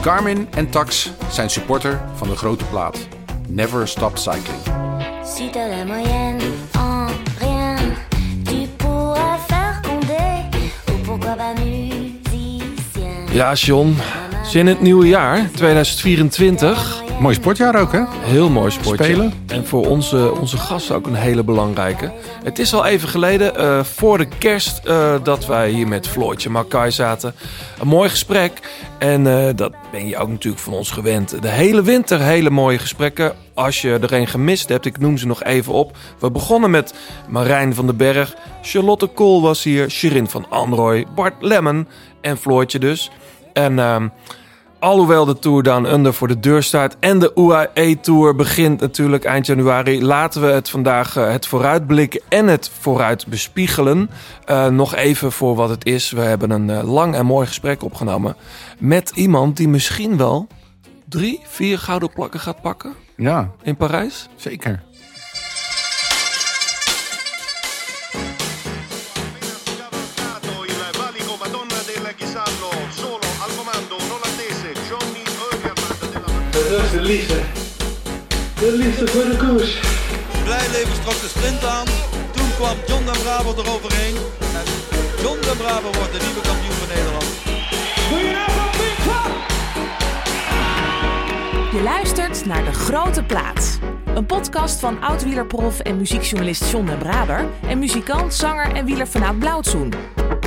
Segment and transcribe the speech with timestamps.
[0.00, 3.08] Carmen en Tax zijn supporter van de grote plaat.
[3.48, 4.60] Never Stop Cycling.
[5.24, 5.50] Si.
[13.32, 13.96] Ja, John.
[14.44, 16.97] Zin in het nieuwe jaar, 2024.
[17.20, 18.02] Mooi sportjaar ook, hè?
[18.08, 19.04] Heel mooi sportje.
[19.04, 19.32] Spelen.
[19.46, 22.12] En voor onze, onze gasten ook een hele belangrijke.
[22.44, 26.50] Het is al even geleden, eh, voor de kerst, eh, dat wij hier met Floortje
[26.50, 27.34] Makai zaten.
[27.80, 28.52] Een mooi gesprek.
[28.98, 31.42] En eh, dat ben je ook natuurlijk van ons gewend.
[31.42, 33.34] De hele winter hele mooie gesprekken.
[33.54, 35.96] Als je er een gemist hebt, ik noem ze nog even op.
[36.18, 36.94] We begonnen met
[37.28, 38.34] Marijn van den Berg.
[38.62, 39.90] Charlotte Kool was hier.
[39.90, 41.06] Shirin van Anrooy.
[41.14, 41.88] Bart Lemmen.
[42.20, 43.10] En Floortje dus.
[43.52, 43.78] En...
[44.80, 49.24] Alhoewel de Tour Down Under voor de deur staat en de UAE Tour begint natuurlijk
[49.24, 54.10] eind januari, laten we het vandaag eh, het vooruitblikken en het vooruit bespiegelen.
[54.44, 56.10] Eh, nog even voor wat het is.
[56.10, 58.36] We hebben een eh, lang en mooi gesprek opgenomen
[58.78, 60.46] met iemand die misschien wel
[61.08, 64.28] drie, vier gouden plakken gaat pakken Ja, in Parijs.
[64.36, 64.82] zeker.
[76.68, 77.40] Dat is de liefde.
[78.60, 79.80] De liefde voor de koers.
[80.44, 81.86] Blijleven trok de sprint aan.
[82.32, 84.14] Toen kwam John den Braber eroverheen.
[84.40, 84.66] En
[85.22, 87.26] John den Braber wordt de nieuwe kampioen van Nederland.
[91.72, 93.78] Je luistert naar De Grote Plaat.
[94.14, 97.44] Een podcast van oud-wielerprof en muziekjournalist John den Braber...
[97.68, 99.92] en muzikant, zanger en wielerfanaat Blauwtsoen.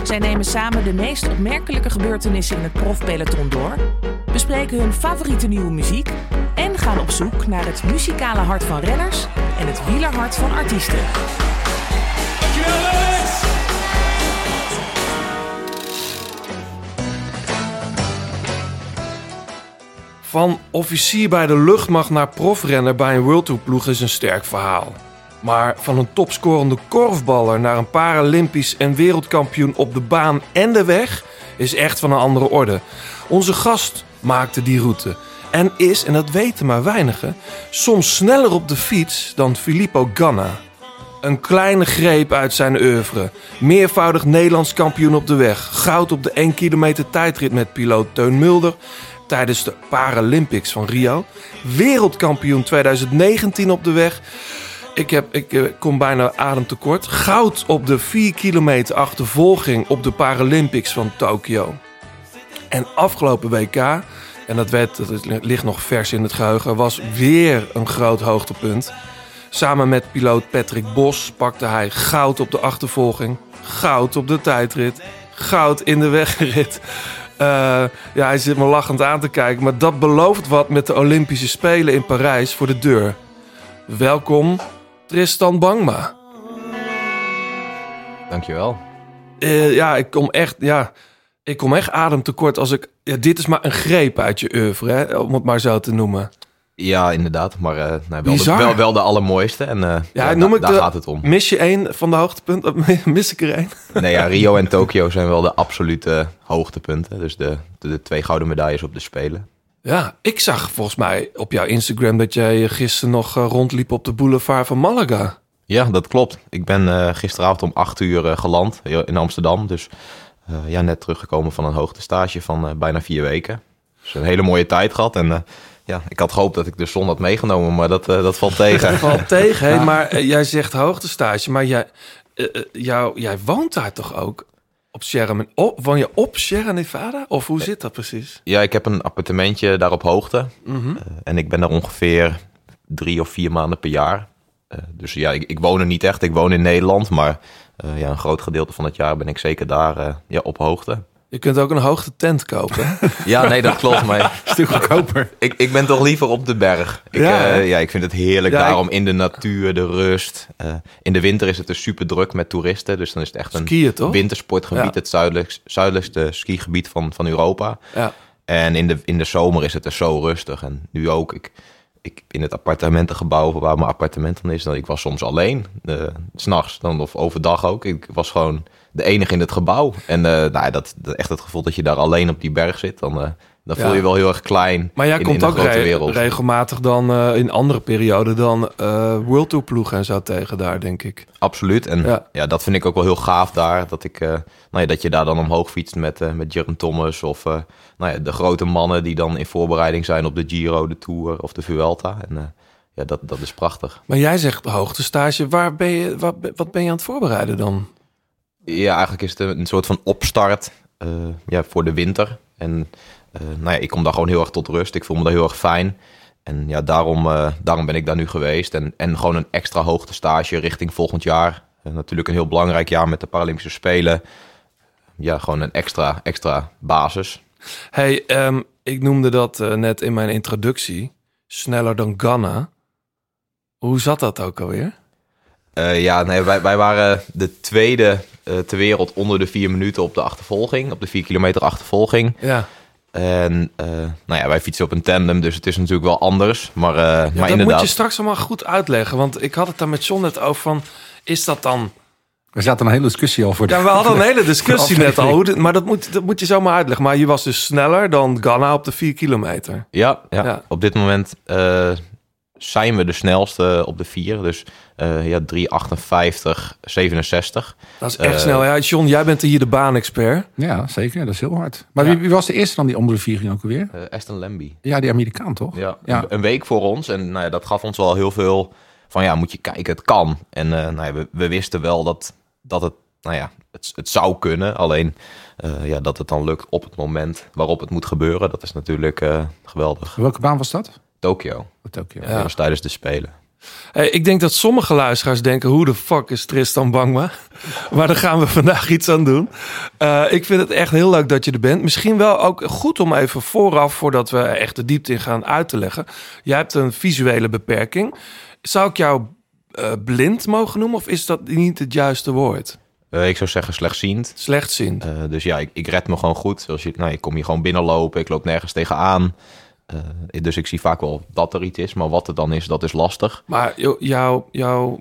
[0.03, 3.75] Zij nemen samen de meest opmerkelijke gebeurtenissen in het profpeloton door...
[4.31, 6.09] bespreken hun favoriete nieuwe muziek...
[6.55, 9.27] en gaan op zoek naar het muzikale hart van renners...
[9.59, 10.99] en het wielerhart van artiesten.
[20.21, 24.45] Van officier bij de luchtmacht naar profrenner bij een World Tour ploeg is een sterk
[24.45, 24.93] verhaal.
[25.39, 30.83] Maar van een topscorende korfballer naar een Paralympisch en wereldkampioen op de baan en de
[30.83, 31.23] weg
[31.57, 32.79] is echt van een andere orde.
[33.27, 35.15] Onze gast maakte die route
[35.51, 37.35] en is, en dat weten maar weinigen,
[37.69, 40.59] soms sneller op de fiets dan Filippo Ganna.
[41.21, 43.31] Een kleine greep uit zijn oeuvre.
[43.59, 45.69] Meervoudig Nederlands kampioen op de weg.
[45.71, 48.73] Goud op de 1 kilometer tijdrit met piloot Teun Mulder.
[49.27, 51.25] Tijdens de Paralympics van Rio.
[51.75, 54.21] Wereldkampioen 2019 op de weg.
[54.93, 57.07] Ik, heb, ik eh, kom bijna ademtekort.
[57.07, 61.75] Goud op de 4 kilometer achtervolging op de Paralympics van Tokio.
[62.71, 63.75] En afgelopen WK,
[64.47, 68.93] en dat, werd, dat ligt nog vers in het geheugen, was weer een groot hoogtepunt.
[69.49, 75.01] Samen met piloot Patrick Bos pakte hij goud op de achtervolging, goud op de tijdrit,
[75.33, 76.81] goud in de wegrit.
[77.37, 77.47] Eh,
[78.13, 81.47] ja, hij zit me lachend aan te kijken, maar dat belooft wat met de Olympische
[81.47, 83.15] Spelen in Parijs voor de deur.
[83.85, 84.59] Welkom,
[85.07, 86.15] Tristan Bangma.
[88.29, 88.77] Dankjewel.
[89.39, 90.91] Eh, ja, ik kom echt, ja,
[91.51, 92.87] ik kom echt ademtekort als ik.
[93.03, 95.93] Ja, dit is maar een greep uit je oeuvre, hè, om het maar zo te
[95.93, 96.29] noemen.
[96.75, 97.55] Ja, inderdaad.
[97.59, 99.63] Maar eh, nou, wel, de, wel, wel de allermooiste.
[99.63, 101.19] En eh, ja, noem da- ik daar de- gaat het om.
[101.23, 102.75] Mis je één van de hoogtepunten?
[103.05, 103.69] Mis ik er één?
[103.93, 107.19] Nee, ja, Rio en Tokio zijn wel de absolute hoogtepunten.
[107.19, 109.47] Dus de, de, de twee gouden medailles op de Spelen.
[109.81, 114.05] Ja, ik zag volgens mij op jouw Instagram dat jij gisteren nog eh, rondliep op
[114.05, 115.37] de boulevard van Malaga.
[115.65, 116.37] Ja, dat klopt.
[116.49, 119.67] Ik ben gisteravond om acht uur geland in Amsterdam.
[119.67, 119.89] Dus
[120.65, 123.61] ja, net teruggekomen van een hoogtestage van eh, bijna vier weken.
[124.01, 125.15] Dus een hele mooie tijd gehad.
[125.15, 125.39] En eh,
[125.85, 128.55] ja, ik had gehoopt dat ik de zon had meegenomen, maar dat, eh, dat valt
[128.65, 128.97] tegen.
[128.97, 131.87] Valt tegen, maar eh, jij zegt hoogtestage, maar jij,
[132.33, 134.45] eh, eh, jou, jij woont daar toch ook?
[134.91, 137.25] Op Sierra, op, woon je op Sierra Nevada?
[137.27, 138.41] Of hoe zit dat precies?
[138.43, 140.45] Ja, ik heb een appartementje daar op hoogte.
[140.63, 140.89] Mhm.
[140.89, 142.39] Eh, en ik ben daar ongeveer
[142.87, 144.27] drie of vier maanden per jaar.
[144.67, 146.21] Eh, dus ja, ik, ik woon er niet echt.
[146.21, 147.09] Ik woon in Nederland.
[147.09, 147.35] Maar eh,
[147.95, 151.01] ja, een groot gedeelte van het jaar ben ik zeker daar eh, ja, op hoogte.
[151.29, 152.97] Je kunt ook een hoogte tent kopen.
[153.25, 154.05] Ja, nee, dat klopt.
[154.05, 155.29] Maar Stuk goedkoper.
[155.39, 157.03] ik, ik ben toch liever op de berg.
[157.09, 157.55] Ik, Ja, hè?
[157.55, 160.47] ja, ik vind het heerlijk Ja, daarom in de natuur, de rust.
[160.57, 162.97] Eh, in de winter is het dus super druk met toeristen.
[162.97, 164.11] Dus dan is het echt een Skiën, toch?
[164.11, 164.83] wintersportgebied.
[164.83, 164.91] Ja.
[164.93, 167.77] Het zuidelijkst, zuidelijkste skigebied van, van Europa.
[167.95, 168.13] Ja.
[168.45, 170.63] En in de, in de zomer is het er zo rustig.
[170.63, 171.33] En nu ook.
[171.33, 171.51] Ik,
[172.01, 175.65] ik, in het appartementengebouw waar mijn appartement dan is, dan, ik was soms alleen.
[175.83, 177.85] eh, s s'nachts dan of overdag ook.
[177.85, 179.93] Ik was gewoon de enige in het gebouw.
[180.07, 182.79] En eh, nou, dat, dat, echt het gevoel dat je daar alleen op die berg
[182.79, 183.29] zit, dan, eh,
[183.63, 183.83] dan Ja.
[183.85, 186.15] voel je wel heel erg klein Maar jij in, komt in ook grote re- wereld.
[186.15, 190.79] regelmatig dan eh, in andere perioden dan eh World Tour ploegen en zo tegen daar,
[190.79, 191.25] denk ik.
[191.39, 191.87] Absoluut.
[191.87, 192.25] En Ja.
[192.31, 192.47] ja.
[192.47, 193.87] dat vind ik ook wel heel gaaf daar.
[193.87, 194.41] Dat, ik, eh, nou
[194.71, 197.23] ja, dat je daar dan omhoog fietst met, met Jurgen Thomas.
[197.23, 200.97] Of nou ja, de grote mannen die dan in voorbereiding zijn op de Giro, de
[200.97, 202.17] Tour of de Vuelta.
[202.29, 202.53] En
[202.93, 204.01] ja, dat, dat is prachtig.
[204.05, 205.47] Maar jij zegt hoogtestage.
[205.47, 207.87] Waar ben je, wat, wat ben je aan het voorbereiden dan?
[208.65, 210.71] Ja, eigenlijk is het een soort van opstart
[211.47, 212.37] ja, voor de winter.
[212.57, 212.87] En
[213.39, 214.95] nou ja, ik kom daar gewoon heel erg tot rust.
[214.95, 215.97] Ik voel me daar heel erg fijn.
[216.43, 218.73] En ja, daarom, eh, daarom ben ik daar nu geweest.
[218.73, 221.63] En, en gewoon een extra hoogtestage richting volgend jaar.
[221.83, 224.21] Eh, natuurlijk een heel belangrijk jaar met de Paralympische Spelen.
[225.15, 227.41] Ja, gewoon een extra, extra basis.
[227.89, 231.11] Hey, ehm, ik noemde dat eh, net in mijn introductie.
[231.47, 232.69] Sneller dan Ghana.
[233.77, 234.99] Hoe zat dat ook alweer?
[235.73, 240.03] Eh, ja, nee, wij, wij waren de tweede eh, ter wereld onder de vier minuten
[240.03, 240.91] op de achtervolging.
[240.91, 242.37] Op de vier kilometer achtervolging.
[242.39, 242.67] Ja,
[243.11, 243.85] En eh,
[244.25, 246.71] nou ja, wij fietsen op een tandem, dus het is natuurlijk wel anders.
[246.73, 247.67] Maar, eh, ja maar dat inderdaad.
[247.67, 249.17] moet je straks allemaal goed uitleggen.
[249.17, 250.81] Want ik had het daar met John net over van...
[251.23, 251.91] Is dat dan...
[252.51, 253.73] We zaten een hele discussie al voor de...
[253.73, 255.09] Ja, we hadden een hele discussie net al.
[255.09, 255.33] aflevering.
[255.35, 257.05] Hoe dit- maar dat moet, dat moet je zomaar uitleggen.
[257.05, 259.85] Maar je was dus sneller dan Ghana op de 4 kilometer.
[259.91, 260.43] Ja, ja.
[260.43, 260.61] Ja.
[260.67, 261.89] op dit moment eh,
[262.63, 264.41] zijn we de snelste op de vier.
[264.41, 264.63] Dus
[264.95, 267.75] eh ja, 3,58, 67.
[267.97, 268.63] Dat is echt Eh, snel.
[268.63, 270.47] Ja, John, jij bent hier de baanexpert.
[270.55, 271.25] Ja, zeker.
[271.25, 271.85] Dat is heel hard.
[271.91, 272.11] Maar Ja.
[272.11, 273.89] wie, wie was de eerste dan die onder de vier ging ook alweer?
[273.93, 274.75] Eh, Aston Lambie.
[274.81, 275.77] Ja, die Amerikaan toch?
[275.77, 276.25] Ja, Ja.
[276.27, 277.07] Een, week voor ons.
[277.07, 278.73] En nou ja, dat gaf ons wel heel veel
[279.07, 280.37] van ja, moet je kijken, het kan.
[280.49, 284.09] En eh, nou ja, we, we wisten wel dat, dat het, nou ja, het, het
[284.09, 284.77] zou kunnen.
[284.77, 285.15] Alleen
[285.57, 288.49] eh, ja, dat het dan lukt op het moment waarop het moet gebeuren.
[288.49, 290.15] Dat is natuurlijk eh, geweldig.
[290.15, 290.99] Welke baan was dat?
[291.21, 291.65] Tokio.
[291.89, 292.21] Tokio.
[292.21, 292.33] Ja.
[292.33, 293.33] Dat was tijdens de Spelen.
[293.91, 295.69] Hey, ik denk dat sommige luisteraars denken...
[295.69, 297.31] hoe de fuck is Tristan Bangma?
[297.95, 299.49] maar daar gaan we vandaag iets aan doen.
[299.97, 301.81] Eh, ik vind het echt heel leuk dat je er bent.
[301.81, 303.93] Misschien wel ook goed om even vooraf...
[303.93, 306.05] voordat we echt de diepte in gaan uit te leggen.
[306.43, 308.15] Jij hebt een visuele beperking.
[308.61, 309.21] Zou ik jou
[309.71, 310.97] eh, blind mogen noemen...
[310.97, 312.77] of is dat niet het juiste woord?
[313.09, 314.33] Eh, ik zou zeggen slechtziend.
[314.35, 315.05] Slechtziend.
[315.29, 316.61] Dus ja, ik, ik red me gewoon goed.
[316.61, 318.19] Zoals je, nou, ik kom hier gewoon binnenlopen.
[318.19, 319.35] Ik loop nergens tegenaan.
[319.93, 321.93] Eh, dus ik zie vaak wel dat er iets is.
[321.93, 323.43] Maar wat het dan is, dat is lastig.
[323.45, 324.99] Maar jou, jou, jou,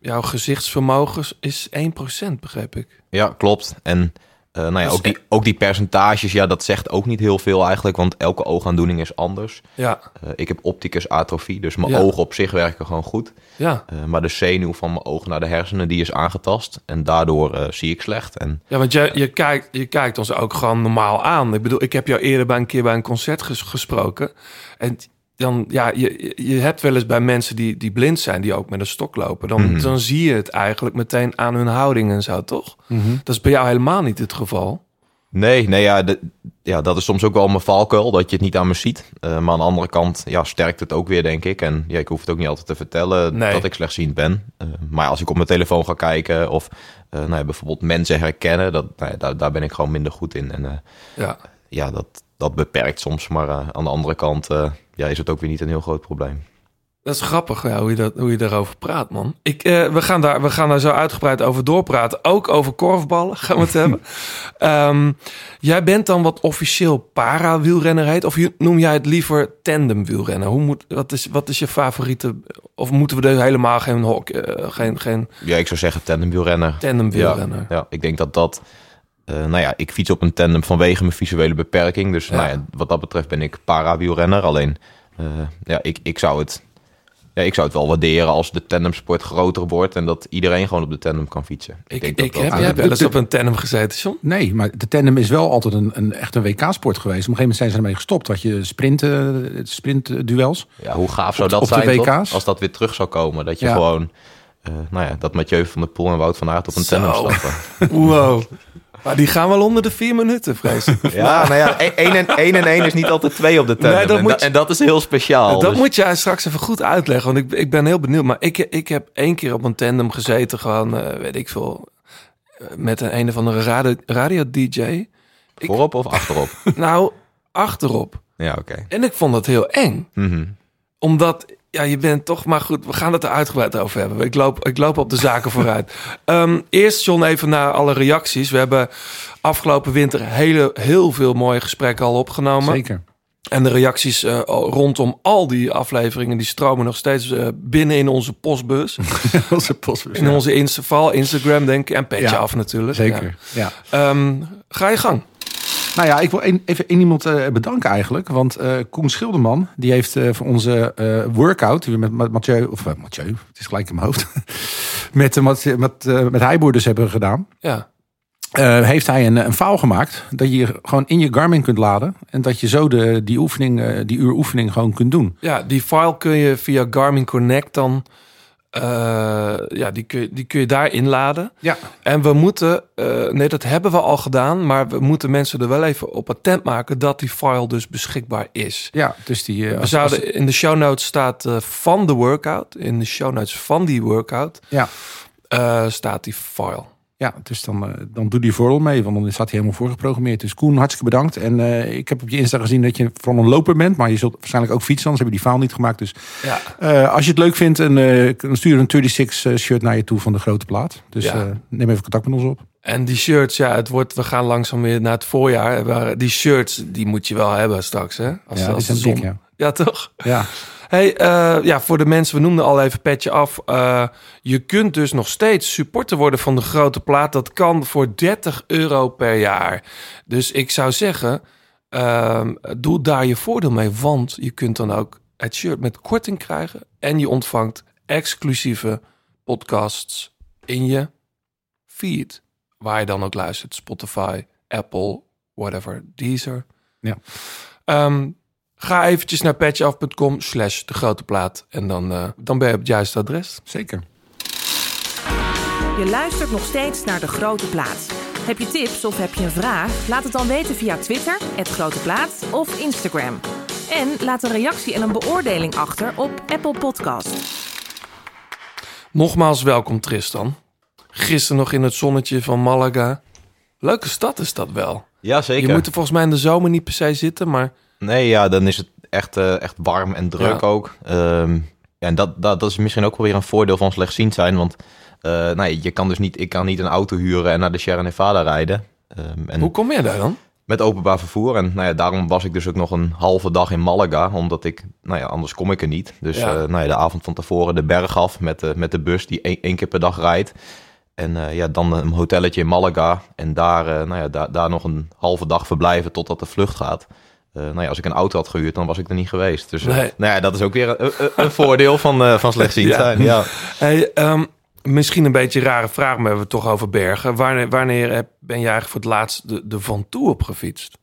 [0.00, 3.02] jouw gezichtsvermogen is 1%, begreep ik.
[3.08, 3.74] Ja, klopt.
[3.82, 4.12] En
[4.52, 7.38] eh, nou ja, Dus ook, die, ook die percentages, ja, dat zegt ook niet heel
[7.38, 7.96] veel eigenlijk.
[7.96, 9.60] Want elke oogaandoening is anders.
[9.74, 11.98] Ja, Eh, ik heb opticus atrofie, dus mijn Ja.
[11.98, 13.32] ogen op zich werken gewoon goed.
[13.56, 13.84] ja.
[13.86, 16.80] Eh, maar de zenuw van mijn oog naar de hersenen, die is aangetast.
[16.86, 18.36] En daardoor zie ik slecht.
[18.36, 21.54] En Ja, want je, je, kijkt, je kijkt ons ook gewoon normaal aan.
[21.54, 24.32] Ik bedoel, ik heb jou eerder bij een keer bij een concert ges- gesproken.
[24.78, 24.96] En
[25.40, 28.70] dan, ja, je, je hebt wel eens bij mensen die, die blind zijn, die ook
[28.70, 29.48] met een stok lopen.
[29.48, 29.80] Dan, Mhm.
[29.82, 32.76] dan zie je het eigenlijk meteen aan hun houding en zo, toch?
[32.86, 33.16] Mhm.
[33.24, 34.84] Dat is bij jou helemaal niet het geval.
[35.30, 36.18] Nee, nee ja, de-
[36.62, 39.12] ja, dat is soms ook wel mijn valkuil, dat je het niet aan me ziet.
[39.20, 41.62] Eh, maar aan de andere kant ja, sterkt het ook weer, denk ik.
[41.62, 43.52] En ja, ik hoef het ook niet altijd te vertellen Nee.
[43.52, 44.42] dat ik slechtziend ben.
[44.56, 46.68] Eh, maar als ik op mijn telefoon ga kijken of
[47.10, 50.12] eh, nou ja, bijvoorbeeld mensen herkennen, dat, nou ja, daar, daar ben ik gewoon minder
[50.12, 50.52] goed in.
[50.52, 50.82] En
[51.16, 51.36] Ja.
[51.68, 53.28] ja, dat, dat beperkt soms.
[53.28, 55.80] Maar eh, aan de andere kant eh, ja, is het ook weer niet een heel
[55.80, 56.42] groot probleem.
[57.02, 59.34] Dat is grappig ja, hoe, je dat, hoe je daarover praat, man.
[59.42, 62.18] Ik, eh, we, gaan daar, we gaan daar zo uitgebreid over doorpraten.
[62.22, 64.00] Ook over korfballen gaan we het hebben.
[64.58, 65.12] Ehm,
[65.58, 68.24] jij bent dan wat officieel para-wielrenner heet.
[68.24, 70.48] Of noem jij het liever tandem-wielrenner?
[70.48, 72.34] Hoe moet, wat, is, wat is je favoriete...
[72.74, 76.76] Of moeten we er helemaal geen, hok, geen, geen Ja, ik zou zeggen tandemwielrenner.
[76.78, 77.66] tandem-wielrenner?
[77.68, 78.62] Ja, ja, ik denk dat dat...
[79.30, 82.12] eh, nou ja, ik fiets op een tandem vanwege mijn visuele beperking.
[82.12, 82.36] Dus Ja.
[82.36, 84.42] Nou ja, wat dat betreft ben ik para-wielrenner.
[84.42, 84.76] Alleen,
[85.16, 85.24] eh,
[85.64, 86.62] ja, ik, ik, zou het,
[87.34, 89.96] ja, ik zou het wel waarderen als de tandemsport groter wordt...
[89.96, 91.74] en dat iedereen gewoon op de tandem kan fietsen.
[91.86, 93.98] Ik, denk ik, dat dat- heb jij de- wel eens de- op een tandem gezeten,
[93.98, 94.18] John?
[94.20, 97.00] Nee, maar de tandem is wel altijd een, een echt een WK-sport geweest.
[97.00, 98.26] Op een gegeven moment zijn ze ermee gestopt.
[98.26, 100.66] Had je sprinten, sprintduels.
[100.82, 102.06] Ja, hoe gaaf zou Op de- dat op de zijn, toch?
[102.18, 102.32] WK's?
[102.34, 103.44] Als dat weer terug zou komen.
[103.44, 103.72] Dat je Ja.
[103.72, 104.10] gewoon...
[104.62, 106.96] eh, nou ja, dat Mathieu van der Poel en Wout van Aert op een Zo.
[107.00, 107.52] tandem stappen.
[108.06, 108.42] Wow.
[109.04, 111.12] Maar die gaan wel onder de vier minuten, vrees ik.
[111.12, 113.98] Ja, nou ja, 1 en 1 en 1 is niet altijd 2 op de tandem.
[113.98, 115.60] Nee, dat en, moet da- je- en dat is heel speciaal.
[115.60, 118.24] Dat Dus- moet jij straks even goed uitleggen, want ik, ik ben heel benieuwd.
[118.24, 121.88] Maar ik, ik heb één keer op een tandem gezeten, gewoon, eh, weet ik veel,
[122.58, 125.08] eh, met een een of andere radio, radio-dj.
[125.56, 126.48] Voorop of achterop?
[126.76, 127.12] Nou,
[127.52, 128.20] achterop.
[128.36, 128.84] Ja, oké.
[128.88, 130.44] En ik vond dat heel eng, Mhm.
[130.98, 134.20] omdat, ja, je bent toch, maar goed, we gaan het er uitgebreid over hebben.
[134.20, 135.92] Ik loop, ik loop op de zaken vooruit.
[136.24, 138.50] Ehm, eerst, John, even naar alle reacties.
[138.50, 138.88] We hebben
[139.40, 142.74] afgelopen winter hele, heel veel mooie gesprekken al opgenomen.
[142.74, 143.02] Zeker.
[143.50, 146.36] En de reacties eh, rondom al die afleveringen...
[146.36, 148.98] die stromen nog steeds eh, binnen in onze postbus.
[149.50, 150.18] Onze postbus.
[150.18, 151.96] In onze Insta vooral Instagram, denk ik.
[151.96, 152.96] En petje Ja, af natuurlijk.
[152.96, 153.36] Zeker.
[153.52, 153.72] Ja.
[153.90, 154.08] Ja.
[154.08, 154.34] Ehm,
[154.68, 155.22] ga je gang.
[155.96, 158.28] Nou ja, ik wil even één iemand eh, bedanken eigenlijk.
[158.28, 160.94] Want eh, Koen Schilderman, die heeft eh, voor onze
[161.32, 161.84] workout...
[161.84, 164.26] die we met Ma- Mathieu, of Mathieu, het is gelijk in mijn hoofd...
[165.12, 167.46] met, met, met, met Heiboerders hebben gedaan...
[167.58, 167.88] Ja.
[168.82, 172.16] heeft hij een, een faal gemaakt dat je gewoon in je Garmin kunt laden...
[172.30, 175.36] en dat je zo de, die, oefening, die uur oefening gewoon kunt doen.
[175.40, 178.04] ja, die file kun je via Garmin Connect dan...
[178.70, 181.52] eh, ja, die kun, je, die kun je daar inladen.
[181.58, 181.76] Ja.
[182.02, 182.82] En we moeten...
[182.94, 184.66] eh, nee, dat hebben we al gedaan.
[184.66, 186.98] Maar we moeten mensen er wel even op attent maken...
[186.98, 188.88] dat die file dus beschikbaar is.
[188.92, 189.64] Ja, dus die...
[189.66, 192.74] eh, We als- zouden, als- in de show notes staat van de workout.
[192.74, 194.88] In de show notes van die workout ja.
[195.88, 196.84] staat die file.
[197.20, 200.40] Ja, dus dan, eh, dan doe die voordeel mee, want dan staat hij helemaal voorgeprogrammeerd.
[200.40, 201.36] Dus Koen, hartstikke bedankt.
[201.36, 204.10] En eh, ik heb op je Insta gezien dat je vooral een loper bent, maar
[204.10, 205.98] je zult waarschijnlijk ook fietsen, anders hebben die faal niet gemaakt.
[205.98, 206.58] Dus Ja.
[206.78, 207.94] eh, als je het leuk vindt, en,
[208.36, 211.02] dan stuur een 36 eh, shirt naar je toe van de grote plaat.
[211.08, 211.52] Dus Ja.
[211.68, 212.60] neem even contact met ons op.
[212.80, 216.18] En die shirts, ja, het wordt, we gaan langzaam weer naar het voorjaar.
[216.18, 218.32] Die shirts, die moet je wel hebben straks, hè?
[218.46, 219.36] Als, Ja, als zijn de zon- dik, ja.
[219.56, 220.12] Ja, toch?
[220.16, 220.44] Ja.
[220.90, 223.58] Hey, eh, ja, voor de mensen, we noemden al even petje af.
[223.66, 224.08] Eh,
[224.42, 227.32] je kunt dus nog steeds supporter worden van de grote plaat.
[227.32, 229.84] Dat kan voor 30 euro per jaar.
[230.24, 231.42] Dus ik zou zeggen,
[231.88, 233.90] ehm, doe daar je voordeel mee.
[233.90, 236.80] Want je kunt dan ook het shirt met korting krijgen.
[236.98, 239.00] En je ontvangt exclusieve
[239.44, 241.10] podcasts in je
[241.86, 242.42] feed.
[242.78, 243.74] Waar je dan ook luistert.
[243.74, 245.22] Spotify, Apple,
[245.54, 246.66] whatever, Deezer.
[247.00, 247.16] Ja.
[247.84, 248.28] Ehm,
[248.82, 251.66] ga eventjes naar patchaf.com slash de grote plaat.
[251.68, 253.60] En dan, eh, dan ben je op het juiste adres.
[253.64, 254.02] Zeker.
[255.98, 258.06] Je luistert nog steeds naar De Grote Plaat.
[258.40, 260.08] Heb je tips of heb je een vraag?
[260.08, 263.40] Laat het dan weten via Twitter, het Grote Plaat of Instagram.
[263.90, 267.36] En laat een reactie en een beoordeling achter op Apple Podcast.
[269.10, 270.54] Nogmaals welkom Tristan.
[271.10, 273.22] Gisteren nog in het zonnetje van Malaga.
[273.78, 275.04] Leuke stad is dat wel.
[275.20, 275.68] Ja, zeker.
[275.68, 278.48] Je moet er volgens mij in de zomer niet per se zitten, maar Nee, ja,
[278.48, 280.66] dan is het echt, eh, echt warm en druk Ja.
[280.66, 280.94] ook.
[281.04, 281.54] Ehm,
[281.98, 284.56] ja, en dat, dat, dat is misschien ook wel weer een voordeel van slechtziend zijn.
[284.56, 284.76] Want
[285.20, 287.72] eh, nou, ja, je kan dus niet, ik kan niet een auto huren en naar
[287.72, 288.84] de Sierra Nevada rijden.
[289.08, 290.36] Ehm, en hoe kom je daar dan?
[290.64, 291.56] Met openbaar vervoer.
[291.56, 294.30] En nou ja, daarom was ik dus ook nog een halve dag in Malaga.
[294.32, 296.14] Omdat ik, nou ja, anders kom ik er niet.
[296.20, 296.46] Dus Ja.
[296.48, 299.26] eh, nou ja, de avond van tevoren de berg af met de, met de bus
[299.26, 300.52] die één, keer per dag rijdt.
[301.14, 303.22] En ja, dan een hotelletje in Malaga.
[303.34, 307.06] En daar, nou ja, daar, daar nog een halve dag verblijven totdat de vlucht gaat.
[307.52, 309.70] Eh, nou ja, als ik een auto had gehuurd, dan was ik er niet geweest.
[309.70, 310.12] Dus eh, Nee.
[310.16, 313.22] nou ja, dat is ook weer een, een, voordeel van, eh van slechtziend zijn.
[313.22, 313.42] Ja.
[313.78, 314.44] Hey, ehm,
[314.82, 317.34] misschien een beetje een rare vraag, maar we hebben het toch over bergen.
[317.34, 320.98] Wanneer, wanneer heb- ben je eigenlijk voor het laatst de, de Van Toe op gefietst?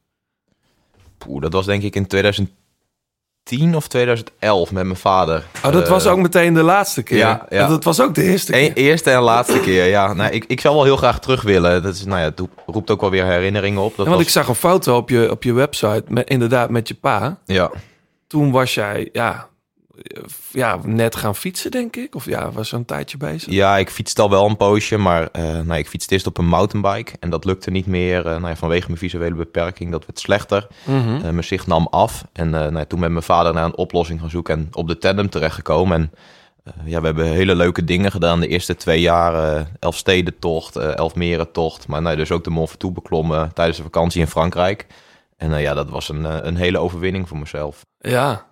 [1.18, 2.57] Poeh, dat was denk ik in 2010
[3.76, 5.44] of 2011 met mijn vader.
[5.66, 7.18] Oh, dat Eh, was ook meteen de laatste keer.
[7.18, 7.68] ja, ja.
[7.68, 8.62] Dat was ook de eerste keer.
[8.62, 10.14] E- eerste en laatste keer, ja.
[10.14, 11.84] Nou, ik, ik zou wel heel graag terug willen.
[11.84, 13.90] Dat is, nou ja, het roep- roept ook wel weer herinneringen op.
[13.90, 16.70] Dat Ja, want was, ik zag een foto op je, op je website, met, inderdaad
[16.70, 17.38] met je pa.
[17.46, 17.72] ja,
[18.28, 19.48] Toen was jij, ja,
[20.52, 22.16] ja, net gaan fietsen, denk ik.
[22.16, 23.54] Of ja, was er een tijdje bezig.
[23.54, 26.48] ja, ik fietste al wel een poosje, maar eh, nou, ik fietste eerst op een
[26.48, 27.12] mountainbike.
[27.20, 29.92] En dat lukte niet meer eh, nou ja, vanwege mijn visuele beperking.
[29.92, 30.68] Dat werd slechter.
[30.86, 32.24] Eh, mijn zicht nam af.
[32.34, 34.88] En eh, nou ja, toen met mijn vader naar een oplossing gaan zoeken en op
[34.88, 35.98] de tandem terechtgekomen.
[35.98, 36.12] En
[36.64, 39.56] eh, ja, we hebben hele leuke dingen gedaan de eerste twee jaar.
[39.58, 41.88] eh Elfstedentocht, eh Elfmerentocht.
[41.88, 44.86] Maar nou, dus ook de Mont Ventoux beklommen tijdens de vakantie in Frankrijk.
[45.38, 47.86] En eh, ja, dat was een, eh, een hele overwinning voor mezelf.
[48.00, 48.46] Ja.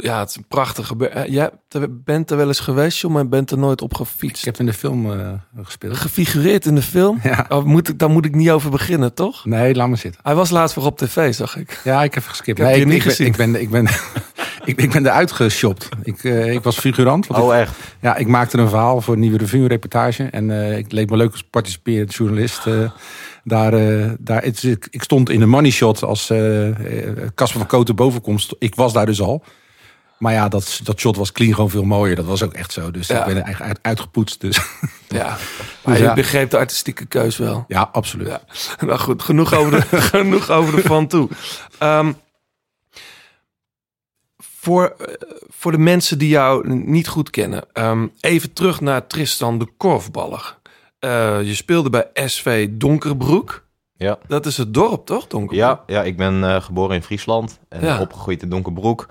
[0.00, 1.08] Ja, het is een prachtige...
[1.08, 1.50] eh, Jij
[1.90, 4.38] bent er wel eens geweest, joh, maar bent er nooit op gefietst.
[4.38, 5.96] Ik heb in de film eh, gespeeld.
[5.96, 7.18] Gefigureerd in de film?
[7.22, 7.46] Ja.
[7.48, 9.44] Oh, moet ik, daar moet ik niet over beginnen, toch?
[9.44, 10.20] Nee, laat maar zitten.
[10.24, 11.80] Hij was laatst weer op tv, zag ik.
[11.84, 12.58] Ja, ik heb geskipt.
[12.58, 13.26] Ik heb nee, ik, niet ik ben- gezien.
[13.26, 13.84] Ik ben, ik ben,
[14.70, 15.88] ik, ik ben eruit geshopt.
[16.02, 17.26] Ik, eh, ik was figurant.
[17.26, 17.72] want ik- Oh, echt?
[18.00, 20.22] Ja, ik maakte een verhaal voor een nieuwe revue, een reportage.
[20.24, 22.66] En eh, ik leek me leuk als participerend journalist.
[22.66, 22.90] eh,
[23.44, 26.26] daar, eh, daar, het, ik, ik stond in de money shot als
[27.34, 28.54] Casper van Koten bovenkomst.
[28.58, 29.44] Ik was daar dus al.
[30.18, 32.16] Maar ja, dat, dat shot was clean gewoon veel mooier.
[32.16, 32.90] Dat was ook echt zo.
[32.90, 33.18] Dus Ja.
[33.18, 34.40] ik ben er eigenlijk uit, uitgepoetst.
[34.40, 34.58] Dus
[35.08, 35.36] Ja, maar
[35.84, 36.14] Dus je ja.
[36.14, 37.64] begreep de artistieke keus wel.
[37.68, 38.26] ja, absoluut.
[38.28, 38.40] Ja.
[38.86, 41.28] Nou goed, genoeg over de, genoeg over de van toe.
[41.78, 42.12] Ehm,
[44.38, 45.14] voor, eh,
[45.48, 50.58] voor de mensen die jou niet goed kennen, ehm, even terug naar Tristan de Korfballer.
[50.98, 53.64] Eh, je speelde bij SV Donkerbroek.
[53.96, 54.18] Ja.
[54.26, 55.26] Dat is het dorp, toch?
[55.26, 55.58] Donkerbroek?
[55.60, 58.00] Ja, ja ik ben eh, geboren in Friesland en Ja.
[58.00, 59.06] opgegroeid in Donkerbroek.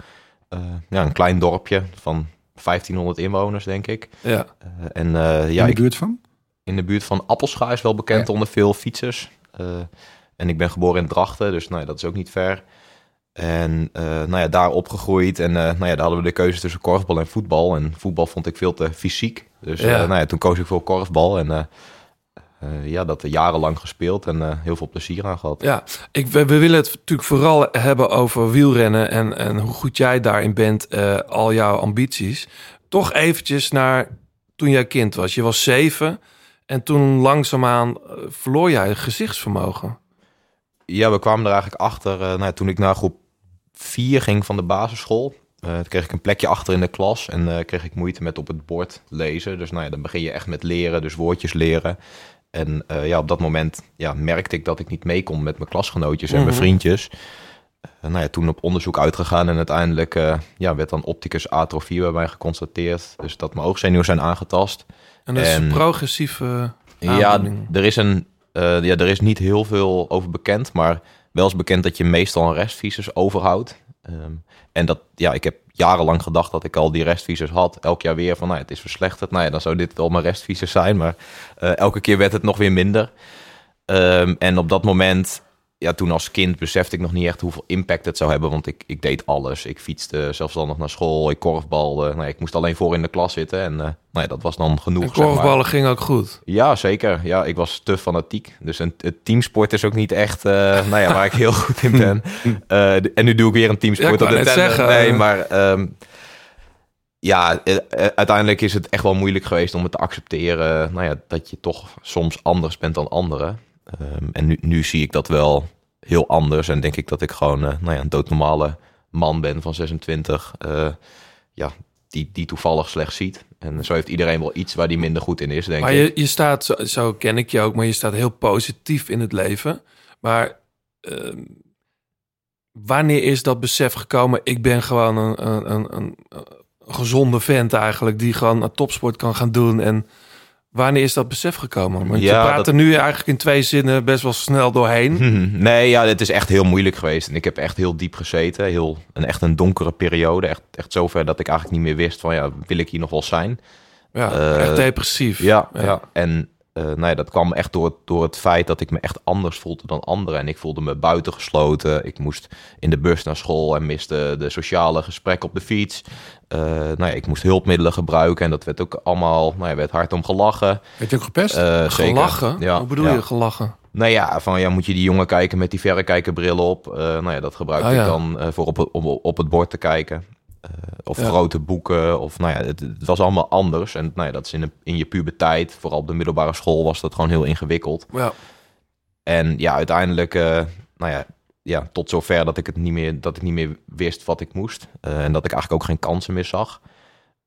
[0.55, 2.27] Eh, ja, een klein dorpje van
[2.63, 4.09] 1500 inwoners, denk ik.
[4.21, 4.45] Ja.
[4.59, 6.19] Eh, en eh, ja, in de buurt van?
[6.63, 8.33] in de buurt van Appelscha is wel bekend Ja.
[8.33, 9.31] onder veel fietsers.
[10.35, 12.63] En ik ben geboren in Drachten, dus nou ja, dat is ook niet ver.
[13.33, 15.39] En eh, nou ja, daar opgegroeid.
[15.39, 17.75] En eh, nou ja, daar hadden we de keuze tussen korfbal en voetbal.
[17.75, 19.49] En voetbal vond ik veel te fysiek.
[19.61, 20.05] Dus Ja.
[20.05, 21.39] nou ja, toen koos ik voor korfbal.
[21.39, 21.69] En
[22.59, 25.61] eh, ja, dat jarenlang gespeeld en eh, heel veel plezier aan gehad.
[25.61, 29.97] Ja, ik, we, we willen het natuurlijk vooral hebben over wielrennen en, en hoe goed
[29.97, 32.47] jij daarin bent, eh, al jouw ambities.
[32.89, 34.17] Toch eventjes naar
[34.55, 35.35] toen jij kind was.
[35.35, 36.19] Je was zeven
[36.65, 37.97] en toen langzaamaan
[38.27, 39.97] verloor jij gezichtsvermogen.
[40.85, 43.15] Ja, we kwamen er eigenlijk achter nou, toen ik naar groep
[43.73, 45.35] 4 ging van de basisschool.
[45.59, 48.47] Toen kreeg ik een plekje achter in de klas en kreeg ik moeite met op
[48.47, 49.57] het bord lezen.
[49.57, 51.97] Dus nou ja, dan begin je echt met leren, dus woordjes leren.
[52.55, 55.57] En eh, ja, op dat moment ja, merkte ik dat ik niet mee kon met
[55.57, 56.57] mijn klasgenootjes en mijn Mhm.
[56.57, 57.09] vriendjes.
[57.81, 62.01] Eh, nou ja, toen op onderzoek uitgegaan en uiteindelijk eh, ja, werd dan opticus atrofie
[62.01, 63.13] bij mij geconstateerd.
[63.17, 64.85] Dus dat mijn oogzenuwen zijn aangetast.
[65.23, 70.05] En dat is En- progressieve Ja, er is, een, ja, er is niet heel veel
[70.09, 73.83] over bekend, maar wel is bekend dat je meestal een restvisus overhoudt.
[74.05, 74.31] Ehm,
[74.71, 77.77] en dat, ja, ik heb jarenlang gedacht dat ik al die restvisus had.
[77.81, 79.31] Elk jaar weer van, nou, het is verslechterd.
[79.31, 80.35] Nou ja, dan zou dit wel mijn
[80.67, 81.15] zijn, maar
[81.57, 83.11] eh, elke keer werd het nog weer minder.
[83.85, 85.41] Ehm, en op dat moment,
[85.77, 88.67] ja, toen als kind besefte ik nog niet echt hoeveel impact het zou hebben, want
[88.67, 89.65] ik, ik deed alles.
[89.65, 92.13] Ik fietste zelfstandig naar school, ik korfbalde.
[92.15, 94.55] Nou, ik moest alleen voor in de klas zitten en eh, nou ja, dat was
[94.55, 95.03] dan genoeg.
[95.03, 95.33] En zeg maar.
[95.33, 96.41] korfballen ging ook goed.
[96.45, 97.19] Ja, zeker.
[97.23, 98.55] Ja, ik was te fanatiek.
[98.59, 100.51] Dus een, het teamsport is ook niet echt, eh,
[100.89, 102.23] nou ja, waar ik heel goed in ben.
[102.67, 104.53] Eh, en nu doe ik weer een teamsport Ja, ik op de tender.
[104.53, 105.85] zeggen, Nee, maar ehm,
[107.19, 107.63] ja,
[108.15, 110.93] uiteindelijk is het echt wel moeilijk geweest om het te accepteren.
[110.93, 113.59] Nou ja, dat je toch soms anders bent dan anderen.
[113.85, 115.67] Ehm, en nu, nu zie ik dat wel
[115.99, 116.67] heel anders.
[116.67, 118.77] En denk ik dat ik gewoon eh, nou ja, een doodnormale
[119.09, 120.53] man ben van 26.
[120.57, 120.87] eh,
[121.53, 121.71] ja,
[122.07, 123.45] die, die toevallig slecht ziet.
[123.59, 126.15] En zo heeft iedereen wel iets waar die minder goed in is, denk Maar ik.
[126.15, 129.19] je, je staat, zo, zo ken ik je ook, maar je staat heel positief in
[129.19, 129.81] het leven.
[130.19, 130.59] Maar
[131.01, 131.43] ehm,
[132.71, 134.41] wanneer is dat besef gekomen?
[134.43, 139.15] Ik ben gewoon een, een, een, een, een gezonde vent eigenlijk, die gewoon een topsport
[139.15, 139.79] kan gaan doen.
[139.79, 140.05] En
[140.75, 142.07] wanneer is dat besef gekomen?
[142.07, 145.17] Want Ja, je praat dat- er nu eigenlijk in twee zinnen best wel snel doorheen.
[145.63, 147.27] Nee, ja, het is echt heel moeilijk geweest.
[147.27, 148.65] En ik heb echt heel diep gezeten.
[148.65, 150.47] Heel, een, echt een donkere periode.
[150.47, 153.09] Echt, echt zover dat ik eigenlijk niet meer wist van, ja, wil ik hier nog
[153.09, 153.59] wel zijn?
[154.13, 155.39] Ja, Eh, echt depressief.
[155.39, 156.01] Ja, ja.
[156.13, 159.19] en eh nou ja, dat kwam echt door, door het feit dat ik me echt
[159.23, 160.39] anders voelde dan anderen.
[160.39, 162.05] En ik voelde me buitengesloten.
[162.05, 162.47] Ik moest
[162.79, 166.01] in de bus naar school en miste de sociale gesprekken op de fiets.
[166.47, 169.91] Eh, nou ja, ik moest hulpmiddelen gebruiken en dat werd ook allemaal, nou ja, werd
[169.91, 170.81] hard om gelachen.
[170.97, 171.55] Werd je ook gepest?
[171.55, 171.83] Eh.
[171.89, 172.55] Gelachen?
[172.59, 173.13] Ja, Hoe bedoel ja.
[173.13, 173.75] je gelachen?
[173.91, 176.85] Nou ja, van ja, moet je die jongen kijken met die verrekijkerbril op.
[176.95, 179.77] Nou ja, dat gebruikte Oh ik dan voor op, het- op, op het bord te
[179.77, 180.23] kijken.
[180.65, 180.71] Eh,
[181.03, 181.27] of Ja.
[181.27, 182.19] grote boeken.
[182.19, 183.95] Of nou ja, het, het was allemaal anders.
[183.95, 186.83] En nou ja, dat is in, de, in je puberteit, vooral op de middelbare school,
[186.83, 188.05] was dat gewoon heel ingewikkeld.
[188.11, 188.31] Ja.
[189.23, 190.61] En ja, uiteindelijk, eh,
[190.97, 191.25] nou ja,
[191.61, 194.53] ja, tot zover dat ik het niet meer, dat ik niet meer wist wat ik
[194.53, 194.87] moest.
[195.01, 196.81] Eh, en dat ik eigenlijk ook geen kansen meer zag.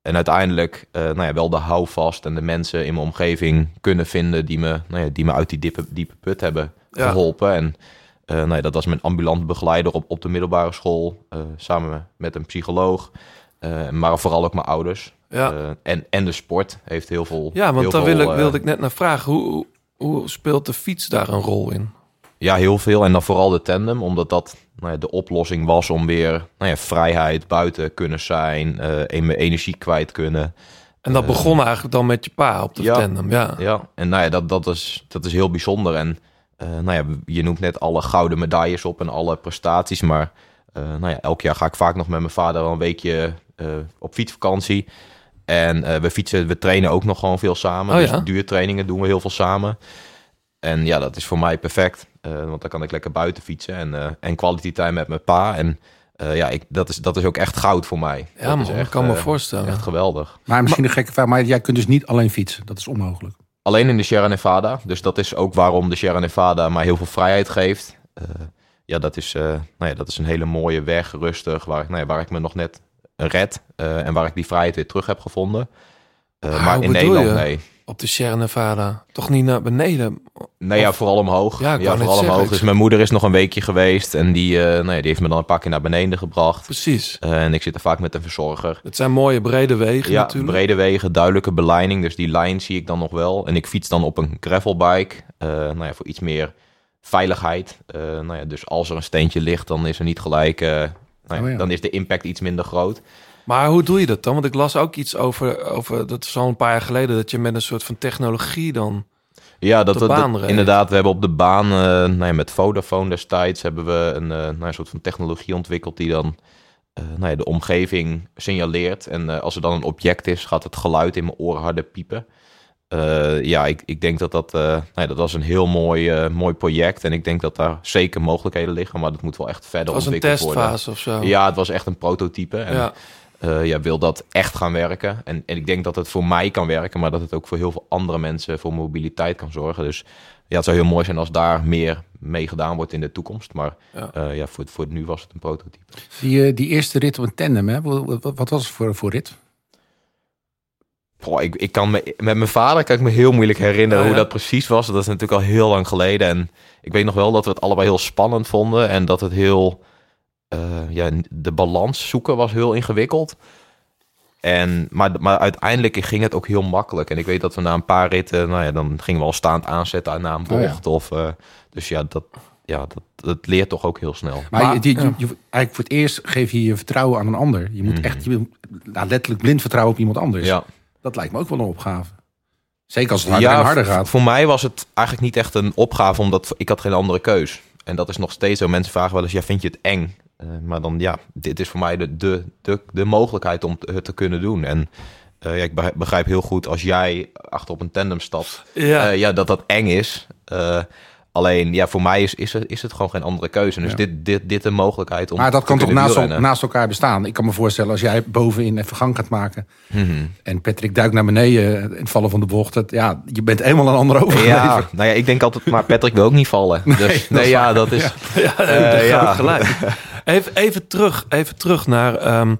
[0.03, 4.47] En uiteindelijk, nou ja, wel de houvast en de mensen in mijn omgeving kunnen vinden
[4.47, 7.11] die me, nou ja, die me uit die diepe, diepe put hebben Ja.
[7.11, 7.55] geholpen.
[7.55, 7.75] En
[8.29, 12.09] eh, nou ja, dat was mijn ambulant begeleider op, op de middelbare school, eh, samen
[12.17, 13.11] met een psycholoog.
[13.59, 15.12] Eh, maar vooral ook mijn ouders.
[15.29, 15.53] Ja.
[15.53, 17.51] Eh, en, en de sport heeft heel veel.
[17.55, 19.33] Ja, want daar wil ik, eh, wilde ik net naar vragen.
[19.33, 21.91] Hoe, hoe, speelt de fiets daar een rol in?
[22.38, 23.05] Ja, heel veel.
[23.05, 26.71] En dan vooral de tandem, omdat dat nou ja, de oplossing was om weer nou
[26.71, 29.03] ja, vrijheid buiten kunnen zijn, eh
[29.37, 30.55] energie kwijt kunnen.
[31.01, 32.95] En dat Eh, begon eigenlijk dan met je pa op de ja.
[32.95, 33.31] tandem.
[33.31, 33.55] Ja.
[33.59, 35.95] Ja, en nou ja, dat, dat, is, dat is heel bijzonder.
[35.95, 36.19] En
[36.59, 40.33] eh, nou ja, je noemt net alle gouden medailles op en alle prestaties, maar
[40.73, 43.33] eh, nou ja, elk jaar ga ik vaak nog met mijn vader wel een weekje
[43.57, 43.66] eh,
[43.99, 44.87] op fietsvakantie.
[45.44, 47.94] En eh, we fietsen, we trainen ook nog gewoon veel samen.
[47.94, 48.21] Oh dus ja?
[48.21, 49.79] duurtrainingen doen we heel veel samen.
[50.61, 52.07] En ja, dat is voor mij perfect.
[52.21, 55.25] eh, want dan kan ik lekker buiten fietsen en, eh en quality time met mijn
[55.25, 55.57] pa.
[55.57, 55.79] En
[56.16, 58.27] eh, ja, ik, dat, is, dat is ook echt goud voor mij.
[58.37, 59.68] Ja, dat man, is ik kan me voorstellen.
[59.68, 60.38] Echt geweldig.
[60.44, 62.66] Maar misschien een gekke vraag, maar jij kunt dus niet alleen fietsen.
[62.66, 63.37] Dat is onmogelijk.
[63.69, 64.81] Alleen in de Sierra Nevada.
[64.85, 67.97] Dus dat is ook waarom de Sierra Nevada mij heel veel vrijheid geeft.
[68.15, 68.25] Eh,
[68.85, 69.43] ja, dat is, eh,
[69.79, 72.31] nou ja, dat is een hele mooie weg, rustig, waar, ik- nou ja, waar ik
[72.31, 72.81] me nog net
[73.17, 73.61] red.
[73.77, 75.69] eh, en waar ik die vrijheid weer terug heb gevonden.
[76.41, 77.33] Ah, maar in Nederland, je?
[77.33, 77.61] nee.
[77.88, 79.05] Op de Sierra Nevada.
[79.12, 80.18] Toch niet naar beneden?
[80.59, 81.61] Nee, ja, Of- vooral omhoog.
[81.61, 82.48] Ja, Ja, vooral zeggen, omhoog.
[82.48, 84.14] Dus mijn moeder is nog een weekje geweest.
[84.14, 86.64] En die, eh, nou ja, die heeft me dan een paar keer naar beneden gebracht.
[86.64, 87.16] Precies.
[87.18, 88.81] Eh, en ik zit er vaak met een verzorger.
[88.83, 90.51] Het zijn mooie brede wegen Ja, natuurlijk.
[90.53, 92.03] brede wegen, duidelijke beleiding.
[92.03, 93.46] Dus die lijn zie ik dan nog wel.
[93.46, 95.14] En ik fiets dan op een gravelbike.
[95.38, 96.53] eh nou ja, voor iets meer
[97.01, 97.79] veiligheid.
[97.92, 100.61] Nou ja, dus als er een steentje ligt, dan is er niet gelijk...
[100.61, 100.70] nou
[101.29, 101.57] ja, Oh ja.
[101.57, 103.01] Dan is de impact iets minder groot.
[103.49, 104.33] Maar hoe doe je dat dan?
[104.33, 107.31] Want ik las ook iets over, over dat is al een paar jaar geleden, dat
[107.31, 109.05] je met een soort van technologie dan...
[109.59, 110.51] Ja, dat, reed.
[110.51, 110.89] inderdaad.
[110.89, 114.39] We hebben op de baan, eh, nou ja, met Vodafone destijds, hebben we een, eh,
[114.39, 116.37] nou, een soort van technologie ontwikkeld die dan
[116.93, 119.07] eh, nou ja, de omgeving signaleert.
[119.07, 122.27] En als er dan een object is, gaat het geluid in mijn oren harder piepen.
[123.43, 127.05] Ja, ik, ik denk dat dat, nou ja, dat was een heel mooi, mooi project.
[127.05, 129.01] En ik denk dat daar zeker mogelijkheden liggen.
[129.01, 130.63] Maar dat moet wel echt verder Het was een ontwikkeld worden.
[130.63, 131.23] testfase of zo.
[131.23, 132.59] Ja, het was echt een prototype.
[132.59, 132.93] En Ja.
[133.40, 133.61] Ja.
[133.61, 135.20] ja, wil dat echt gaan werken.
[135.24, 137.57] En, en ik denk dat het voor mij kan werken, maar dat het ook voor
[137.59, 139.85] heel veel andere mensen voor mobiliteit kan zorgen.
[139.85, 140.05] Dus
[140.46, 143.53] ja, het zou heel mooi zijn als daar meer mee gedaan wordt in de toekomst.
[143.55, 144.11] Maar Ja.
[144.14, 145.85] ja, ja voor, voor nu was het een prototype.
[146.20, 147.81] Die, eh, die eerste rit op een tandem, hè?
[147.83, 149.35] Wat, wat- was het voor, voor rit?
[151.20, 154.09] Goh, ik, ik kan me, met mijn vader kan ik me heel moeilijk herinneren Oh,
[154.09, 154.87] hoe dat precies was.
[154.87, 156.29] Dat is natuurlijk al heel lang geleden.
[156.29, 156.51] En
[156.83, 158.88] ik weet nog wel dat we het allebei heel spannend vonden.
[158.88, 159.81] En dat het heel...
[160.49, 160.59] eh,
[160.89, 163.37] ja, de balans zoeken was heel ingewikkeld.
[164.41, 167.11] En, maar, maar uiteindelijk ging het ook heel makkelijk.
[167.11, 168.49] En ik weet dat we na een paar ritten...
[168.49, 170.69] Nou ja, dan gingen we al staand aanzetten na een Oh, ja.
[170.69, 170.87] bocht.
[170.87, 171.29] of, eh,
[171.71, 172.25] dus ja, dat,
[172.65, 174.43] ja dat, dat leert toch ook heel snel.
[174.51, 175.03] Maar, Maar- je, die- ja.
[175.03, 177.69] je- je- eigenlijk voor het eerst geef je je vertrouwen aan een ander.
[177.73, 178.05] Je moet Mhm.
[178.05, 178.47] echt je,
[178.85, 180.47] nou, letterlijk blind vertrouwen op iemand anders.
[180.47, 180.65] Ja.
[181.01, 182.11] Dat lijkt me ook wel een opgave.
[182.87, 184.09] Zeker als het harder en harder gaat.
[184.09, 187.61] Voor mij was het eigenlijk niet echt een opgave, omdat ik had geen andere keus.
[187.85, 188.69] En dat is nog steeds zo.
[188.69, 190.17] Mensen vragen wel eens, ja, vind je het eng?
[190.38, 194.05] Eh, maar dan, ja, dit is voor mij de, de, de, de mogelijkheid om het
[194.05, 194.64] te kunnen doen.
[194.64, 194.88] En
[195.38, 199.11] eh, ja, ik begrijp- heel goed als jij achter op een tandem stapt, Ja.
[199.11, 200.27] eh, ja, dat dat eng is.
[201.33, 203.81] Alleen, ja, voor mij is, is, het, is het gewoon geen andere keuze.
[203.81, 203.96] Dus Ja.
[203.96, 207.27] dit, dit, dit een mogelijkheid om Maar dat kan toch naast, naast elkaar bestaan.
[207.27, 209.66] Ik kan me voorstellen als jij bovenin even gang gaat maken.
[209.87, 210.07] Mhm.
[210.42, 212.74] En Patrick duikt naar beneden in het vallen van de bocht.
[212.74, 214.62] Dat, ja, je bent helemaal een ander overgeleverd.
[214.64, 216.83] Ja, nou ja, ik denk altijd, maar Patrick wil ook niet vallen.
[216.98, 218.03] Dus nee, dat is ja, dat is...
[218.35, 218.51] Ja,
[219.20, 219.77] ga ik gelijk.
[220.29, 222.55] Even, even, terug, even terug naar ehm,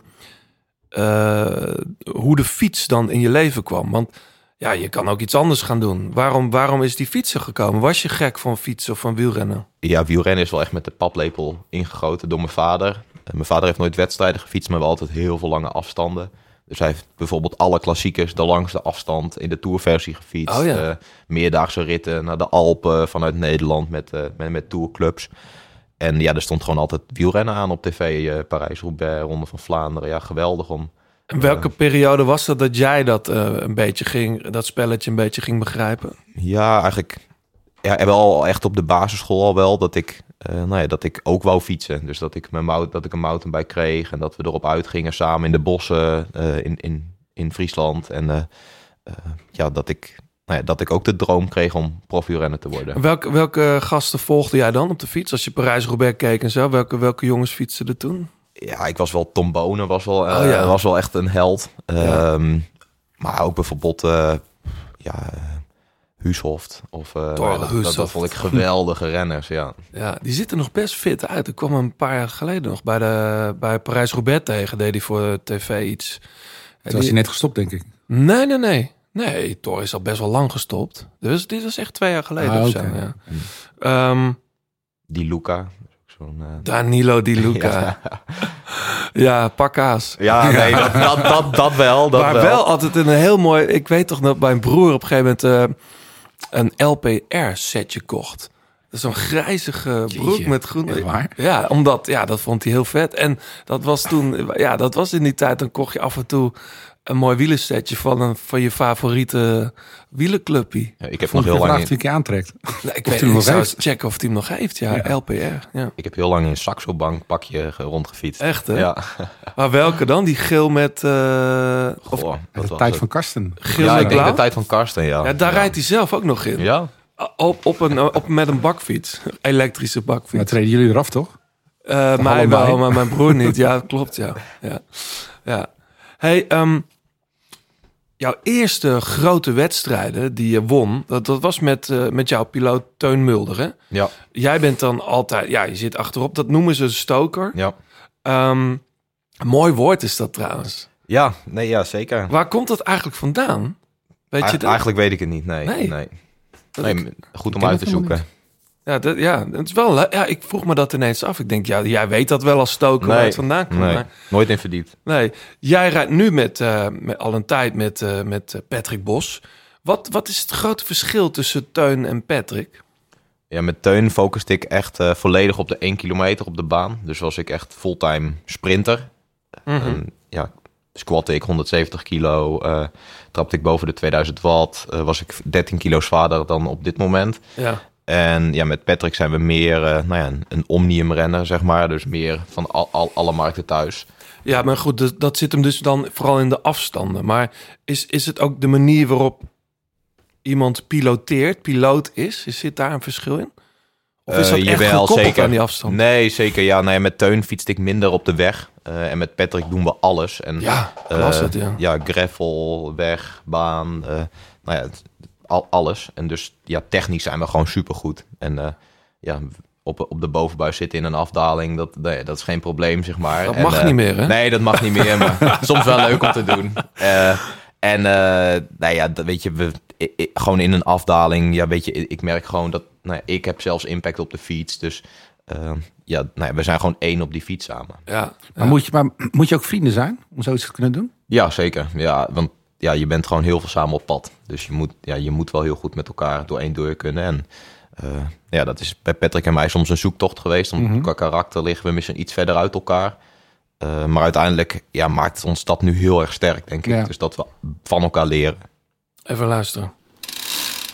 [0.89, 1.75] eh,
[2.11, 3.91] hoe de fiets dan in je leven kwam.
[3.91, 4.11] Want
[4.57, 6.13] ja, je kan ook iets anders gaan doen.
[6.13, 7.81] Waarom, waarom is die fietsen gekomen?
[7.81, 9.67] Was je gek van fietsen of van wielrennen?
[9.81, 13.03] Ja, wielrennen is wel echt met de paplepel ingegoten door mijn vader.
[13.25, 16.31] Eh, mijn vader heeft nooit wedstrijden gefietst, maar wel altijd heel veel lange afstanden.
[16.67, 20.59] Dus hij heeft bijvoorbeeld alle klassiekers, de langste afstand in de tourversie gefietst.
[20.59, 20.89] Oh ja.
[20.89, 25.29] Eh, meerdaagse ritten naar de Alpen vanuit Nederland met, eh, met, met tourclubs.
[25.99, 28.29] En ja, er stond gewoon altijd wielrennen aan op tv.
[28.29, 30.09] eh, Parijs-Roubaix, Ronde van Vlaanderen.
[30.09, 30.91] Ja, geweldig om...
[31.27, 35.17] En welke periode was dat dat jij dat eh, een beetje ging, dat spelletje een
[35.17, 36.13] beetje ging begrijpen?
[36.35, 37.29] Ja, eigenlijk
[37.83, 41.21] ja, wel echt op de basisschool al wel dat ik, eh, nou ja, dat ik
[41.23, 42.07] ook wou fietsen.
[42.07, 45.13] Dus dat ik, mijn mount, dat ik een mountainbike kreeg en dat we erop uitgingen
[45.13, 48.11] samen in de bossen eh, in, in, in Friesland.
[48.11, 48.43] En eh,
[49.03, 49.15] eh,
[49.51, 50.17] ja, dat ik,
[50.49, 52.95] nou ja, dat ik ook de droom kreeg om profielrenner te worden.
[52.95, 55.33] En welke, welke gasten volgde jij dan op de fiets?
[55.33, 58.29] Als je Parijs-Roubaix keek en zo, welke, welke jongens fietsten er toen?
[58.53, 60.67] Ja, ik was wel Tom Bonen, was wel, eh, Oh ja.
[60.67, 61.69] was wel echt een held.
[61.87, 62.59] Ehm,
[63.17, 64.35] Maar ook bijvoorbeeld, eh
[64.97, 65.15] ja,
[66.19, 66.83] Huushoft.
[66.91, 67.97] Of, eh, ja, dat, dat, Huushoft.
[67.97, 69.73] dat vond ik geweldige renners, ja.
[69.93, 71.49] Ja, die zitten nog best fit uit.
[71.49, 74.79] Ik kwam een paar jaar geleden nog bij, de, bij Parijs-Roubaix tegen.
[74.79, 76.21] Deed hij voor tv iets.
[76.83, 77.83] Toen was hij net gestopt, denk ik.
[78.07, 78.93] Nee, nee, nee.
[79.27, 81.09] Nee, Thor is al best wel lang gestopt.
[81.21, 82.81] Dus dit was echt twee jaar geleden Ah, of zo.
[82.95, 83.15] Ja.
[83.79, 84.33] Ehm,
[85.07, 85.67] Die Luca.
[86.07, 87.99] Zo'n, eh, Danilo Di Luca.
[89.13, 90.17] ja, pakkaas.
[90.19, 92.11] Ja, nee, dat, dat, dat, dat wel.
[92.11, 92.67] Dat maar wel.
[92.67, 93.65] altijd een heel mooi...
[93.67, 95.77] Ik weet toch dat mijn broer op een gegeven moment eh,
[96.51, 98.51] een LPR-setje kocht.
[98.83, 101.03] Dat is zo'n grijzige broek Jeetje, met groen.
[101.05, 101.31] waar?
[101.37, 103.15] Ja, omdat, ja, dat vond hij heel vet.
[103.15, 106.27] En dat was toen, ja, dat was in die tijd, dan kocht je af en
[106.27, 106.53] toe
[107.09, 109.73] een mooi wielersetje van, een, van je favoriete
[110.09, 110.81] wielenclubje.
[110.99, 112.53] Ja, ik heb nog Vond heel lang in, wie ik je aantrekt.
[112.95, 114.79] Ik Of weet nog zou checken of hij hem nog heeft.
[114.79, 115.15] Ja, Ja.
[115.15, 115.33] LPR.
[115.73, 115.91] Ja.
[115.95, 118.41] ik heb heel lang in een Saxo-bank pakje ge- rondgefietst.
[118.41, 118.79] Echt, hè?
[118.79, 118.97] Ja.
[119.57, 120.25] Maar welke dan?
[120.25, 121.05] Die geel met...
[121.05, 123.55] eh of Goh, de was tijd van Karsten.
[123.59, 125.25] geel Ja, met ik denk de tijd van Karsten, ja.
[125.25, 125.59] Ja, daar ja.
[125.59, 126.61] rijdt hij zelf ook nog in.
[126.61, 126.89] Ja?
[127.37, 129.21] Op, op een, op, met een bakfiets.
[129.41, 130.51] Elektrische Maar bakfiets.
[130.51, 131.39] treden jullie eraf, toch?
[131.83, 133.57] Eh mij wel, maar mijn broer niet.
[133.57, 134.33] Ja, klopt, ja.
[134.61, 134.79] ja.
[135.45, 135.67] ja.
[136.19, 136.81] Hey, ehm,
[138.19, 142.85] jouw eerste grote wedstrijden die je won, dat, dat was met, eh, met jouw piloot
[142.97, 143.69] Teun Mulder, hè?
[143.89, 144.09] Ja.
[144.33, 146.35] Jij bent dan altijd, ja, je zit achterop.
[146.35, 147.53] Dat noemen ze stoker.
[147.55, 147.75] Ja.
[148.23, 148.77] Ehm,
[149.45, 150.89] mooi woord is dat trouwens.
[151.07, 152.29] Ja, nee, ja, zeker.
[152.29, 153.77] Waar komt dat eigenlijk vandaan?
[154.29, 154.63] Weet je dat?
[154.69, 155.67] Eigenlijk weet ik het niet, nee.
[155.67, 155.89] Nee.
[155.89, 156.09] Nee,
[156.71, 156.95] Dat nee.
[156.95, 158.25] ik- goed om uit te zoeken.
[158.89, 159.97] Ja, dat, ja, het is wel.
[159.99, 161.39] Ja, ik vroeg me dat ineens af.
[161.39, 163.81] Ik denk, ja, jij weet dat wel als stoker waar Nee, het vandaan komt.
[163.81, 164.97] nee, Maar nooit in verdiept.
[165.05, 169.05] nee, jij rijdt nu met, eh, met al een tijd met, eh, met eh, Patrick
[169.05, 169.43] Bos.
[169.83, 172.83] Wat, wat is het grote verschil tussen Teun en Patrick?
[173.49, 177.01] Ja, met Teun focuste ik echt volledig op de 1 kilometer op de baan.
[177.03, 179.09] Dus was ik echt fulltime sprinter.
[179.65, 179.77] Mhm.
[179.87, 180.51] En, ja,
[180.93, 182.59] squatte ik 170 kilo,
[183.31, 187.39] trapte ik boven de 2000 watt, was ik 13 kilo zwaarder dan op dit moment.
[187.55, 187.83] Ja.
[188.09, 191.63] En ja, met Patrick zijn we meer eh, nou ja, een, een omnium renner, zeg
[191.63, 191.89] maar.
[191.89, 194.07] Dus meer van al, al, alle markten thuis.
[194.43, 197.25] ja, maar goed, dat, dat zit hem dus dan vooral in de afstanden.
[197.25, 197.51] Maar
[197.85, 199.43] is, is het ook de manier waarop
[200.43, 202.47] iemand piloteert, piloot is?
[202.47, 203.51] Is Zit daar een verschil in?
[204.25, 205.95] Of is dat Eh, echt jawel, gekoppeld aan die afstand?
[205.95, 206.63] Nee, zeker.
[206.63, 208.71] Ja, nee, met Teun fietste ik minder op de weg.
[208.83, 210.41] Eh, en met Patrick doen we alles.
[210.41, 211.75] En, Ja, het, ja.
[211.79, 214.01] Ja, gravel, weg, baan,
[214.63, 214.89] nou ja,
[215.49, 216.11] al, alles.
[216.15, 218.25] En dus ja, technisch zijn we gewoon supergoed.
[218.39, 218.67] En eh,
[219.21, 219.39] ja,
[219.83, 223.19] op, op de bovenbuis zitten in een afdaling, dat, nee, dat is geen probleem, zeg
[223.19, 223.45] maar.
[223.45, 224.27] Dat En, mag eh, niet meer, hè?
[224.27, 226.73] Nee, dat mag niet meer, maar soms wel leuk om te doen.
[226.95, 227.41] Eh,
[227.79, 229.71] en eh, nou ja, dat, weet je, we,
[230.03, 233.17] i- i- gewoon in een afdaling, ja, weet je, ik, ik merk gewoon dat, nou
[233.17, 234.79] ja, ik heb zelfs impact op de fiets.
[234.79, 235.03] Dus
[236.05, 237.95] ja, nou ja, we zijn gewoon één op die fiets samen.
[238.05, 241.13] Ja, Maar, moet je, maar moet je ook vrienden zijn om zoiets te kunnen doen?
[241.27, 241.87] Ja, zeker.
[241.95, 244.31] Ja, want ja, je bent gewoon heel veel samen op pad.
[244.47, 247.25] Dus je moet, ja, je moet wel heel goed met elkaar door één deur kunnen.
[247.25, 247.47] En
[247.95, 250.73] eh, ja, dat is bij Patrick en mij soms een zoektocht geweest.
[250.73, 253.17] Om qua karakter liggen we misschien iets verder uit elkaar.
[253.79, 256.93] Eh, maar uiteindelijk ja, maakt ons dat nu heel erg sterk, denk ik.
[256.93, 257.05] Ja.
[257.05, 257.45] Dus dat we
[257.83, 258.59] van elkaar leren.
[259.23, 259.93] even luisteren.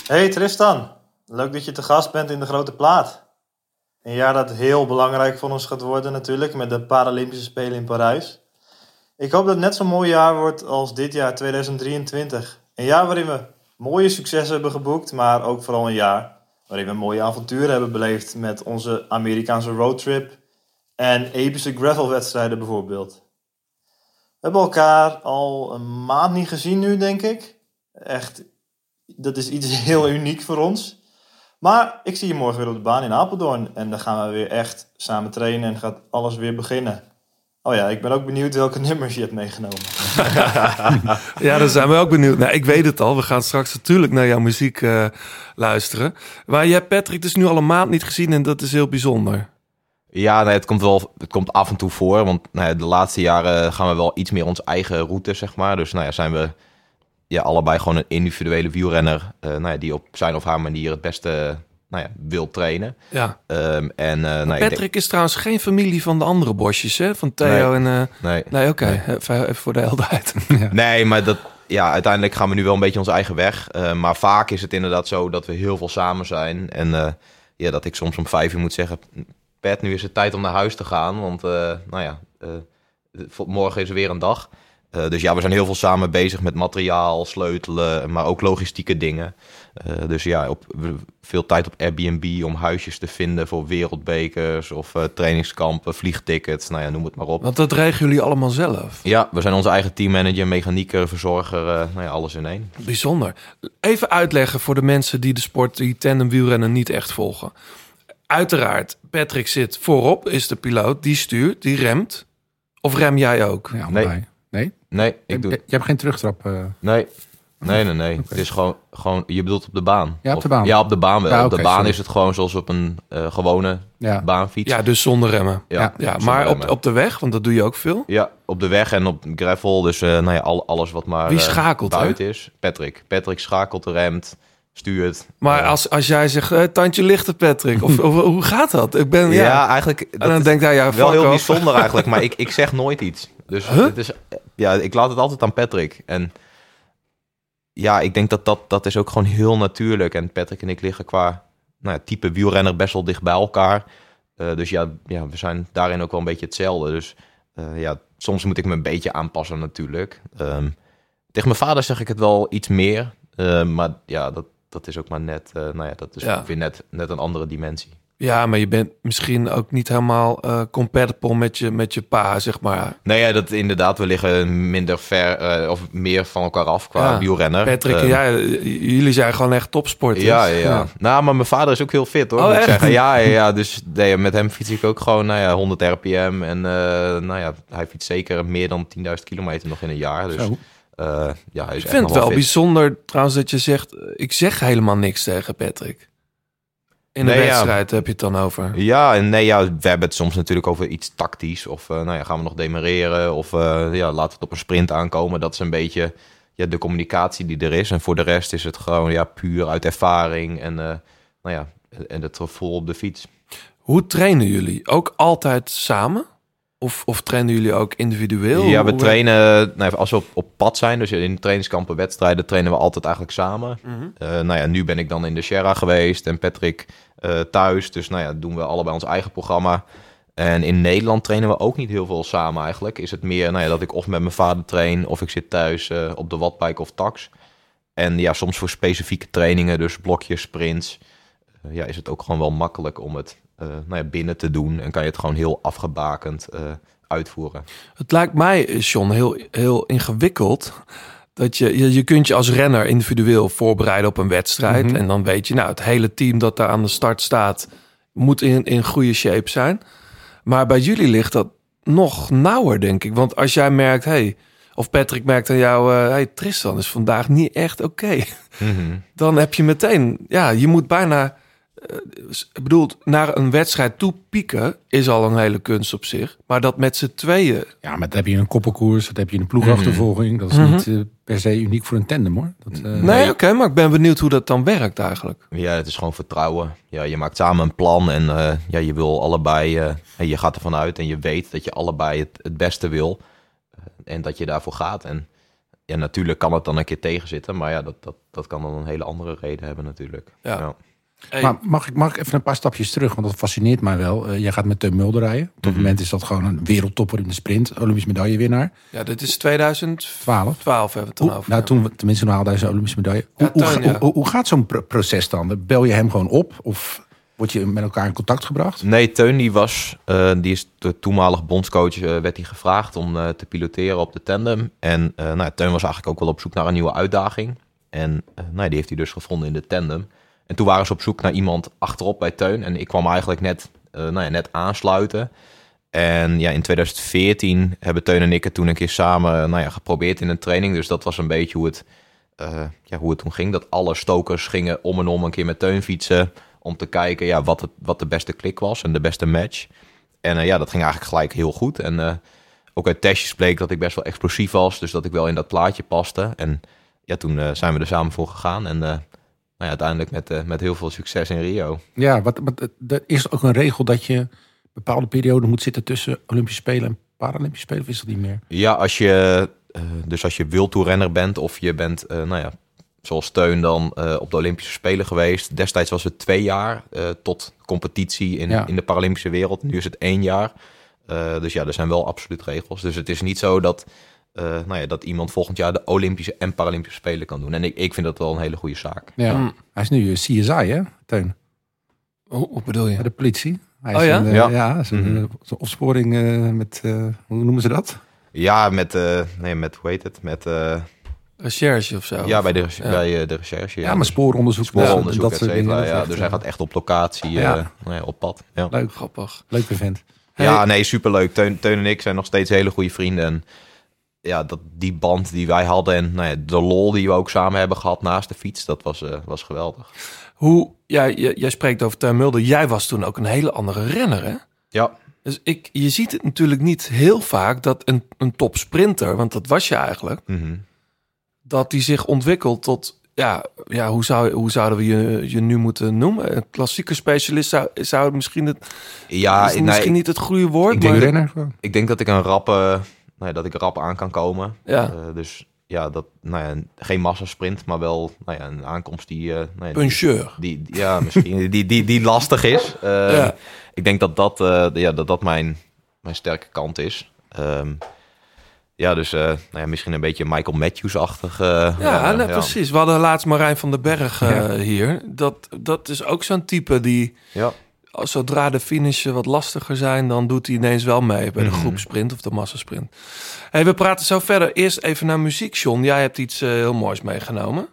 [0.07, 0.89] Hey Tristan,
[1.27, 3.23] leuk dat je te gast bent in de Grote Plaat.
[4.03, 7.85] Een jaar dat heel belangrijk voor ons gaat worden natuurlijk, met de Paralympische Spelen in
[7.85, 8.44] Parijs.
[9.17, 12.61] Ik hoop dat het net zo'n mooi jaar wordt als dit jaar 2023.
[12.75, 13.47] Een jaar waarin we
[13.77, 18.35] mooie successen hebben geboekt, maar ook vooral een jaar waarin we mooie avonturen hebben beleefd
[18.35, 20.39] met onze Amerikaanse roadtrip
[20.95, 23.23] en epische gravelwedstrijden bijvoorbeeld.
[23.85, 27.57] We hebben elkaar al een maand niet gezien nu, denk ik.
[27.93, 28.45] Echt
[29.07, 31.03] dat is iets heel uniek voor ons.
[31.59, 33.75] Maar ik zie je morgen weer op de baan in Apeldoorn.
[33.75, 37.14] En dan gaan we weer echt samen trainen en gaat alles weer beginnen.
[37.67, 39.79] Oh ja, ik ben ook benieuwd welke nummers je hebt meegenomen.
[41.41, 42.39] Ja, daar zijn we ook benieuwd.
[42.39, 43.17] Nou, ik weet het al.
[43.17, 45.07] We gaan straks natuurlijk naar jouw muziek eh,
[45.55, 46.15] luisteren.
[46.47, 48.89] Maar je hebt Patrick dus nu al een maand niet gezien en dat is heel
[48.89, 49.49] bijzonder.
[50.11, 52.25] Ja, nee, het komt wel het komt af en toe voor.
[52.25, 55.57] Want nou ja, de laatste jaren gaan we wel iets meer onze eigen route, zeg
[55.57, 55.77] maar.
[55.77, 56.51] Dus nou ja, zijn we
[57.27, 59.33] ja, allebei gewoon een individuele wielrenner...
[59.41, 61.57] eh, nou ja, die op zijn of haar manier het beste
[61.95, 62.97] nou ja, wil trainen.
[63.09, 63.39] Ja.
[63.47, 67.15] Ehm, en, eh, nou, denk- Patrick is trouwens geen familie van de andere bosjes, hè?
[67.15, 67.87] Van Theo Nee.
[67.93, 68.01] en...
[68.01, 68.43] eh, nee.
[68.51, 69.03] Nee, oké.
[69.09, 70.35] Even, even voor de helderheid.
[70.73, 73.69] Nee, maar dat, ja, uiteindelijk gaan we nu wel een beetje onze eigen weg.
[73.69, 76.71] Eh, maar vaak is het inderdaad zo dat we heel veel samen zijn.
[76.71, 77.13] En eh,
[77.57, 78.99] ja, dat ik soms om vijf uur moet zeggen...
[79.61, 81.21] Pet, nu is het tijd om naar huis te gaan.
[81.21, 81.51] Want, eh,
[81.91, 82.49] nou ja, eh,
[83.29, 84.49] voor- morgen is er weer een dag.
[84.91, 88.97] Eh, dus ja, we zijn heel veel samen bezig met materiaal, sleutelen, maar ook logistieke
[88.97, 89.35] dingen.
[89.75, 90.67] Eh, dus ja, op,
[91.23, 96.83] veel tijd op Airbnb om huisjes te vinden voor wereldbekers of eh, trainingskampen, vliegtickets, nou
[96.83, 97.43] ja, noem het maar op.
[97.43, 99.01] Want dat regelen jullie allemaal zelf.
[99.03, 102.71] Ja, we zijn onze eigen teammanager, mechanieker, verzorger, eh, nou ja, alles in één.
[102.85, 103.35] Bijzonder.
[103.81, 107.53] Even uitleggen voor de mensen die de sport, die tandem wielrennen niet echt volgen.
[108.27, 111.03] Uiteraard, Patrick zit voorop, is de piloot.
[111.03, 112.27] Die stuurt, die remt.
[112.81, 113.71] Of rem jij ook?
[113.75, 114.25] Ja, allebei.
[114.51, 114.73] Nee?
[114.89, 115.51] Nee, ik doe...
[115.51, 116.47] Je, je hebt geen terugtrap.
[116.47, 116.65] eh.
[117.65, 118.21] Nee, nee, nee.
[118.29, 120.19] Het is gewoon, gewoon, je bedoelt op de baan?
[120.23, 120.65] Ja, op de Of- baan.
[120.65, 121.33] Ja, op de baan wel.
[121.33, 121.89] Ja, op de baan sorry.
[121.89, 124.23] is het gewoon zoals op een eh, gewone Ja.
[124.23, 124.71] baanfiets.
[124.71, 125.63] Ja, dus zonder remmen.
[125.69, 126.71] ja, Ja, zonder maar op, remmen.
[126.71, 128.05] op de weg, want dat doe je ook veel.
[128.07, 129.83] Ja, op de weg en op gravel.
[129.83, 132.51] Dus eh, nou ja, al, alles wat maar Wie eh, schakelt, buiten is.
[132.61, 133.05] Patrick.
[133.09, 134.37] Patrick schakelt, remt,
[134.73, 135.27] stuurt.
[135.39, 138.95] Maar als, als jij zegt, eh, tandje lichter Patrick, of, of hoe gaat dat?
[138.95, 139.69] Ik ben, ja, ja.
[139.69, 140.01] eigenlijk...
[140.01, 143.01] en dat dan denkt hij, ja, wel heel bijzonder eigenlijk, maar ik, ik zeg nooit
[143.01, 143.33] iets.
[143.47, 143.85] Dus Huh?
[143.85, 144.11] het is,
[144.55, 146.03] ja, ik laat het altijd aan Patrick.
[146.07, 146.33] En
[147.75, 150.15] ja, ik denk dat, dat dat is ook gewoon heel natuurlijk.
[150.15, 151.45] En Patrick en ik liggen qua
[151.79, 153.85] nou ja, type wielrenner best wel dicht bij elkaar.
[154.37, 156.91] Eh, dus ja, ja, we zijn daarin ook wel een beetje hetzelfde.
[156.91, 157.17] Dus
[157.55, 160.21] eh, ja, soms moet ik me een beetje aanpassen natuurlijk.
[160.37, 160.71] Ehm,
[161.31, 163.15] tegen mijn vader zeg ik het wel iets meer.
[163.35, 166.45] Eh, maar ja, dat, dat is ook maar net, nou ja, dat is Ja.
[166.45, 167.93] weer net, net een andere dimensie.
[168.17, 172.39] Ja, maar je bent misschien ook niet helemaal eh compatible met je, met je pa,
[172.39, 172.97] zeg maar.
[173.03, 177.13] Nee, ja, dat inderdaad, we liggen minder ver eh, of meer van elkaar af qua
[177.13, 177.65] Ja, wielrenner.
[177.65, 180.25] Patrick Eh, en jij, eh, jullie zijn gewoon echt topsporters.
[180.25, 180.87] Ja, ja, ja.
[180.99, 182.41] Nou, maar mijn vader is ook heel fit hoor.
[182.41, 182.65] Oh, moet echt?
[182.65, 182.91] zeggen.
[182.91, 183.53] Ja, ja, ja.
[183.53, 186.43] Dus nee, met hem fiets ik ook gewoon nou ja, 100 rpm.
[186.43, 186.73] En eh,
[187.21, 190.29] nou ja, hij fietst zeker meer dan 10.000 kilometer nog in een jaar.
[190.29, 190.57] Dus Zo.
[191.53, 192.35] ja, hij is Ik echt vind het wel fit.
[192.35, 196.09] bijzonder trouwens dat je zegt, ik zeg helemaal niks tegen Patrick.
[197.15, 197.45] In Nee, ja.
[197.45, 198.73] wedstrijd heb je het dan over.
[198.81, 201.67] Ja, en nee, ja, we hebben het soms natuurlijk over iets tactisch.
[201.67, 203.35] Of eh, nou ja, gaan we nog demereren?
[203.35, 205.41] Of eh, ja, laten we het op een sprint aankomen.
[205.41, 206.13] Dat is een beetje
[206.55, 207.91] ja, de communicatie die er is.
[207.91, 210.61] En voor de rest is het gewoon ja, puur uit ervaring.
[210.61, 210.95] En, eh,
[211.43, 211.69] nou ja,
[212.09, 213.27] en het gevoel op de fiets.
[213.79, 214.89] Hoe trainen jullie?
[214.89, 216.25] Ook altijd samen?
[216.79, 218.65] Of, of trainen jullie ook individueel?
[218.65, 222.73] Ja, we trainen, nou, als we op, op pad zijn, dus in trainingskampen, wedstrijden, trainen
[222.73, 223.79] we altijd eigenlijk samen.
[223.83, 224.47] Mhm.
[224.47, 226.87] Nou ja, nu ben ik dan in de Sierra geweest en Patrick
[227.25, 227.91] eh, thuis.
[227.91, 229.85] Dus nou ja, doen we allebei ons eigen programma.
[230.35, 232.99] En in Nederland trainen we ook niet heel veel samen eigenlijk.
[232.99, 235.51] Is het meer nou ja, dat ik of met mijn vader train of ik zit
[235.51, 237.31] thuis eh, op de wattbike of tax.
[237.95, 240.99] En ja, soms voor specifieke trainingen, dus blokjes, sprints,
[241.63, 244.51] eh, ja, is het ook gewoon wel makkelijk om het eh, nou ja, binnen te
[244.51, 244.81] doen.
[244.81, 246.49] En kan je het gewoon heel afgebakend
[247.07, 247.65] uitvoeren.
[247.95, 250.73] Het lijkt mij, John, heel, heel ingewikkeld.
[251.35, 254.87] Dat je, je, je kunt je als renner individueel voorbereiden op een wedstrijd.
[254.87, 254.97] Mhm.
[254.97, 257.69] En dan weet je, nou, het hele team dat daar aan de start staat,
[258.13, 259.81] moet in, in goede shape zijn.
[260.45, 261.49] Maar bij jullie ligt dat
[261.83, 263.15] nog nauwer, denk ik.
[263.15, 264.37] Want als jij merkt, hey,
[264.75, 268.25] of Patrick merkt aan jou, eh hey, Tristan is vandaag niet echt oké.
[269.15, 271.37] Dan heb je meteen, ja, je moet bijna,
[272.53, 276.37] ik bedoel, naar een wedstrijd toe pieken is al een hele kunst op zich.
[276.47, 279.39] Maar dat met z'n tweeën Ja, maar dat heb je een koppelkoers, dat heb je
[279.39, 280.39] een ploegachtervolging.
[280.41, 280.71] Dat is Mhm.
[280.71, 282.53] niet eh, per se uniek voor een tandem hoor.
[282.59, 285.47] Dat, eh, Nee, oké, maar ik ben benieuwd hoe dat dan werkt eigenlijk.
[285.51, 286.75] Ja, het is gewoon vertrouwen.
[286.89, 290.37] Ja, je maakt samen een plan en eh, ja, je wil allebei, eh, en je
[290.37, 293.21] gaat ervan uit en je weet dat je allebei het, het beste wil.
[293.71, 295.05] eh, en dat je daarvoor gaat.
[295.05, 295.29] En
[295.85, 298.75] ja, natuurlijk kan het dan een keer tegenzitten, maar ja, dat, dat, dat kan dan
[298.75, 300.31] een hele andere reden hebben natuurlijk.
[300.43, 300.75] Ja.
[301.31, 303.15] Hey, Maar mag ik, mag ik even een paar stapjes terug?
[303.15, 304.27] Want dat fascineert mij wel.
[304.29, 305.51] Eh, jij gaat met Teun Mulder rijden.
[305.57, 307.79] Op het moment is dat gewoon een wereldtopper in de sprint.
[307.81, 308.73] Olympisch medaillewinnaar.
[308.91, 310.95] ja, dit is 2012 12.
[310.95, 311.51] hebben we het dan over.
[311.51, 313.27] nou, toen, tenminste, toen haalde hij zijn Olympische medaille.
[313.37, 313.99] Ja, hoe, hoe, Teun, ja.
[313.99, 315.63] hoe, hoe gaat zo'n pro- proces dan?
[315.67, 316.53] Bel je hem gewoon op?
[316.63, 317.07] Of
[317.37, 318.83] word je met elkaar in contact gebracht?
[318.83, 323.17] Nee, Teun die was, eh, die is de toenmalig bondscoach, eh, werd hij gevraagd om
[323.17, 324.71] eh, te piloteren op de tandem.
[324.79, 327.59] En eh, nou, Teun was eigenlijk ook wel op zoek naar een nieuwe uitdaging.
[327.91, 330.07] En nou, die heeft hij dus gevonden in de tandem.
[330.47, 332.63] En toen waren ze op zoek naar iemand achterop bij Teun.
[332.63, 335.31] En ik kwam eigenlijk net, eh, nou ja, net aansluiten.
[335.91, 339.71] En ja, in 2014 hebben Teun en ik het toen een keer samen nou ja,
[339.71, 340.75] geprobeerd in een training.
[340.75, 341.85] Dus dat was een beetje hoe het,
[342.37, 343.53] eh, ja, hoe het toen ging.
[343.53, 346.33] Dat alle stokers gingen om en om een keer met Teun fietsen.
[346.59, 349.67] Om te kijken ja, wat, het, wat de beste klik was en de beste match.
[350.21, 351.79] En eh, ja, dat ging eigenlijk gelijk heel goed.
[351.79, 352.21] En
[352.75, 354.79] ook uit testjes bleek dat ik best wel explosief was.
[354.79, 356.33] Dus dat ik wel in dat plaatje paste.
[356.37, 356.61] En
[357.05, 358.67] ja, toen zijn we er samen voor gegaan.
[358.67, 359.05] En
[359.65, 361.81] ja, uiteindelijk met, eh, met heel veel succes in Rio.
[361.95, 364.29] Ja, wat, wat, er is ook een regel dat je een
[364.73, 367.83] bepaalde periode moet zitten tussen Olympische Spelen en Paralympische Spelen.
[367.83, 368.39] Of is dat niet meer?
[368.49, 372.53] Ja, als je, eh, dus als je wildtoerrenner bent of je bent, eh, nou ja,
[373.03, 373.85] zoals Steun dan
[374.21, 375.57] op de Olympische Spelen geweest.
[375.57, 376.83] Destijds was het twee jaar
[377.23, 378.67] tot competitie in, Ja.
[378.67, 379.63] in de Paralympische wereld.
[379.63, 380.53] Nu is het één jaar.
[381.41, 382.81] Dus ja, er zijn wel absoluut regels.
[382.81, 383.87] Dus het is niet zo dat,
[384.35, 387.55] eh, nou ja, dat iemand volgend jaar de Olympische en Paralympische Spelen kan doen.
[387.55, 389.13] En ik, ik vind dat wel een hele goede zaak.
[389.17, 389.35] Ja.
[389.37, 389.53] Mm.
[389.73, 391.35] Hij is nu eh, CSI, hè, Teun?
[392.25, 392.95] Hoe, hoe bedoel je?
[392.95, 393.59] Bij de politie.
[393.83, 394.19] Hij Oh is ja?
[394.19, 394.49] Een, eh, Ja.
[394.49, 395.25] ja, is een, Mhm.
[395.43, 397.99] zo'n opsporing eh, met, eh, hoe noemen ze dat?
[398.33, 400.19] Ja, met, eh, nee, met hoe heet het?
[400.23, 400.81] Met, eh,
[401.37, 402.23] Recherche of zo?
[402.27, 402.91] ja, bij de, Ja.
[402.91, 403.81] bij de recherche.
[403.81, 404.65] Ja, maar spooronderzoek.
[404.65, 405.51] Spooronderzoek, dat soort.
[405.51, 407.71] Dat is Ja, echt, dus hij gaat echt op locatie, eh, Ja.
[407.85, 408.43] nou ja, op pad.
[408.55, 408.67] Ja.
[408.71, 409.45] Leuk, Grappig.
[409.49, 410.03] leuke vent.
[410.37, 411.35] Ja, nee, superleuk.
[411.35, 413.25] Teun, Teun en ik zijn nog steeds hele goede vrienden.
[413.25, 413.45] En
[414.25, 417.31] ja, dat, die band die wij hadden en nou ja, de lol die we ook
[417.31, 419.91] samen hebben gehad naast de fiets, dat was, eh, was geweldig.
[420.35, 422.41] Hoe, ja, jij, jij spreekt over Teun Mulder.
[422.41, 424.35] Jij was toen ook een hele andere renner, hè?
[424.69, 424.91] Ja,
[425.23, 429.47] Dus ik, je ziet het natuurlijk niet heel vaak dat een, een topsprinter, want dat
[429.47, 430.55] was je eigenlijk, mhm.
[431.43, 435.57] dat die zich ontwikkelt tot, ja, ja hoe, zou, hoe zouden we je, je nu
[435.57, 436.37] moeten noemen?
[436.37, 438.75] Een klassieke specialist zou, zou het misschien, het,
[439.09, 441.29] ja is nee, misschien niet het goede woord, ik maar denk renner.
[441.29, 441.53] gewoon.
[441.61, 442.81] ik denk dat ik een rappe,
[443.19, 444.57] nou ja, dat ik rap aan kan komen.
[444.65, 449.09] ja, Eh, dus ja, dat, nou ja, geen massasprint, maar wel nou ja, een aankomst
[449.09, 450.35] die, eh, nou ja, puncheur.
[450.39, 452.75] die, ja, misschien die, die, die lastig is.
[452.81, 453.35] Eh, Ja.
[453.75, 455.57] Ik denk dat dat, eh, ja, dat, dat mijn,
[456.01, 457.13] mijn sterke kant is.
[457.29, 457.73] Ehm,
[458.77, 461.41] ja, dus nou ja, misschien een beetje Michael Matthews-achtig.
[461.41, 462.71] eh, Ja, precies.
[462.71, 464.19] We hadden laatst Marijn van den Berg
[464.59, 465.03] hier.
[465.05, 467.53] Dat, dat is ook zo'n type die, Ja.
[468.03, 471.59] Zodra de finishen wat lastiger zijn, dan doet hij ineens wel mee bij de Mhm.
[471.59, 472.95] groepsprint of de massasprint.
[473.51, 474.53] Hey, we praten zo verder.
[474.53, 475.83] Eerst even naar muziek, John.
[475.83, 477.69] Jij hebt iets eh, heel moois meegenomen.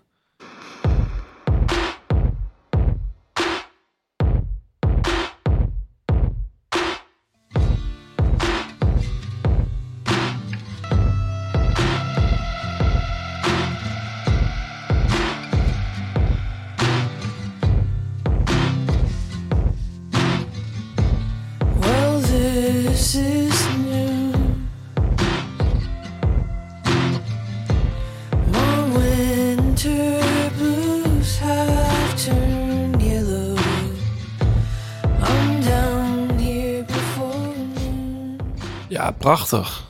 [39.11, 39.83] Ja, prachtig.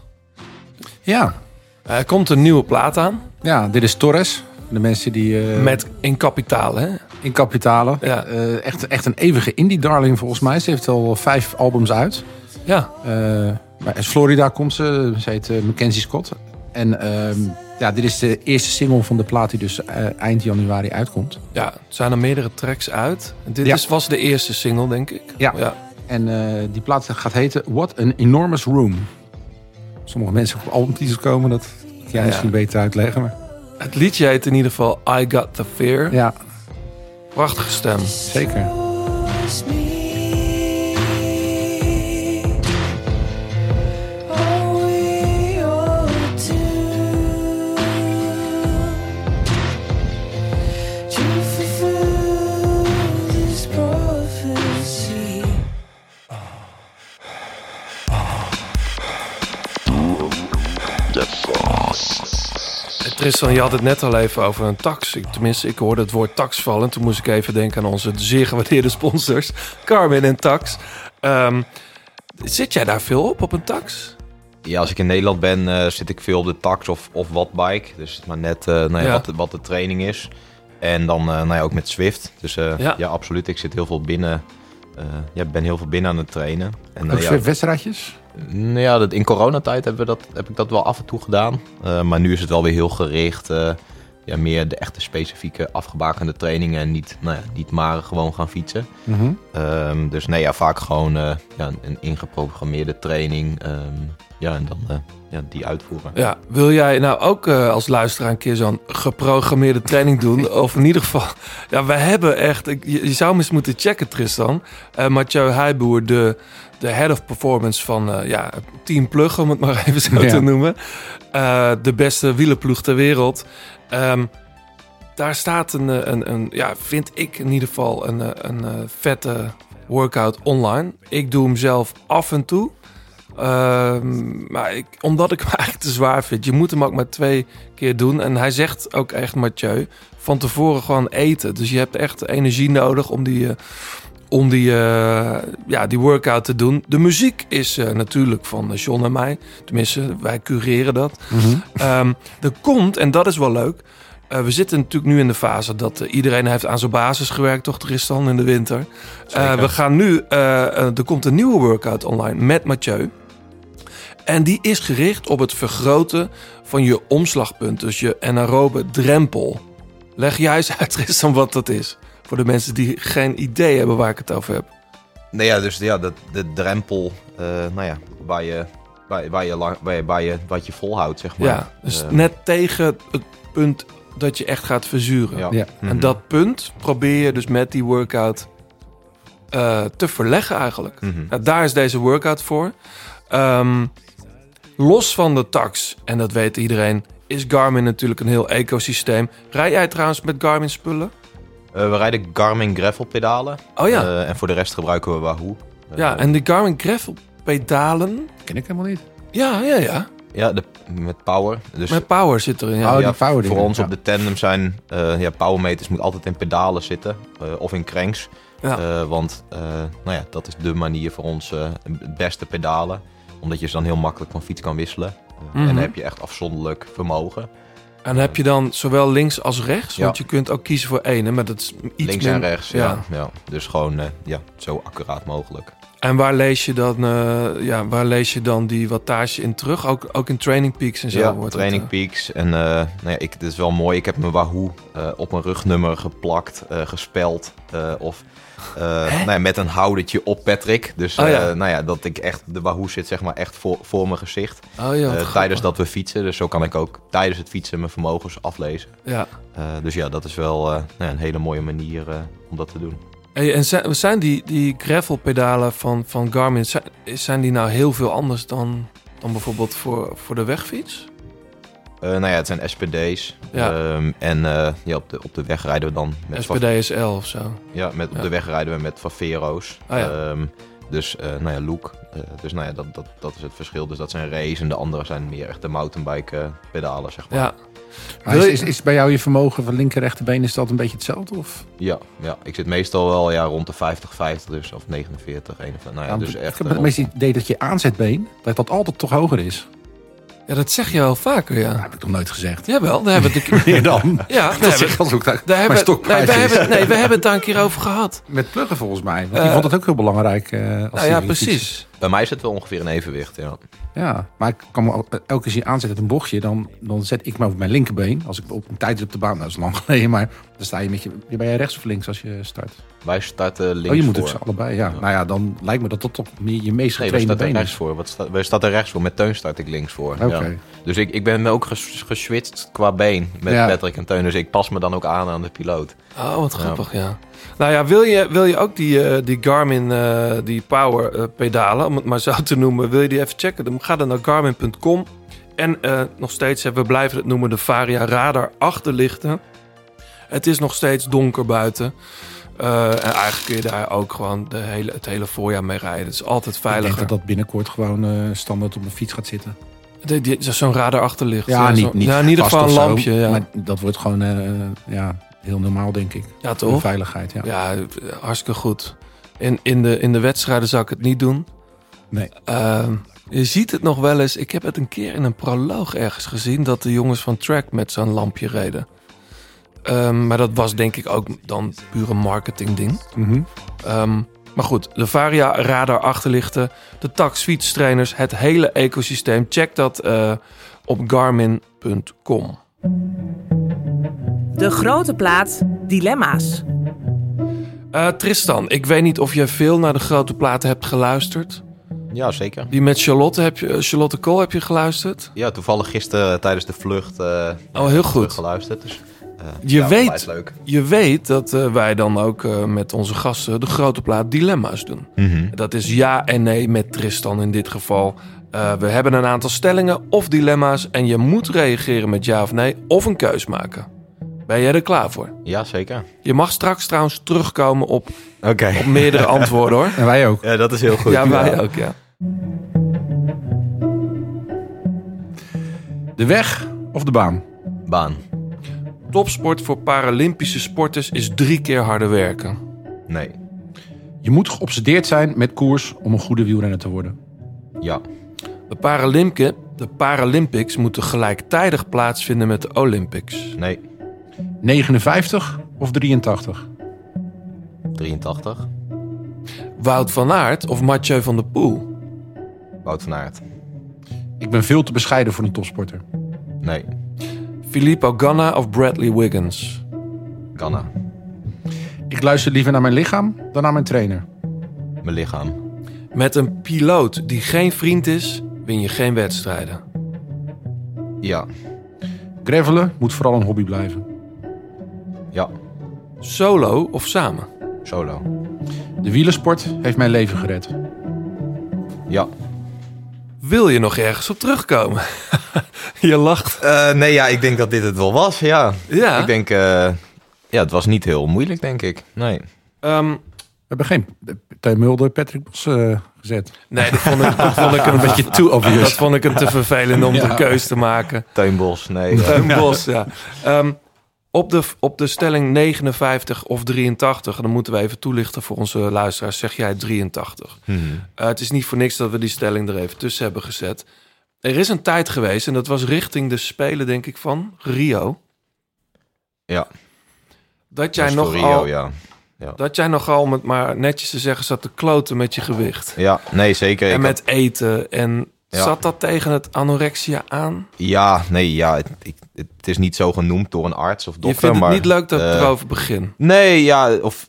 [1.01, 1.33] Ja.
[1.81, 3.21] Er komt een nieuwe plaat aan.
[3.41, 4.43] ja, dit is Torres.
[4.69, 6.87] De mensen die eh, Met in kapitaal, hè?
[7.21, 7.97] in kapitalen.
[8.01, 8.23] Ja.
[8.23, 10.59] Eh, echt, echt een eeuwige indie-darling volgens mij.
[10.59, 12.23] Ze heeft al vijf albums uit.
[12.63, 12.89] Ja.
[13.83, 15.13] Maar uit Florida komt ze.
[15.17, 16.31] Ze heet Mackenzie Scott.
[16.71, 17.39] En ehm,
[17.79, 19.79] Ja, dit is de eerste single van de plaat die dus
[20.17, 21.39] eind januari uitkomt.
[21.51, 23.33] Ja, er zijn er meerdere tracks uit.
[23.45, 23.73] Dit Ja.
[23.73, 25.21] is, was de eerste single, denk ik.
[25.37, 25.73] Ja.
[26.11, 28.95] En eh, die plaat gaat heten What an Enormous Room.
[30.03, 32.55] Sommige mensen op albumtitels komen, dat kan jij Ja, misschien ja.
[32.55, 33.21] beter uitleggen.
[33.21, 33.33] Maar...
[33.77, 36.13] Het liedje heet in ieder geval I Got The Fear.
[36.13, 36.33] Ja,
[37.33, 37.99] Prachtige stem.
[38.05, 38.65] zeker.
[63.21, 65.15] Tristan, je had het net al even over een tax.
[65.15, 66.89] Ik, tenminste, ik hoorde het woord tax vallen.
[66.89, 69.51] Toen moest ik even denken aan onze zeer gewaardeerde sponsors.
[69.85, 70.77] Carmen en Tax.
[71.19, 71.61] Ehm,
[72.43, 74.15] zit jij daar veel op, op een tax?
[74.61, 77.29] Ja, als ik in Nederland ben, eh, zit ik veel op de tax of, of
[77.29, 77.87] wattbike.
[77.97, 79.11] Dus het maar net eh, nou ja, Ja.
[79.11, 80.27] Wat, de- wat de training is.
[80.79, 82.31] En dan eh, nou ja, ook met Swift.
[82.39, 82.95] Dus eh, Ja.
[82.97, 83.07] ja.
[83.07, 83.47] absoluut.
[83.47, 84.43] Ik zit heel veel binnen.
[84.97, 85.03] eh
[85.33, 86.71] ja, ben heel veel binnen aan het trainen.
[86.93, 88.19] En, Ook ja, veel wedstrijdjes?
[88.47, 91.21] Nou ja, dat, in coronatijd hebben we dat, heb ik dat wel af en toe
[91.21, 91.61] gedaan.
[91.83, 93.49] Eh, maar nu is het wel weer heel gericht.
[93.49, 93.69] eh,
[94.25, 96.79] ja, meer de echte specifieke afgebakende trainingen.
[96.81, 98.85] En niet, nou ja, niet maar gewoon gaan fietsen.
[99.03, 99.31] Mhm.
[99.51, 103.63] Ehm, dus nee, ja, vaak gewoon eh, ja, een ingeprogrammeerde training.
[103.63, 103.77] ehm,
[104.39, 106.11] ja, en dan ja, die uitvoeren.
[106.15, 110.49] Ja, wil jij nou ook als luisteraar een keer zo'n geprogrammeerde training doen?
[110.65, 111.23] of in ieder geval,
[111.69, 114.61] ja, we hebben echt, ik- je, je zou hem eens moeten checken, Tristan.
[114.95, 116.37] Eh Mathieu Heijboer, de,
[116.81, 118.49] de head of performance van eh, ja,
[118.83, 120.29] Team Plug, om het maar even zo Ja.
[120.29, 120.75] te noemen.
[121.31, 123.45] Eh, de beste wielerploeg ter wereld.
[123.89, 124.25] Ehm,
[125.15, 129.51] daar staat een, eh, een, een, ja, vind ik in ieder geval een, een, vette
[129.87, 130.93] workout online.
[131.09, 132.71] Ik doe hem zelf af en toe.
[133.37, 136.45] Ehm, maar ik, omdat ik hem eigenlijk te zwaar vind.
[136.45, 138.21] Je moet hem ook maar twee keer doen.
[138.21, 141.55] En hij zegt ook echt, Mathieu, van tevoren gewoon eten.
[141.55, 143.55] Dus je hebt echt energie nodig om die, eh,
[144.31, 146.83] om die, eh, ja, die workout te doen.
[146.87, 149.37] De muziek is eh, natuurlijk van eh, John en mij.
[149.65, 151.19] Tenminste, wij cureren dat.
[151.73, 153.81] Ehm, er komt, en dat is wel leuk...
[154.27, 157.79] we zitten natuurlijk nu in de fase dat iedereen heeft aan zijn basis gewerkt, toch
[157.79, 158.85] Tristan, in de winter.
[159.33, 163.09] We gaan nu, er komt een nieuwe workout online met Mathieu.
[164.25, 166.29] En die is gericht op het vergroten
[166.63, 169.59] van je omslagpunt, dus je anaerobe drempel.
[170.15, 171.97] Leg jij eens uit, Tristan, wat dat is.
[172.31, 174.65] Voor de mensen die geen idee hebben waar ik het over heb.
[175.31, 178.65] Nee, ja, dus ja, de, de drempel, eh, nou ja, waar je,
[179.07, 181.47] waar, waar je, lang, waar je, waar je, wat je volhoudt, zeg maar.
[181.47, 183.21] Ja, dus Eh, net tegen het
[183.53, 183.85] punt
[184.17, 185.37] dat je echt gaat verzuren.
[185.37, 185.47] Ja.
[185.51, 185.65] Ja.
[185.81, 185.99] En Mhm.
[185.99, 188.47] dat punt probeer je dus met die workout
[189.49, 190.99] eh, te verleggen eigenlijk.
[191.29, 192.71] Nou, daar is deze workout voor.
[193.29, 193.85] Ehm,
[194.77, 199.29] los van de tax, en dat weet iedereen, is Garmin natuurlijk een heel ecosysteem.
[199.49, 201.11] Rij jij trouwens met Garmin spullen?
[201.73, 203.57] Eh, we rijden Garmin gravel pedalen.
[203.75, 204.01] Oh ja.
[204.01, 205.57] Eh, en voor de rest gebruiken we Wahoo.
[205.91, 207.13] Eh, ja, en die Garmin gravel
[207.43, 208.29] pedalen.
[208.43, 209.01] Ken ik helemaal niet.
[209.31, 210.07] Ja, ja, ja.
[210.33, 211.59] Ja, de, met power.
[211.75, 212.79] Dus Met power zit erin.
[212.79, 212.95] Ja.
[212.95, 213.83] Oh, ja, power voor ons ja.
[213.83, 217.15] op de tandem zijn eh ja, powermeters moet altijd in pedalen zitten.
[217.41, 218.29] eh, of in cranks.
[218.61, 218.77] Ja.
[218.77, 219.59] Eh, want eh,
[220.03, 223.01] nou ja, dat is de manier voor ons eh, het beste pedalen.
[223.39, 225.13] Omdat je ze dan heel makkelijk van fiets kan wisselen.
[225.53, 225.57] Mhm.
[225.57, 227.49] En dan heb je echt afzonderlijk vermogen.
[228.03, 229.95] En heb je dan zowel links als rechts?
[229.95, 230.03] Ja.
[230.03, 232.69] Want je kunt ook kiezen voor één, maar dat is iets Links min- en rechts,
[232.69, 233.03] ja.
[233.11, 233.29] ja.
[233.49, 235.71] Dus gewoon eh, ja, zo accuraat mogelijk.
[235.99, 239.87] En waar lees je dan, eh, ja, waar lees je dan die wattage in terug?
[239.87, 241.19] Ook, ook in Training Peaks en zo?
[241.19, 242.31] ja, wordt Training het, eh, Peaks.
[242.31, 243.97] En nou ja, ik, het is wel mooi.
[243.97, 244.73] Ik heb mijn Wahoo
[245.15, 247.53] op mijn rugnummer geplakt, gespeld.
[247.99, 248.23] of
[248.79, 250.93] nou ja, met een houdertje op Patrick.
[250.95, 251.49] Dus Oh ja.
[251.49, 254.17] eh, nou ja, dat ik echt, de Wahoo zit zeg maar echt voor, voor mijn
[254.19, 254.59] gezicht.
[254.79, 256.23] Oh ja, Eh, tijdens dat we fietsen.
[256.23, 258.89] Dus zo kan ik ook tijdens het fietsen mijn vermogens aflezen.
[259.03, 259.27] Ja.
[259.53, 262.15] Eh, dus ja, dat is wel eh, nou een hele mooie manier eh,
[262.49, 262.97] om dat te doen.
[263.33, 267.93] Hey, en zijn, zijn die, die gravel-pedalen van, van Garmin, zijn, zijn die nou heel
[267.93, 268.87] veel anders dan,
[269.19, 271.05] dan bijvoorbeeld voor, voor de wegfiets?
[272.01, 273.37] Eh, nou ja, het zijn SPD's.
[273.51, 273.71] Ja.
[273.73, 276.93] Ehm, en eh, ja, op, de, op de weg rijden we dan met SPD SL
[276.93, 277.39] of zo.
[277.71, 278.21] Ja, met, op Ja.
[278.21, 279.77] de weg rijden we met Favero's.
[279.87, 280.09] Ah, ja.
[280.09, 280.45] Ehm,
[280.89, 281.93] dus, eh, nou ja, look.
[282.13, 283.87] Eh, dus nou ja, dat, dat, dat is het verschil.
[283.87, 287.39] Dus dat zijn race en de andere zijn meer echt de mountainbike pedalen, zeg maar.
[287.39, 287.53] Ja.
[288.23, 290.95] Maar is, is, is bij jou je vermogen van linker rechterbeen is dat een beetje
[290.95, 291.37] hetzelfde?
[291.37, 291.65] Of?
[291.77, 295.93] Ja, ja, ik zit meestal wel ja, rond de 50, 50 dus, of 49, 51.
[295.93, 296.57] Nou ja, Ja, dus ik echt...
[296.57, 299.67] heb eh, het meeste idee dat je aanzetbeen, dat dat altijd toch hoger is.
[300.51, 301.71] Ja, dat zeg je wel vaker, ja.
[301.71, 302.65] Dat heb ik toch nooit gezegd.
[302.65, 303.73] Jawel, daar hebben we het een keer...
[303.73, 304.19] Meer dan.
[304.27, 305.85] Ja, dat daar zeg hebben, ik als ook daar hebben, mijn
[306.37, 308.23] nee, we hebben, nee, we hebben het daar een keer over gehad.
[308.27, 309.19] Met pluggen volgens mij.
[309.21, 310.51] Want die Eh, vond het ook heel belangrijk.
[310.51, 311.87] eh, als Nou ja, precies.
[311.99, 313.57] Bij mij is het wel ongeveer een evenwicht, ja.
[313.93, 316.39] Ja, maar ik kan me ook- elke keer zien aanzetten uit een bochtje.
[316.39, 318.23] Dan, dan zet ik me op mijn linkerbeen.
[318.27, 320.09] Als ik op een tijd op de baan, nou, dat is lang geleden.
[320.09, 320.29] Maar
[320.61, 321.37] dan sta je met je...
[321.37, 322.71] Ben jij rechts of links als je start?
[323.03, 324.23] Wij starten links oh, je moet voor.
[324.23, 324.89] ook ze allebei, ja.
[324.99, 327.45] Nou ja, dan lijkt me dat dat toch meer je meest Nee, wij getrainde starten
[327.45, 327.77] been rechts is.
[327.77, 327.95] voor.
[327.95, 329.01] Wat sta, wij starten rechts voor.
[329.01, 330.13] Met Teun start ik links voor.
[330.13, 330.25] Oké.
[330.25, 330.51] Ja.
[330.83, 333.67] Dus ik, ik ben ook ges, geswitcht qua been met Ja.
[333.67, 334.23] Patrick en Teun.
[334.23, 335.95] Dus ik pas me dan ook aan aan de piloot.
[336.17, 337.17] Oh, wat grappig, ja.
[337.57, 341.23] Nou ja, wil je, wil je ook die, eh, die Garmin, eh, die Power eh,
[341.35, 343.65] pedalen, om het maar zo te noemen, wil je die even checken?
[343.65, 345.05] Dan ga dan naar garmin.com.
[345.55, 349.39] En eh, nog steeds, hè, we blijven het noemen, de Varia Radar achterlichten.
[350.31, 351.93] Het is nog steeds donker buiten.
[352.57, 356.05] Eh, en eigenlijk kun je daar ook gewoon de hele, het hele voorjaar mee rijden.
[356.05, 356.99] Het is altijd Ik denk veiliger.
[356.99, 359.55] dat dat binnenkort gewoon eh, standaard op een fiets gaat zitten.
[360.39, 361.47] Zo'n radar achterlicht.
[361.47, 363.13] Ja, niet, niet ja, in ieder geval een zo, lampje.
[363.13, 366.25] Ja, Maar dat wordt gewoon eh, ja, heel normaal, denk ik.
[366.41, 366.81] ja De toch?
[366.81, 367.41] veiligheid, ja.
[367.43, 367.75] Ja,
[368.21, 368.95] hartstikke goed.
[369.37, 371.45] In, in, de, in de wedstrijden zou ik het niet doen.
[372.09, 372.29] Nee.
[372.43, 372.95] Ehm,
[373.29, 374.35] je ziet het nog wel eens.
[374.35, 376.63] Ik heb het een keer in een proloog ergens gezien...
[376.63, 378.87] dat de jongens van Track met zo'n lampje reden.
[379.83, 383.01] Ehm, maar dat was denk ik ook dan puur een marketing ding.
[383.15, 383.41] Mhm.
[383.85, 384.21] Ehm,
[384.55, 386.69] maar goed, de Varia radar achterlichten,
[386.99, 389.45] de tax fietstrainers, het hele ecosysteem.
[389.49, 390.31] Check dat eh,
[390.85, 392.57] op garmin.com.
[394.55, 396.63] De grote plaat Dilemma's.
[397.91, 401.63] Eh, Tristan, ik weet niet of jij veel naar de grote platen hebt geluisterd.
[402.13, 402.65] Ja, zeker.
[402.69, 405.31] Die met Charlotte, heb je, eh, Charlotte Kool heb je geluisterd?
[405.33, 408.31] Ja, toevallig gisteren tijdens de vlucht eh Oh, heel goed.
[408.33, 408.81] geluisterd.
[408.81, 408.99] Dus,
[409.65, 410.53] Je, ja, weet, leuk.
[410.63, 414.85] je weet dat eh, wij dan ook eh, met onze gasten de grote plaat dilemma's
[414.85, 415.07] doen.
[415.15, 415.45] Mhm.
[415.55, 418.13] Dat is ja en nee met Tristan in dit geval.
[418.51, 422.51] Eh, we hebben een aantal stellingen of dilemma's en je moet reageren met ja of
[422.53, 423.85] nee of een keus maken.
[424.47, 425.29] Ben jij er klaar voor?
[425.43, 426.03] Ja, zeker.
[426.21, 428.07] Je mag straks trouwens terugkomen op,
[428.41, 428.73] Oké.
[428.79, 429.89] op meerdere antwoorden hoor.
[429.97, 430.43] En wij ook.
[430.43, 431.11] Ja, dat is heel goed.
[431.11, 431.93] Ja, wij ook, ja.
[436.15, 437.43] De weg of de baan?
[437.85, 438.15] Baan.
[439.11, 442.57] Topsport voor Paralympische sporters is drie keer harder werken.
[443.07, 443.29] Nee.
[444.21, 447.19] Je moet geobsedeerd zijn met koers om een goede wielrenner te worden.
[447.79, 448.01] Ja.
[448.69, 453.55] De, de Paralympics moeten gelijktijdig plaatsvinden met de Olympics.
[453.57, 453.79] Nee.
[454.61, 456.67] 59 of 83?
[457.93, 458.67] 83.
[459.81, 461.97] Wout van Aert of Mathieu van der Poel?
[462.83, 463.41] Wout van Aert.
[464.37, 466.01] Ik ben veel te bescheiden voor een topsporter.
[466.61, 466.83] Nee.
[467.71, 469.83] Filippo Ganna of Bradley Wiggins?
[470.55, 470.91] Ganna.
[472.07, 474.25] Ik luister liever naar mijn lichaam dan naar mijn trainer.
[475.03, 475.53] Mijn lichaam.
[476.13, 479.79] Met een piloot die geen vriend is, win je geen wedstrijden.
[481.19, 481.45] Ja.
[482.43, 484.05] Gravelen moet vooral een hobby blijven.
[485.29, 485.49] Ja.
[486.19, 487.43] Solo of samen?
[487.83, 488.21] Solo.
[489.01, 490.69] De wielersport heeft mijn leven gered.
[492.07, 492.27] Ja.
[493.41, 495.01] Wil je nog ergens op terugkomen?
[495.99, 496.59] je lacht.
[496.59, 498.73] Eh, nee, ja, ik denk dat dit het wel was, ja.
[498.87, 499.17] Ja.
[499.19, 499.57] Ik denk, eh,
[500.49, 502.03] ja, het was niet heel moeilijk, denk ik.
[502.13, 502.41] Nee.
[502.79, 504.05] Ehm, We hebben geen
[504.59, 506.51] Teun Mulder, Patrick Bos eh, gezet.
[506.69, 508.79] nee, dat vond ik, dat vond ik een beetje too obvious.
[508.81, 510.27] Dat vond ik een te vervelend om Ja.
[510.27, 511.25] de keus te maken.
[511.31, 512.15] Tuinbos, nee.
[512.17, 512.23] ja.
[512.23, 513.05] Teun Bos, ja.
[513.43, 513.71] Ehm,
[514.31, 518.57] op, de, op de stelling 59 of 83, en dan moeten we even toelichten voor
[518.57, 520.59] onze luisteraars, zeg jij 83.
[520.65, 520.79] Mhm.
[521.15, 523.85] Eh, het is niet voor niks dat we die stelling er even tussen hebben gezet.
[524.39, 528.21] Er is een tijd geweest, en dat was richting de Spelen, denk ik, van Rio.
[529.45, 529.67] Ja.
[530.69, 531.91] Dat jij, nogal, Rio, ja.
[532.37, 532.51] Ja.
[532.55, 535.93] dat jij nogal, om het maar netjes te zeggen, zat te kloten met je gewicht.
[535.97, 536.87] ja, nee, zeker.
[536.87, 537.91] Ik en had- met eten.
[537.91, 538.63] En Ja.
[538.63, 540.67] zat dat tegen het anorexia aan?
[540.75, 544.21] Ja, nee, ja, het, ik, het is niet zo genoemd door een arts of je
[544.21, 544.73] dokter, vindt het maar...
[544.73, 546.13] niet leuk dat ik eh, erover begin.
[546.17, 547.27] Nee, ja, of...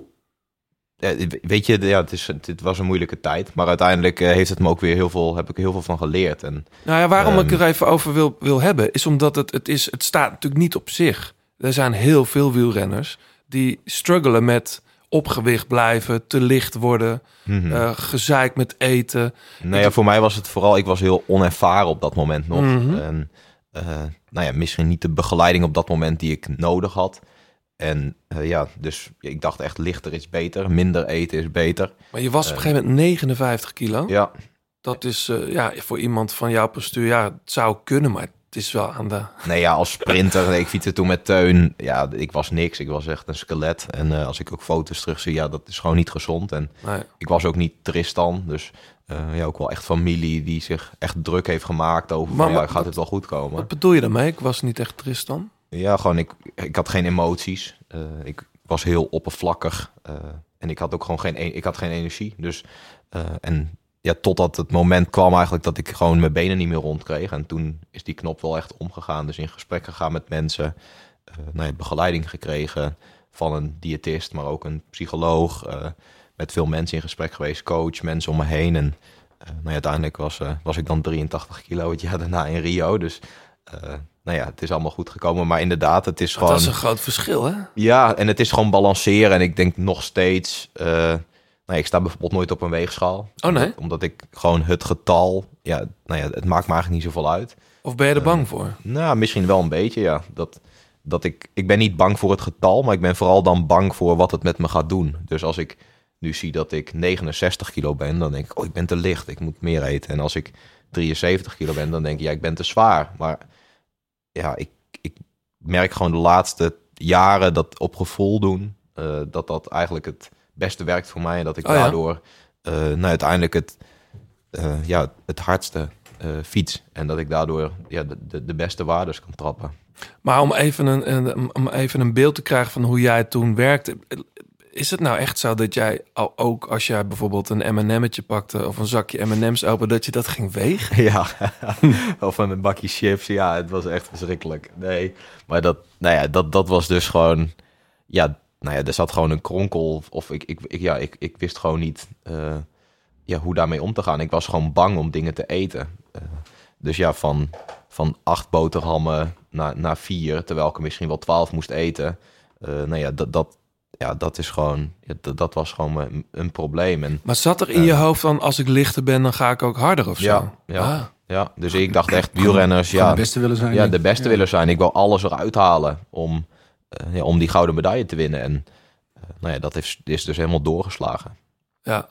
[1.43, 3.55] weet je, ja, het, is, het was een moeilijke tijd.
[3.55, 5.83] Maar uiteindelijk eh, heeft het me ook weer heel veel, heb ik er heel veel
[5.83, 6.43] van geleerd.
[6.43, 7.61] En, Nou ja, waarom ik Ehm.
[7.61, 10.77] er even over wil, wil hebben, is omdat het, het, is, het staat natuurlijk niet
[10.77, 11.35] op zich.
[11.59, 14.82] Er zijn heel veel wielrenners die struggelen met
[15.13, 19.35] op gewicht blijven, te licht worden, eh, gezeik met eten.
[19.63, 22.61] nou ja, voor mij was het vooral, ik was heel onervaren op dat moment nog.
[22.61, 22.95] Mhm.
[22.95, 23.31] En
[23.71, 27.21] eh, nou ja, misschien niet de begeleiding op dat moment die ik nodig had.
[27.77, 31.93] En eh, ja, dus ik dacht echt lichter is beter, minder eten is beter.
[32.13, 34.05] Maar je was op een gegeven moment 59 kilo.
[34.09, 34.31] Ja,
[34.81, 38.73] Dat is ja, voor iemand van jouw postuur, ja, het zou kunnen, maar het is
[38.73, 39.23] wel aan de...
[39.47, 41.75] nee ja, als sprinter, ik fietste toen met Teun.
[41.77, 43.87] Ja, ik was niks, ik was echt een skelet.
[43.91, 46.53] En eh, als ik ook foto's terugzie, ja, dat is gewoon niet gezond.
[46.53, 47.01] En Nee.
[47.19, 48.71] ik was ook niet Tristan, dus
[49.07, 52.61] eh, ja, ook wel echt familie die zich echt druk heeft gemaakt over Maar- van,
[52.61, 53.57] ja, gaat het wel goed komen.
[53.57, 54.27] Wat bedoel je daarmee?
[54.27, 55.51] Ik was niet echt Tristan.
[55.69, 57.77] Ja, gewoon ik, ik had geen emoties.
[57.89, 59.93] Eh, ik was heel oppervlakkig.
[60.59, 62.35] en ik had ook gewoon geen, e- ik had geen energie.
[62.37, 62.65] Dus,
[63.41, 67.31] en ja, totdat het moment kwam eigenlijk dat ik gewoon mijn benen niet meer rondkreeg.
[67.33, 69.27] En toen is die knop wel echt omgegaan.
[69.27, 70.75] Dus in gesprek gegaan met mensen.
[71.25, 72.97] eh nou ja, begeleiding gekregen
[73.31, 75.65] van een diëtist, maar ook een psycholoog.
[75.65, 75.87] eh,
[76.37, 78.77] met veel mensen in gesprek geweest, coach, mensen om me heen.
[78.77, 78.95] En
[79.39, 82.99] eh, nou ja, uiteindelijk was, was ik dan 83 kilo het jaar daarna in Rio.
[82.99, 83.21] Dus
[84.25, 85.47] nou ja, het is allemaal goed gekomen.
[85.47, 86.51] Maar inderdaad, het is gewoon...
[86.51, 87.55] Dat is een groot verschil, hè?
[87.75, 89.33] Ja, en het is gewoon balanceren.
[89.33, 90.71] En ik denk nog steeds...
[91.65, 93.31] eh, nee, ik sta bijvoorbeeld nooit op een weegschaal.
[93.45, 93.73] Oh, nee?
[93.77, 95.45] Omdat ik gewoon het getal...
[95.63, 97.57] Ja, nou ja, het maakt me eigenlijk niet zoveel uit.
[97.83, 98.77] Of ben je er bang voor?
[98.83, 100.23] Nou, misschien wel een beetje, ja.
[100.35, 100.61] Dat,
[101.03, 103.97] dat ik, ik ben niet bang voor het getal, maar ik ben vooral dan bang
[103.97, 105.17] voor wat het met me gaat doen.
[105.25, 105.77] Dus als ik
[106.19, 109.29] nu zie dat ik 69 kilo ben, dan denk ik, oh, ik ben te licht,
[109.29, 110.11] ik moet meer eten.
[110.11, 110.51] En als ik
[110.91, 113.13] 73 kilo ben, dan denk ik, ja, ik ben te zwaar.
[113.19, 113.39] Maar
[114.33, 115.17] ja, ik, ik
[115.57, 120.85] merk gewoon de laatste jaren dat op gevoel doen, eh, dat dat eigenlijk het beste
[120.85, 121.39] werkt voor mij.
[121.39, 121.81] En dat ik Oh ja?
[121.81, 122.21] daardoor
[122.63, 123.77] eh, nou, uiteindelijk het,
[124.51, 125.89] eh, ja, het hardste
[126.19, 126.83] eh, fiets.
[126.93, 129.73] En dat ik daardoor ja, de, de, de beste waardes kan trappen.
[130.21, 133.55] Maar om even een, een, om even een beeld te krijgen van hoe jij toen
[133.55, 133.99] werkte.
[134.71, 138.67] Is het nou echt zo dat jij al- ook als jij bijvoorbeeld een M&M'tje pakte
[138.67, 141.03] of een zakje M&M's open, dat je dat ging wegen?
[141.13, 141.27] Ja,
[142.21, 143.27] of een bakje chips.
[143.27, 144.71] Ja, het was echt verschrikkelijk.
[144.75, 145.15] Nee,
[145.47, 147.51] maar dat, nou ja, dat, dat was dus gewoon...
[148.07, 150.03] Ja, nou ja, er zat gewoon een kronkel.
[150.11, 152.55] Of ik, ik, ik, ja, ik, ik wist gewoon niet eh,
[153.25, 154.21] ja, hoe daarmee om te gaan.
[154.21, 155.89] Ik was gewoon bang om dingen te eten.
[156.13, 156.23] Eh,
[156.79, 157.51] dus ja, van,
[157.89, 162.19] van acht boterhammen naar, naar vier, terwijl ik er misschien wel twaalf moest eten.
[162.61, 163.57] Eh, nou ja, dat, dat,
[163.91, 164.93] ja, dat is gewoon...
[165.01, 167.05] Ja, dat, dat was gewoon een, een probleem.
[167.05, 169.63] En, Maar zat er in je hoofd van als ik lichter ben, dan ga ik
[169.63, 170.25] ook harder of zo?
[170.25, 171.01] ja, ja, Ah.
[171.27, 171.53] ja.
[171.57, 173.75] Dus ik dacht echt, wielrenners, ja, de beste willen zijn.
[173.75, 174.69] ja, de beste willen zijn.
[174.69, 176.47] Ik wil alles eruit halen om,
[177.13, 178.41] ja, om die gouden medaille te winnen.
[178.41, 178.65] En
[179.15, 181.37] eh, nou ja, dat is, is dus helemaal doorgeslagen.
[181.83, 182.09] Ja.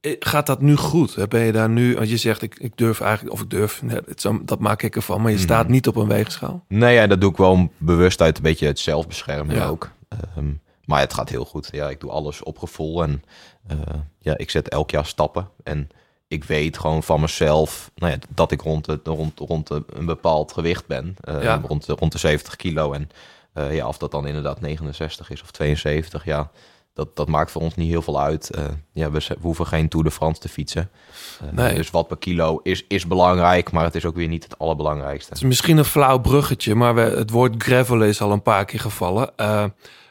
[0.00, 1.28] Eh, Gaat dat nu goed?
[1.28, 3.82] Ben je daar nu, want je zegt ik, ik durf eigenlijk, of ik durf,
[4.42, 5.44] dat maak ik ervan, maar je Mhm.
[5.46, 6.64] staat niet op een weegschaal.
[6.68, 9.66] Nee, ja, dat doe ik wel bewust uit een beetje het zelfbeschermen Ja.
[9.66, 9.90] ook.
[10.08, 10.52] Ehm,
[10.84, 11.68] maar het gaat heel goed.
[11.72, 13.22] Ja, ik doe alles op gevoel en
[13.66, 13.76] eh,
[14.18, 15.48] ja, ik zet elk jaar stappen.
[15.64, 15.88] En
[16.28, 20.52] ik weet gewoon van mezelf nou ja, dat ik rond, de, rond, rond een bepaald
[20.52, 21.16] gewicht ben.
[21.20, 21.60] Eh, Ja.
[21.66, 22.92] rond, de, rond de 70 kilo.
[22.92, 23.10] En
[23.52, 26.50] eh, ja, of dat dan inderdaad 69 is of 72, ja,
[26.94, 28.50] dat, dat maakt voor ons niet heel veel uit.
[28.50, 30.90] Eh, ja, we, hoeven geen Tour de France te fietsen.
[31.40, 31.74] Eh, Nee.
[31.74, 35.28] Dus wat per kilo is, is belangrijk, maar het is ook weer niet het allerbelangrijkste.
[35.28, 38.64] Het is misschien een flauw bruggetje, maar we, het woord gravel is al een paar
[38.64, 39.30] keer gevallen.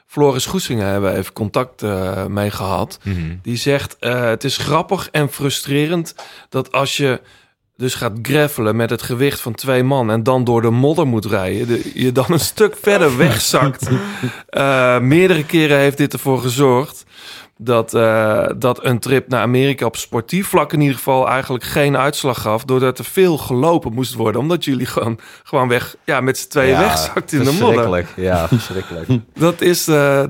[0.06, 1.82] Floris Goesingen hebben we even contact
[2.28, 3.00] mee gehad.
[3.04, 3.36] Mhm.
[3.42, 6.16] Die zegt, het is grappig en frustrerend
[6.50, 7.22] dat als je
[7.80, 11.26] dus gaat gravelen met het gewicht van twee man en dan door de modder moet
[11.26, 13.88] rijden, de- je dan een stuk verder wegzakt.
[14.50, 17.06] Eh, meerdere keren heeft dit ervoor gezorgd
[17.62, 21.98] dat, eh, dat een trip naar Amerika op sportief vlak in ieder geval eigenlijk geen
[21.98, 26.38] uitslag gaf, doordat er veel gelopen moest worden, omdat jullie gewoon, gewoon weg, ja, met
[26.38, 28.08] z'n tweeën Ja, wegzakt in de modder.
[28.16, 29.08] Ja, verschrikkelijk.
[29.34, 30.24] Dat is, eh,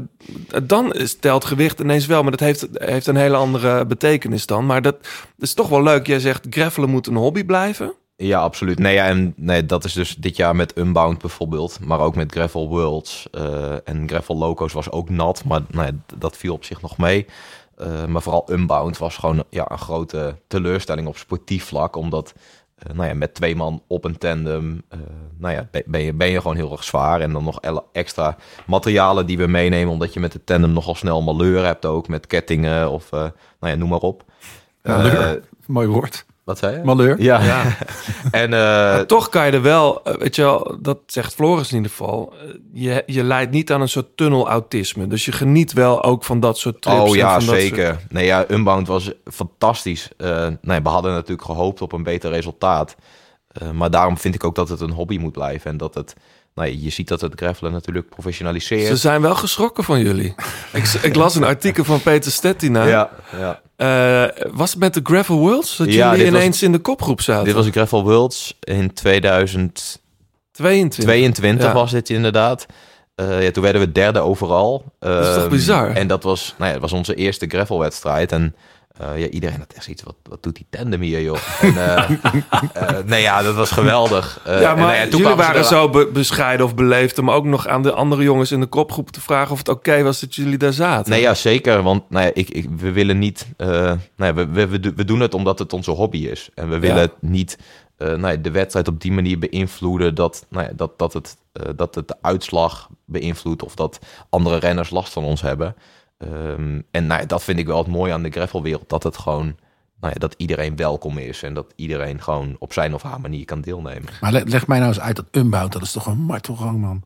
[0.63, 4.65] dan is, telt gewicht ineens wel, maar dat heeft, heeft een hele andere betekenis dan.
[4.65, 4.95] Maar dat,
[5.37, 6.07] is toch wel leuk.
[6.07, 7.93] Jij zegt gravelen moet een hobby blijven.
[8.21, 8.79] Ja, absoluut.
[8.79, 12.31] Nee, ja, en nee, dat is dus dit jaar met Unbound bijvoorbeeld, maar ook met
[12.31, 16.81] Gravel Worlds eh, en Gravel Locos was ook nat, maar d- dat viel op zich
[16.81, 17.25] nog mee.
[17.77, 22.33] Eh, maar vooral Unbound was gewoon ja, een grote teleurstelling op sportief vlak, omdat
[22.75, 24.81] eh, nou ja, met twee man op een tandem,
[25.37, 27.21] nou ja, ben- je, ben je gewoon heel erg zwaar.
[27.21, 27.59] En dan nog
[27.91, 32.07] extra materialen die we meenemen, omdat je met de tandem nogal snel malheur hebt ook,
[32.07, 34.23] met kettingen of nou ja, noem maar op.
[34.83, 35.41] Malheur.
[35.65, 36.25] Mooi woord.
[36.49, 36.83] Wat zei je?
[36.83, 37.21] Malheur.
[37.21, 37.41] Ja.
[37.43, 37.63] Ja.
[38.31, 41.69] en eh, Maar toch kan je er wel, eh, weet je wel, dat zegt Floris
[41.69, 42.33] in ieder geval.
[42.41, 45.07] eh, Je, je leidt niet aan een soort tunnelautisme.
[45.07, 46.97] Dus je geniet wel ook van dat soort trips.
[46.99, 47.85] Oh en ja, van dat zeker.
[47.87, 50.09] soort- Nee, ja, Unbound was fantastisch.
[50.17, 52.95] Eh, nee, we hadden natuurlijk gehoopt op een beter resultaat.
[53.47, 55.71] Eh, maar daarom vind ik ook dat het een hobby moet blijven.
[55.71, 56.15] En dat het,
[56.55, 58.87] nou, ja, je ziet dat het gravelen natuurlijk professionaliseert.
[58.87, 60.35] Ze zijn wel geschrokken van jullie.
[60.73, 62.85] ik, ik las een artikel van Peter Stettina.
[62.85, 63.61] ja, ja.
[63.79, 65.77] Eh, was het met de Gravel Worlds?
[65.77, 67.45] Dat Ja, jullie was- ineens in de kopgroep zaten?
[67.45, 69.99] Dit was een Gravel Worlds in 2022
[71.05, 71.65] 22.
[71.65, 71.73] Ja.
[71.73, 72.65] was dit inderdaad.
[73.15, 74.83] Eh, ja, toen werden we derde overal.
[74.99, 75.89] Dat is toch Ehm, bizar?
[75.91, 78.31] En dat was, nou ja, was onze eerste gravelwedstrijd.
[78.31, 78.55] En
[78.99, 81.37] eh, ja, iedereen had echt zoiets, wat, wat doet die tandem hier, joh?
[81.61, 82.09] En, eh,
[82.73, 84.41] eh, nee, ja, dat was geweldig.
[84.45, 87.17] Ja, maar nou jullie waren zo be- bescheiden of beleefd...
[87.19, 89.51] om ook nog aan de andere jongens in de kopgroep te vragen...
[89.51, 91.11] of het oké was dat jullie daar zaten.
[91.11, 91.81] Nee, ja, zeker.
[91.83, 93.47] Want nou ja, ik, ik, we willen niet...
[93.57, 96.49] nou ja, we, we, we, do- we doen het omdat het onze hobby is.
[96.53, 97.09] En we willen Ja.
[97.21, 97.57] niet
[97.97, 100.15] nou ja, de wedstrijd op die manier beïnvloeden...
[100.15, 101.37] dat, nou ja, dat, dat, het,
[101.75, 103.63] dat het de uitslag beïnvloedt...
[103.63, 105.75] of dat andere renners last van ons hebben.
[106.19, 108.89] Ehm, en nou ja, dat vind ik wel het mooie aan de gravelwereld.
[108.89, 109.55] Dat het gewoon
[109.99, 113.45] nou ja, dat iedereen welkom is en dat iedereen gewoon op zijn of haar manier
[113.45, 114.09] kan deelnemen.
[114.21, 117.03] Maar le- leg mij nou eens uit dat unbound, dat is toch een martelgang, man.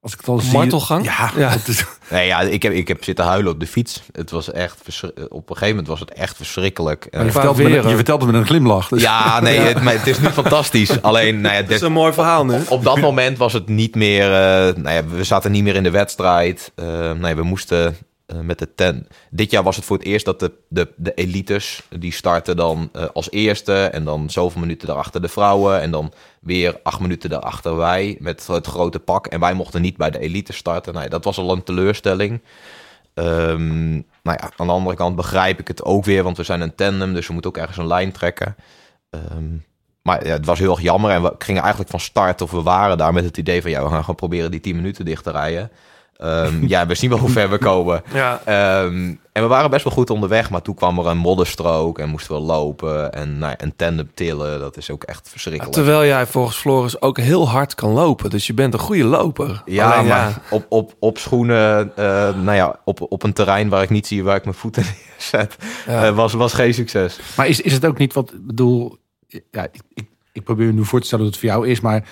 [0.00, 0.52] Als ik het al Een zie...
[0.52, 1.04] martelgang?
[1.04, 1.50] Ja, Ja.
[1.56, 4.02] dat is- Nee, ja, ik heb, ik heb zitten huilen op de fiets.
[4.12, 7.08] Het was echt verschri- op een gegeven moment was het echt verschrikkelijk.
[7.10, 7.88] Maar je, Eh, vertelt het met, weren.
[7.90, 8.88] je vertelt het met een glimlach.
[8.88, 9.02] Dus.
[9.02, 11.02] ja, nee, Het, maar het is nu fantastisch.
[11.02, 12.60] Alleen, nou ja, Dat is een mooi verhaal nu.
[12.68, 14.24] op dat moment was het niet meer.
[14.24, 16.72] eh, nou ja, we zaten niet meer in de wedstrijd.
[16.74, 17.96] Eh, nee, we moesten
[18.32, 19.06] eh, met de ten.
[19.30, 21.82] Dit jaar was het voor het eerst dat de, de, de elites.
[21.98, 23.84] die starten dan eh, als eerste.
[23.84, 25.80] En dan zoveel minuten daarachter de vrouwen.
[25.80, 28.16] En dan weer acht minuten daarachter wij.
[28.20, 29.26] Met het grote pak.
[29.26, 30.94] En wij mochten niet bij de elite starten.
[30.94, 32.40] Nou, dat was al een teleurstelling.
[33.14, 36.22] Ehm, nou ja, aan de andere kant begrijp ik het ook weer.
[36.22, 37.14] Want we zijn een tandem.
[37.14, 38.56] Dus we moeten ook ergens een lijn trekken.
[39.10, 39.56] Ehm,
[40.02, 41.10] maar ja, het was heel erg jammer.
[41.10, 43.70] En we gingen eigenlijk van start, of we waren daar met het idee van...
[43.70, 45.70] ja, we gaan gewoon proberen die 10 minuten dicht te rijden.
[46.16, 48.02] Ehm, ja, we zien wel hoe ver we komen.
[48.12, 48.40] Ja.
[48.44, 52.08] Ehm, en we waren best wel goed onderweg, maar toen kwam er een modderstrook en
[52.08, 53.12] moesten we lopen.
[53.12, 55.74] En nou, ja, een tandem tillen, dat is ook echt verschrikkelijk.
[55.76, 58.30] Terwijl jij volgens Floris ook heel hard kan lopen.
[58.30, 59.62] Dus je bent een goede loper.
[59.64, 62.04] Ja, Alleen, maar Op, op, op schoenen, eh,
[62.34, 65.56] nou ja, op, op een terrein waar ik niet zie waar ik mijn voeten neerzet,
[65.86, 66.04] Ja.
[66.06, 67.18] eh, was, was geen succes.
[67.36, 68.96] Maar is, is het ook niet wat, ik bedoel,
[69.28, 71.80] ja, ik, ik, ik probeer me nu voor te stellen dat het voor jou is,
[71.80, 72.04] maar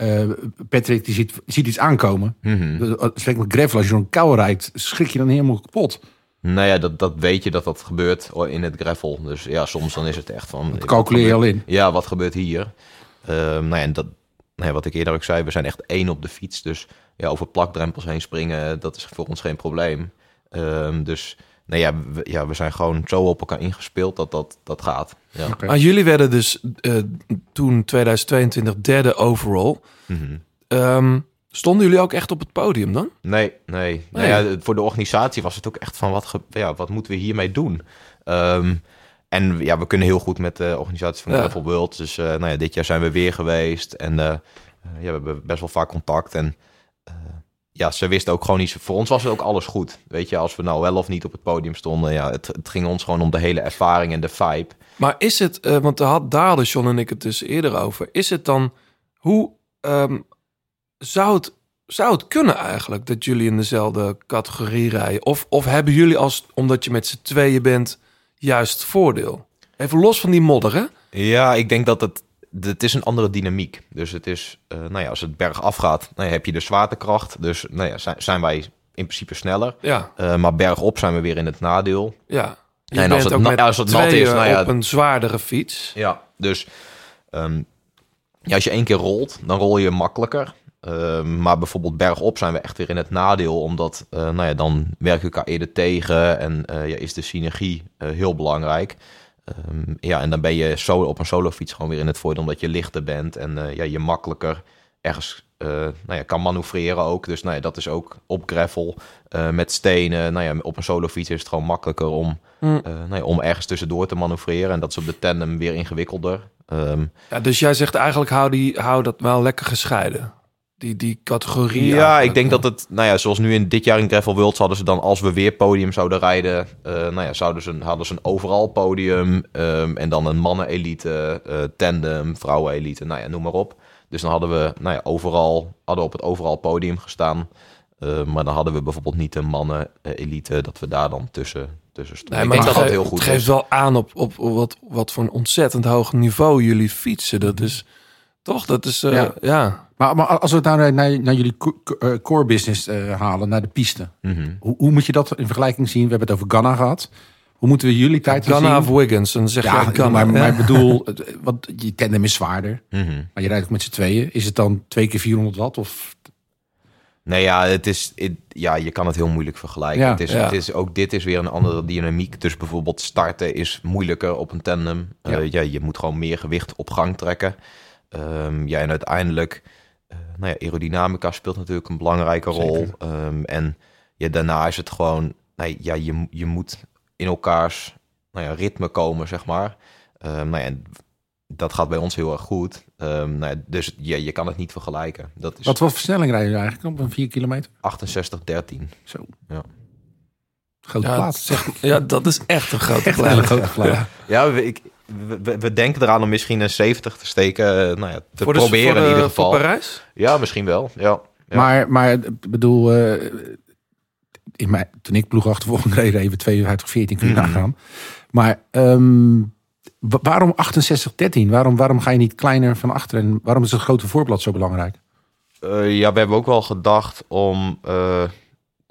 [0.00, 0.28] eh,
[0.68, 2.36] Patrick die ziet, ziet iets aankomen.
[2.40, 2.94] Mhm.
[3.14, 6.00] Spreek met gravel, als je zo'n kou rijdt, schrik je dan helemaal kapot.
[6.40, 9.22] Nou ja, dat, dat weet je dat dat gebeurt in het gravel.
[9.22, 10.70] Dus ja, soms dan is het echt van...
[10.70, 11.62] Dat calculeer je al in.
[11.66, 12.72] Ja, wat gebeurt hier?
[13.26, 14.06] Ehm, nou ja, en dat,
[14.56, 16.62] nou ja, wat ik eerder ook zei, we zijn echt één op de fiets.
[16.62, 16.86] Dus
[17.16, 20.10] ja, over plakdrempels heen springen, dat is voor ons geen probleem.
[20.50, 21.36] Ehm, dus
[21.70, 25.16] nou ja we, ja, we zijn gewoon zo op elkaar ingespeeld dat dat, dat gaat.
[25.30, 25.48] Ja.
[25.66, 26.94] Maar jullie werden dus eh,
[27.52, 29.76] toen 2022 derde overall.
[30.06, 30.36] Mhm.
[30.68, 31.18] Ehm,
[31.50, 33.08] stonden jullie ook echt op het podium dan?
[33.22, 34.06] Nee, nee.
[34.10, 34.50] Nou Nee.
[34.52, 37.18] ja, voor de organisatie was het ook echt van wat, ge- ja, wat moeten we
[37.18, 37.82] hiermee doen?
[38.24, 38.74] Ehm,
[39.28, 41.62] en ja, we kunnen heel goed met de organisatie van Ja.
[41.62, 41.96] World.
[41.96, 43.92] Dus eh, nou ja, dit jaar zijn we weer geweest.
[43.92, 44.38] En eh, eh,
[44.82, 46.34] ja, we hebben best wel vaak contact.
[46.34, 46.54] En
[47.04, 47.14] eh,
[47.80, 48.76] ja, ze wisten ook gewoon niet...
[48.80, 49.98] Voor ons was het ook alles goed.
[50.08, 52.12] Weet je, als we nou wel of niet op het podium stonden.
[52.12, 54.68] Ja, het, het ging ons gewoon om de hele ervaring en de vibe.
[54.96, 57.76] Maar is het, eh, want daar, had, daar hadden John en ik het dus eerder
[57.76, 58.08] over.
[58.12, 58.72] Is het dan,
[59.16, 59.50] hoe
[59.80, 60.18] ehm,
[60.98, 61.52] zou, het,
[61.86, 65.26] zou het kunnen eigenlijk dat jullie in dezelfde categorie rijden?
[65.26, 67.98] Of, of hebben jullie als, omdat je met z'n tweeën bent,
[68.34, 69.46] juist voordeel?
[69.76, 70.84] Even los van die modder, hè?
[71.10, 72.22] Ja, ik denk dat het...
[72.60, 73.80] Het is een andere dynamiek.
[73.88, 76.60] Dus het is, eh, nou ja, als het bergaf gaat, nou ja, heb je de
[76.60, 77.42] zwaartekracht.
[77.42, 78.56] Dus nou ja, zijn, wij
[78.94, 79.74] in principe sneller.
[79.80, 82.14] Ja, Eh, maar bergop zijn we weer in het nadeel.
[82.26, 82.56] ja.
[82.84, 84.66] Je En als bent het ook na- met als het nat is, nou ja- op
[84.68, 85.92] een zwaardere fiets.
[85.94, 86.66] Ja, dus
[87.30, 87.62] ehm,
[88.42, 90.54] ja, als je één keer rolt, dan rol je makkelijker.
[90.80, 94.54] Ehm, maar bijvoorbeeld bergop zijn we echt weer in het nadeel, omdat eh, nou ja,
[94.54, 98.96] dan werken we elkaar eerder tegen en ja, is de synergie heel belangrijk.
[99.50, 102.60] Ehm, ja, en dan ben je op een solofiets gewoon weer in het voordeel, omdat
[102.60, 104.62] je lichter bent en eh, ja, je makkelijker
[105.00, 105.68] ergens eh,
[106.06, 107.26] nou ja, kan manoeuvreren ook.
[107.26, 108.96] Dus nou ja, dat is ook op gravel
[109.28, 110.32] eh, met stenen.
[110.32, 113.66] Nou ja, op een solofiets is het gewoon makkelijker om, eh, nou ja, om ergens
[113.66, 114.70] tussendoor te manoeuvreren.
[114.70, 116.48] En dat is op de tandem weer ingewikkelder.
[116.66, 120.32] Ehm, Ja, dus jij zegt eigenlijk, hou, die, hou dat wel lekker gescheiden.
[120.80, 121.84] Die, die categorie.
[121.86, 124.58] ja, ik denk dat het, nou ja, zoals nu in dit jaar in Gravel Worlds
[124.58, 127.82] hadden ze dan, als we weer podium zouden rijden, eh, nou ja, zouden ze, een-
[127.82, 133.28] hadden ze een overal podium ehm, en dan een mannen-elite, eh, tandem, vrouwen-elite, nou ja,
[133.28, 133.74] noem maar op.
[134.08, 137.48] Dus dan hadden we, nou ja, overal, hadden we op het overal podium gestaan.
[137.98, 142.16] Eh, maar dan hadden we bijvoorbeeld niet een mannen-elite, dat we daar dan tussen, tussen
[142.16, 142.36] stonden.
[142.38, 143.46] Nee, ik maar denk dat dat heel goed het geeft is.
[143.46, 147.40] wel aan op, op wat, wat voor een ontzettend hoog niveau jullie fietsen.
[147.40, 147.84] Dat is
[148.42, 149.34] toch, dat is eh, ja.
[149.40, 149.88] Ja.
[149.96, 151.56] Maar, maar als we het nou naar, naar, jullie
[151.98, 154.08] eh, core business eh, halen, naar de piste.
[154.20, 154.50] Mhm.
[154.60, 156.02] Hoe, hoe moet je dat in vergelijking zien?
[156.04, 157.10] We hebben het over Ghana gehad.
[157.52, 158.76] Hoe moeten we jullie tijd Ghana zien?
[158.90, 160.08] of Wiggins, en dan zeg ja, je Ghana.
[160.08, 161.06] maar, maar ik bedoel,
[161.42, 162.82] want je tandem is zwaarder.
[162.90, 163.06] Mhm.
[163.34, 164.32] Maar je rijdt ook met z'n tweeën.
[164.32, 165.78] Is het dan twee keer 400 watt?
[165.78, 166.16] Of
[167.22, 170.04] Nee, ja, het is, het- ja, je kan het heel moeilijk vergelijken.
[170.04, 170.44] Ja, het is, ja.
[170.44, 172.40] het is, ook dit is weer een andere dynamiek.
[172.40, 175.08] Dus bijvoorbeeld starten is moeilijker op een tandem.
[175.22, 177.54] Ja, je moet gewoon meer gewicht op gang trekken.
[178.10, 179.62] Ehm, ja, en uiteindelijk,
[180.06, 182.86] eh, nou ja, aerodynamica speelt natuurlijk een belangrijke rol.
[182.98, 183.76] Ehm, en
[184.16, 186.84] ja, daarna is het gewoon, nee, ja, je, je moet
[187.16, 187.94] in elkaars
[188.32, 189.76] nou ja, ritme komen, zeg maar.
[190.18, 190.82] Ehm, nou ja, en
[191.46, 192.84] dat gaat bij ons heel erg goed.
[192.96, 195.30] Ehm, nou ja, dus ja, je kan het niet vergelijken.
[195.34, 197.70] Dat is wat voor versnelling rijden jullie eigenlijk op een 4 kilometer?
[197.80, 198.90] 68, 13.
[199.04, 199.24] Zo.
[199.48, 199.62] Ja.
[200.80, 201.46] Grote ja, plaats.
[201.46, 203.28] zeg- ja, dat is echt een grote Echt een plaat.
[203.34, 204.08] hele grote plaats.
[204.26, 204.44] Ja.
[204.46, 204.80] Ik,
[205.58, 207.66] we- denken eraan om misschien een 70 te steken.
[207.90, 209.50] eh, Nou ja, te Voor de- proberen voor de- in ieder voor geval.
[209.50, 210.04] Parijs?
[210.14, 210.90] Ja, misschien wel.
[210.96, 211.20] Ja.
[211.48, 211.56] Ja.
[211.56, 213.30] Maar, maar ik bedoel, eh,
[214.56, 217.76] in mijn, toen ik ploegachtervolging reed, even 52, 14 kun je nagaan.
[218.30, 219.38] Maar ehm,
[219.98, 221.50] Wa- waarom 68-13?
[221.50, 223.18] Waarom, waarom ga je niet kleiner van achter?
[223.18, 224.96] En waarom is het grote voorblad zo belangrijk?
[225.60, 228.22] Eh, ja, we hebben ook wel gedacht om, eh,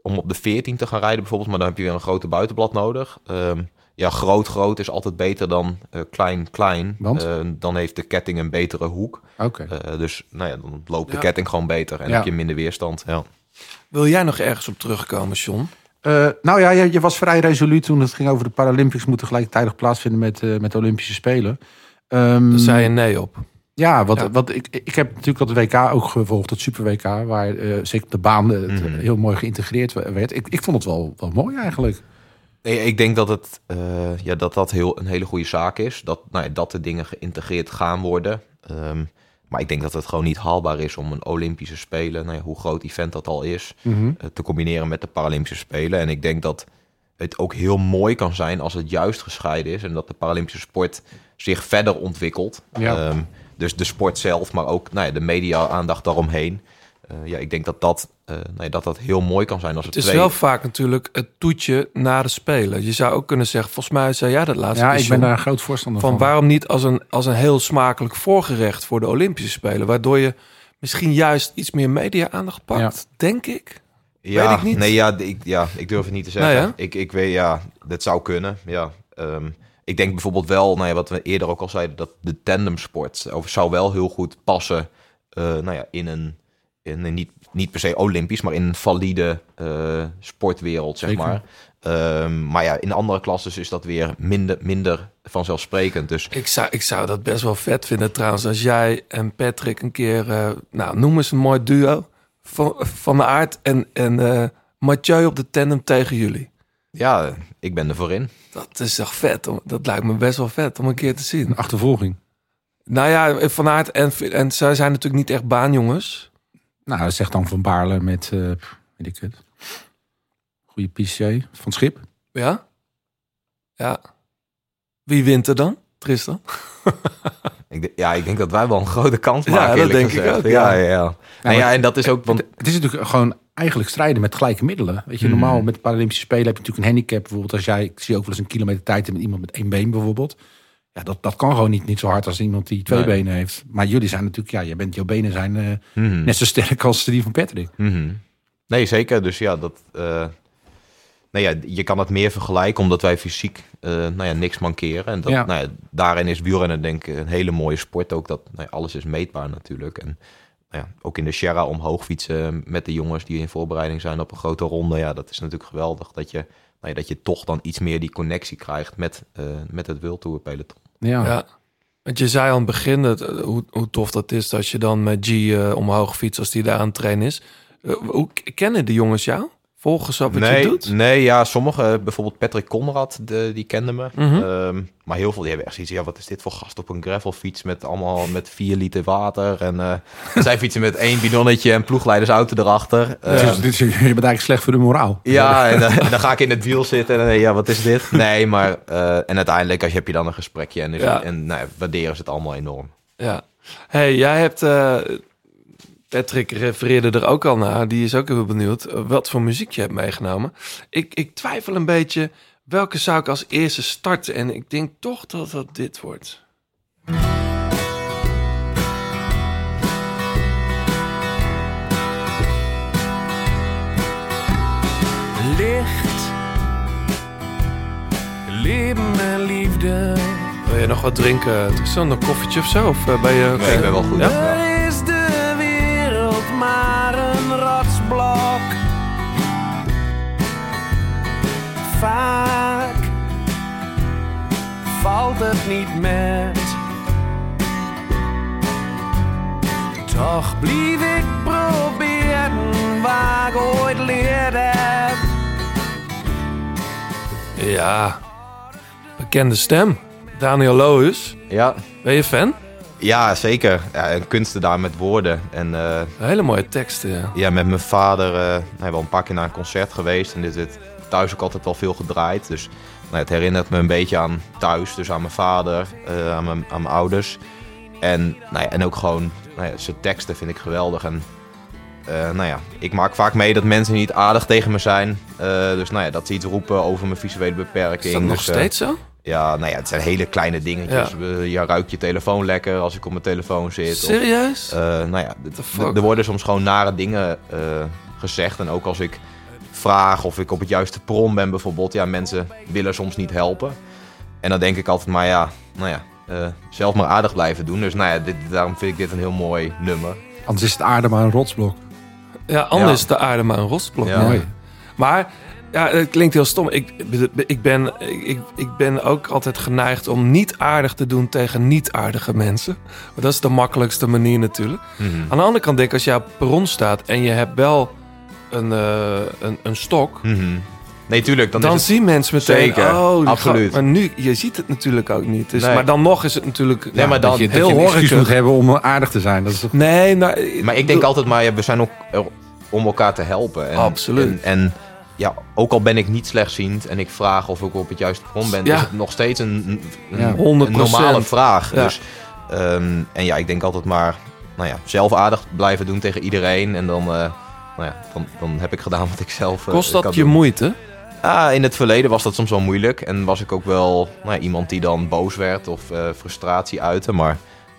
[0.02, 1.50] om op de 14 te gaan rijden bijvoorbeeld.
[1.50, 3.18] Maar dan heb je weer een grote buitenblad nodig.
[3.26, 3.62] Ehm,
[4.00, 6.96] ja, groot, groot is altijd beter dan eh, klein, klein.
[7.00, 7.24] Want?
[7.24, 9.22] Eh, dan heeft de ketting een betere hoek.
[9.38, 9.64] Oké.
[9.64, 12.00] Eh, dus nou ja, dan loopt de ketting gewoon beter.
[12.02, 12.16] En Ja.
[12.16, 13.04] heb je minder weerstand.
[13.08, 13.24] Ja.
[13.90, 15.68] Wil jij nog ergens op terugkomen, John?
[16.02, 19.28] Eh, nou ja, je, je was vrij resoluut toen het ging over de Paralympics moeten
[19.28, 21.60] gelijktijdig plaatsvinden met, eh, met de Olympische Spelen.
[22.08, 23.38] Ehm, Daar zei je nee op.
[23.74, 24.30] Ja, wat, Ja.
[24.32, 28.10] wat ik, ik heb natuurlijk dat WK ook gevolgd, het Super WK, waar eh, zeker
[28.10, 29.00] de baan het Mhm.
[29.00, 30.36] heel mooi geïntegreerd werd.
[30.36, 32.02] Ik, ik vond het wel, wel mooi eigenlijk.
[32.64, 36.02] Nee, ik denk dat het, eh, ja, dat, dat heel, een hele goede zaak is.
[36.04, 38.42] Dat, nou ja, dat de dingen geïntegreerd gaan worden.
[38.62, 39.04] Ehm,
[39.48, 42.44] maar ik denk dat het gewoon niet haalbaar is om een Olympische Spelen, nou ja,
[42.44, 44.12] hoe groot event dat al is, Mhm.
[44.18, 46.00] eh, te combineren met de Paralympische Spelen.
[46.00, 46.66] En ik denk dat
[47.18, 50.60] het ook heel mooi kan zijn als het juist gescheiden is en dat de Paralympische
[50.60, 51.02] sport
[51.36, 52.62] zich verder ontwikkelt.
[52.80, 53.10] Ja.
[53.10, 53.22] Ehm,
[53.58, 56.62] dus de sport zelf, maar ook nou ja, de media-aandacht daaromheen.
[57.10, 59.76] Eh, ja, ik denk dat dat, eh, nou ja, dat dat heel mooi kan zijn
[59.76, 60.22] als het, Het is twee...
[60.22, 62.84] wel vaak natuurlijk het toetje na de Spelen.
[62.86, 64.82] Je zou ook kunnen zeggen, volgens mij zei jij dat laatst.
[64.82, 66.20] Ja, ik ben daar een groot voorstander van van.
[66.20, 69.88] waarom niet als een, als een heel smakelijk voorgerecht voor de Olympische Spelen.
[69.88, 70.34] Waardoor je
[70.80, 73.82] misschien juist iets meer media-aandacht pakt, denk ik.
[74.22, 74.78] Ja, Weet ik niet.
[74.78, 76.62] Nee, ja, ik, ja, ik durf het niet te zeggen.
[76.62, 76.70] Hè?
[76.76, 78.58] ik, ik weet, ja, dat zou kunnen.
[78.66, 79.50] Ja, Ehm,
[79.84, 83.32] ik denk bijvoorbeeld wel, nou ja, wat we eerder ook al zeiden, dat de tandemsport
[83.34, 84.90] of zou wel heel goed passen,
[85.30, 86.38] eh, nou ja, in een,
[86.82, 91.26] in een niet, niet per se Olympisch, maar in een valide eh, sportwereld, zeg Zeker.
[91.26, 91.42] maar.
[91.80, 96.10] Ehm, maar ja, in andere klasses is dat weer minder, minder vanzelfsprekend.
[96.10, 98.46] Dus Ik zou, ik zou dat best wel vet vinden trouwens.
[98.46, 102.08] Als jij en Patrick een keer, eh, nou noem eens een mooi duo.
[102.42, 104.44] Van, van de Aard en, en eh,
[104.80, 106.50] Mathieu op de tandem tegen jullie.
[106.92, 108.30] ja, ik ben er voor in.
[108.52, 109.50] Dat is toch vet?
[109.64, 111.48] Dat lijkt me best wel vet om een keer te zien.
[111.48, 112.16] Een achtervolging.
[112.84, 116.29] Nou ja, Van Aert en, en zij zijn natuurlijk niet echt baanjongens.
[116.90, 119.44] Nou, dat zegt dan Van Baarle met, eh, weet ik het,
[120.66, 122.00] goede piché van Schip.
[122.32, 122.68] Ja?
[123.76, 124.00] Ja.
[125.04, 125.78] Wie wint er dan?
[125.98, 126.42] Tristan?
[127.70, 129.68] Ik, ja, ik denk dat wij wel een grote kans Ja, maken.
[129.68, 130.80] dat eerlijk denk ik ook, Ja, ja.
[130.82, 131.16] ja, ja.
[131.44, 134.36] Nou ja, en dat is ook, want Het, het is natuurlijk gewoon eigenlijk strijden met
[134.36, 135.04] gelijke middelen.
[135.06, 135.40] Weet je, Hmm.
[135.40, 137.22] normaal met de Paralympische Spelen heb je natuurlijk een handicap.
[137.22, 139.70] Bijvoorbeeld als jij, ik zie ook wel eens een kilometer tijd met iemand met één
[139.70, 140.38] been bijvoorbeeld.
[140.94, 143.08] Ja, dat, dat kan gewoon niet, niet zo hard als iemand die twee Nee.
[143.08, 143.64] benen heeft.
[143.68, 145.64] Maar jullie zijn natuurlijk, ja, je bent, jouw benen zijn eh,
[146.04, 146.24] Mhm.
[146.24, 147.70] net zo sterk als die van Patrick.
[147.78, 148.10] Mhm.
[148.68, 149.24] Nee, zeker.
[149.24, 150.02] Dus ja, dat, eh,
[151.32, 155.06] nou ja, je kan het meer vergelijken omdat wij fysiek eh, nou ja, niks mankeren.
[155.14, 155.46] En dat, Ja.
[155.46, 158.28] nou ja, daarin is wielrennen denk ik een hele mooie sport ook.
[158.28, 159.98] Dat nou ja, alles is meetbaar natuurlijk.
[159.98, 160.18] En
[160.72, 164.20] nou ja, ook in de Sierra omhoog fietsen met de jongens die in voorbereiding zijn
[164.20, 164.98] op een grote ronde.
[164.98, 166.46] Ja, dat is natuurlijk geweldig dat je,
[166.82, 170.02] nou ja, dat je toch dan iets meer die connectie krijgt met, eh, met het
[170.02, 170.78] World Tour peloton.
[171.00, 171.26] Ja.
[171.26, 171.46] Ja.
[172.04, 174.78] Want je zei aan het begin dat, eh, hoe, hoe tof dat is als je
[174.78, 177.42] dan met G eh, omhoog fietst als die daar aan het trainen is.
[178.06, 179.50] Hoe kennen de jongens jou?
[179.82, 180.90] Volgen ze op wat nee, je doet?
[180.92, 184.10] Nee, ja, sommige, bijvoorbeeld Patrick Conrad, de, die kende me.
[184.16, 184.36] Mhm.
[184.44, 186.90] Ehm, maar heel veel die hebben echt zoiets, ja, wat is dit voor gast op
[186.90, 189.62] een gravelfiets met allemaal met vier liter water.
[189.62, 189.94] En eh,
[190.44, 193.18] zij fietsen met één bidonnetje en ploegleidersauto erachter.
[193.62, 195.20] Dus je bent eigenlijk slecht voor de moraal.
[195.24, 197.82] ja, en, eh, en dan ga ik in het wiel zitten en ja, wat is
[197.82, 198.12] dit?
[198.12, 201.24] Nee, maar eh, en uiteindelijk als je, heb je dan een gesprekje en, is, Ja.
[201.24, 202.90] en nou, ja, waarderen ze het allemaal enorm.
[203.16, 203.42] Ja.
[203.88, 204.62] Hey, jij hebt...
[204.64, 204.96] eh,
[206.10, 207.88] Patrick refereerde er ook al naar.
[207.88, 210.54] Die is ook heel benieuwd eh, wat voor muziek je hebt meegenomen.
[210.90, 212.32] Ik, ik twijfel een beetje
[212.64, 214.34] welke zou ik als eerste starten.
[214.34, 216.44] En ik denk toch dat dat dit wordt.
[225.58, 226.32] Licht,
[228.64, 230.14] leven en liefde.
[230.70, 231.76] Wil je nog wat drinken?
[231.76, 232.88] Tristan, een koffietje of zo?
[232.88, 233.56] Of eh, ben je...
[233.58, 234.20] Nee, ik ben wel goed.
[234.20, 234.30] Ja?
[234.30, 234.69] Ja.
[238.10, 238.62] Rotsblok?
[242.00, 242.96] Vaak
[245.02, 246.60] valt het niet met.
[250.16, 252.52] Toch blief ik proberen
[253.02, 255.16] waar ik ooit leerd heb.
[257.56, 258.20] Ja.
[259.18, 259.98] Bekende stem.
[260.40, 261.36] Daniel Loos.
[261.48, 262.54] Ja, Ben je fan?
[263.00, 263.82] Ja, zeker.
[263.94, 265.42] Ja, en kunsten daar met woorden.
[265.50, 267.32] En eh, Hele mooie teksten, ja.
[267.36, 270.34] Ja, met mijn vader uh, hebben we al een paar keer naar een concert geweest.
[270.34, 270.80] En dit werd
[271.10, 272.48] thuis ook altijd wel veel gedraaid.
[272.48, 272.70] Dus
[273.08, 274.96] nou, het herinnert me een beetje aan thuis.
[274.96, 277.38] Dus aan mijn vader, uh, aan, mijn, aan mijn ouders.
[278.00, 281.04] En, nou ja, en ook gewoon nou ja, zijn teksten vind ik geweldig.
[281.04, 281.24] En
[282.34, 285.20] nou ja, ik maak vaak mee dat mensen niet aardig tegen me zijn.
[285.76, 288.04] Dus nou ja, dat ze iets roepen over mijn visuele beperking.
[288.04, 288.98] Is dat nog dus, steeds zo?
[289.24, 291.16] Ja, nou ja, het zijn hele kleine dingetjes.
[291.20, 291.42] Ja.
[291.42, 293.92] Je ruikt je telefoon lekker als ik op mijn telefoon zit.
[293.92, 294.72] Of, Serieus?
[294.72, 295.34] eh, nou ja,
[295.96, 297.60] er worden soms gewoon nare dingen eh,
[298.18, 298.60] gezegd.
[298.60, 299.20] En ook als ik
[299.72, 301.94] vraag of ik op het juiste prom ben bijvoorbeeld.
[301.94, 303.74] Ja, mensen willen soms niet helpen.
[304.40, 307.80] En dan denk ik altijd, maar ja, nou ja, eh, zelf maar aardig blijven doen.
[307.80, 310.16] Dus nou ja, dit, daarom vind ik dit een heel mooi nummer.
[310.46, 311.76] Anders is het aarde maar een rotsblok.
[312.46, 312.96] Ja, anders Ja.
[312.96, 314.08] is de aarde maar een.
[314.08, 314.22] Ja.
[314.22, 314.48] Mooi.
[314.96, 315.32] Maar
[315.72, 316.70] ja, het klinkt heel stom.
[316.70, 316.94] Ik,
[317.46, 317.94] ik, ben,
[318.24, 322.78] ik, ik ben ook altijd geneigd om niet aardig te doen tegen niet aardige mensen.
[322.84, 324.82] Maar dat is de makkelijkste manier natuurlijk.
[324.98, 325.10] Mhm.
[325.30, 327.56] Aan de andere kant denk ik, als je op het perron staat en je hebt
[327.56, 327.92] wel
[328.50, 330.20] een, eh, een, een stok...
[330.24, 330.58] Mhm.
[331.06, 331.52] Nee, tuurlijk.
[331.52, 331.82] Dan, Dan, het...
[331.82, 333.72] zien mensen meteen, Zeker, oh, absoluut.
[333.72, 335.50] Maar nu, je ziet het natuurlijk ook niet.
[335.50, 335.74] Dus, Nee.
[335.74, 338.52] Maar dan nog is het natuurlijk Nee, maar dan- Dat je, dat heel moet hebben
[338.52, 339.44] om aardig te zijn.
[339.44, 339.74] Dat is toch...
[339.74, 341.90] Nee, nou, Maar ik denk altijd, maar ja, we zijn ook
[342.70, 343.70] om elkaar te helpen.
[343.70, 344.42] En, Absoluut.
[344.42, 344.74] En, en
[345.20, 348.26] ja, ook al ben ik niet slechtziend en ik vraag of ik op het juiste
[348.32, 348.76] bron ben, Ja.
[348.76, 350.34] is het nog steeds een, een, een- Ja.
[350.36, 350.40] 100%.
[350.68, 351.76] een normale vraag.
[351.76, 351.84] Ja.
[351.84, 352.02] Dus,
[352.50, 354.16] ehm, en ja, ik denk altijd maar,
[354.58, 356.76] nou ja, zelf aardig blijven doen tegen iedereen.
[356.76, 357.08] En dan, eh,
[357.78, 360.22] nou ja, dan, dan heb ik gedaan wat ik zelf eh, kost kan dat je
[360.22, 360.30] doen.
[360.32, 360.74] moeite?
[361.22, 363.02] Ah, in het verleden was dat soms wel moeilijk.
[363.02, 366.82] En was ik ook wel nou ja, iemand die dan boos werd of eh, frustratie
[366.82, 367.12] uitte.
[367.12, 367.38] Maar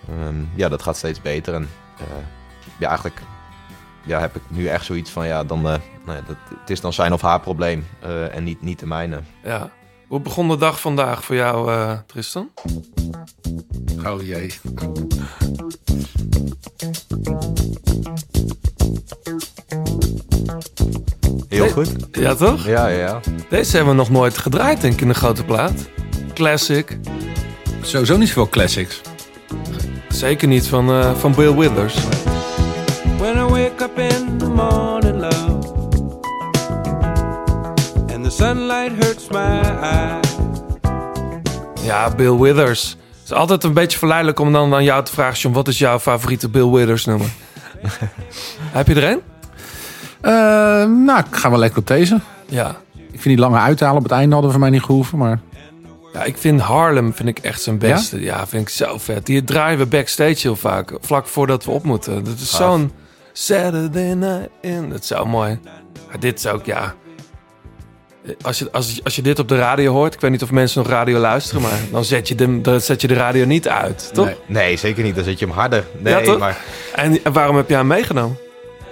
[0.09, 1.53] ehm, ja, dat gaat steeds beter.
[1.53, 1.69] En
[2.79, 3.21] ja, eigenlijk
[4.03, 5.27] ja, heb ik nu echt zoiets van...
[5.27, 8.43] Ja, dan, eh, nou ja, dat, het is dan zijn of haar probleem eh, en
[8.43, 9.19] niet, niet de mijne.
[9.43, 9.69] Ja.
[10.07, 12.49] Hoe begon de dag vandaag voor jou, eh, Tristan?
[14.05, 14.53] Oh jee.
[21.47, 21.95] Heel goed.
[22.11, 22.65] Ja, toch?
[22.65, 23.19] Ja, ja, ja.
[23.49, 25.89] Deze hebben we nog nooit gedraaid, denk ik, in de grote plaat.
[26.33, 26.97] Classic.
[27.81, 29.01] Sowieso niet zoveel classics.
[30.09, 31.95] Zeker niet van, eh, van Bill Withers.
[33.81, 35.65] Wake up in the morning, love,
[38.13, 40.35] and the sunlight hurts my eyes.
[41.83, 42.89] Ja, Bill Withers.
[42.89, 45.39] Het is altijd een beetje verleidelijk om dan aan jou te vragen...
[45.39, 47.27] John, wat is jouw favoriete Bill Withers nummer?
[48.71, 49.21] Heb je er een?
[50.21, 50.31] Eh,
[51.05, 52.19] nou, ik ga wel lekker op deze.
[52.45, 52.75] Ja.
[52.93, 55.17] Ik vind die lange uithalen op het einde hadden voor mij niet gehoeven.
[55.17, 55.39] Maar
[56.13, 58.21] Ja, ik vind Harlem vind ik echt zijn beste.
[58.21, 59.25] Ja, vind ik zo vet.
[59.25, 60.93] Die draaien we backstage heel vaak.
[61.01, 62.23] Vlak voordat we op moeten.
[62.23, 62.91] Dat is zo'n
[63.33, 64.89] Saturday night in.
[64.89, 65.59] Dat is zo mooi.
[66.07, 66.93] Maar dit is ook, ja...
[68.41, 70.13] Als je, als, als je dit op de radio hoort...
[70.13, 71.61] Ik weet niet of mensen nog radio luisteren...
[71.61, 74.25] Maar dan zet je de, dan zet je de radio niet uit, toch?
[74.25, 74.35] Nee.
[74.45, 75.15] Nee, zeker niet.
[75.15, 75.83] Dan zet je hem harder.
[75.97, 76.57] Nee, Ja, maar
[76.95, 78.37] En waarom heb jij hem meegenomen?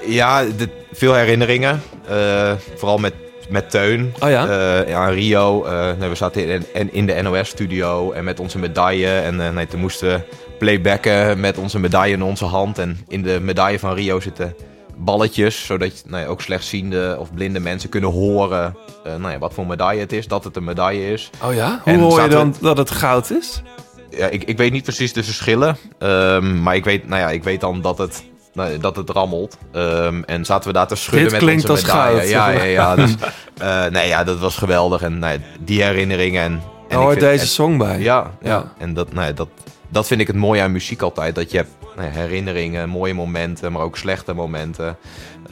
[0.05, 1.81] ja, dit- veel herinneringen.
[2.07, 3.13] Eh, vooral met,
[3.49, 4.13] met Teun.
[4.19, 4.47] Oh ja?
[4.47, 5.63] Eh, ja, Rio.
[5.65, 9.07] eh, nee, we zaten in, in, de NOS-studio en met onze medaille.
[9.19, 10.21] En nee, toen moesten we
[10.59, 12.77] playbacken met onze medaille in onze hand.
[12.77, 14.55] En in de medaille van Rio zitten
[14.95, 19.53] balletjes, zodat nou ja, ook slechtziende of blinde mensen kunnen horen eh, nou ja, wat
[19.53, 21.29] voor medaille het is, dat het een medaille is.
[21.43, 21.79] Oh ja?
[21.83, 23.61] Hoe En hoor je dan dat het goud is?
[24.09, 27.43] Ja, ik, ik weet niet precies de verschillen, ehm, maar ik weet, nou ja, ik
[27.43, 29.57] weet dan dat het, nou, dat het rammelt.
[29.71, 32.17] Ehm, en zaten we daar te schudden Dit met klinkt onze als medaille.
[32.17, 32.95] goud, Ja, ja, ja.
[33.05, 33.15] Dus,
[33.57, 35.01] eh, nee, ja, dat was geweldig.
[35.01, 36.41] En nou, ja, die herinneringen.
[36.43, 37.99] En, en hoort deze song bij.
[37.99, 38.49] Ja, ja.
[38.49, 38.73] Ja.
[38.77, 39.49] en dat, nou ja, dat,
[39.89, 41.35] dat vind ik het mooie aan muziek altijd.
[41.35, 44.97] Dat je hebt nou herinneringen, mooie momenten, maar ook slechte momenten.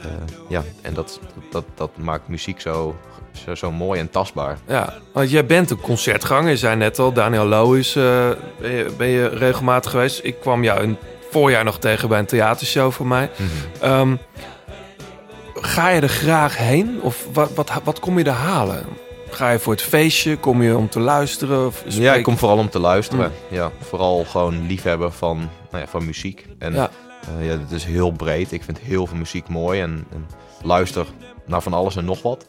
[0.00, 0.06] Eh,
[0.48, 1.20] ja, en dat,
[1.50, 2.96] dat, dat maakt muziek zo,
[3.44, 4.58] zo, zo mooi en tastbaar.
[4.66, 6.50] Ja, want jij bent een concertganger.
[6.50, 8.30] Je zei net al, Daniel Low is, eh,
[8.60, 10.20] ben, je, ben je regelmatig geweest.
[10.22, 10.98] Ik kwam jou in het
[11.30, 13.30] voorjaar nog tegen bij een theatershow van mij.
[13.80, 14.16] Ehm,
[15.54, 16.98] ga je er graag heen?
[17.02, 18.86] Of wat, wat, wat kom je er halen?
[19.30, 20.36] Ga je voor het feestje?
[20.36, 21.66] Kom je om te luisteren?
[21.66, 23.32] Of Ja, ik kom vooral om te luisteren.
[23.50, 23.56] Mm.
[23.56, 25.36] Ja, vooral gewoon liefhebber van,
[25.70, 26.46] nou ja, van muziek.
[26.58, 26.90] En Ja.
[27.38, 27.44] ja.
[27.44, 28.52] ja, het is heel breed.
[28.52, 30.26] Ik vind heel veel muziek mooi en, en
[30.62, 31.06] luister
[31.46, 32.46] naar van alles en nog wat.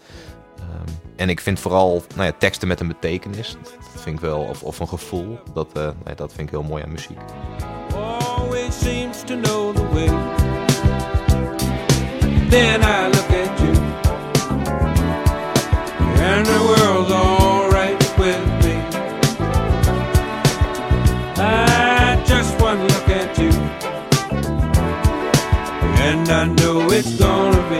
[0.57, 3.57] Ehm, en ik vind vooral nou ja, teksten met een betekenis.
[3.93, 5.39] Dat vind ik wel, of, of een gevoel.
[5.53, 7.19] Dat, eh, nee, dat vind ik heel mooi aan muziek.
[8.37, 10.07] Always seems to know the way.
[12.49, 13.38] Then I look at
[16.21, 18.75] and the world's alright with me.
[21.37, 23.51] I just one look at you,
[26.07, 27.79] and I know it's gonna be.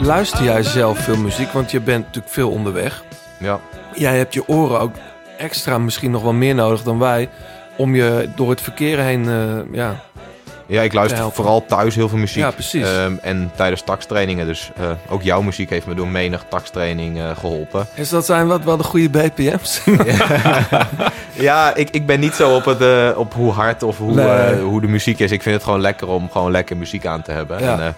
[0.00, 1.52] Luister jij zelf veel muziek?
[1.52, 3.04] Want je bent natuurlijk veel onderweg.
[3.38, 3.60] Ja.
[3.94, 4.94] Jij hebt je oren ook
[5.38, 7.28] extra misschien nog wel meer nodig dan wij...
[7.76, 10.00] om je door het verkeer heen eh, ja,
[10.66, 12.42] Ja, ik luister vooral thuis heel veel muziek.
[12.42, 12.82] Ja, precies.
[12.84, 14.46] Ehm, en tijdens takstrainingen.
[14.46, 17.86] Dus eh, ook jouw muziek heeft me door menig takstraining eh, geholpen.
[17.94, 19.80] Is dat zijn wat wel de goede BPM's?
[21.38, 24.60] Ja, ik, ik ben niet zo op, het, eh, op hoe hard of hoe, Nee.
[24.60, 25.30] hoe de muziek is.
[25.30, 27.60] Ik vind het gewoon lekker om gewoon lekker muziek aan te hebben.
[27.60, 27.72] Ja.
[27.72, 27.88] En, eh,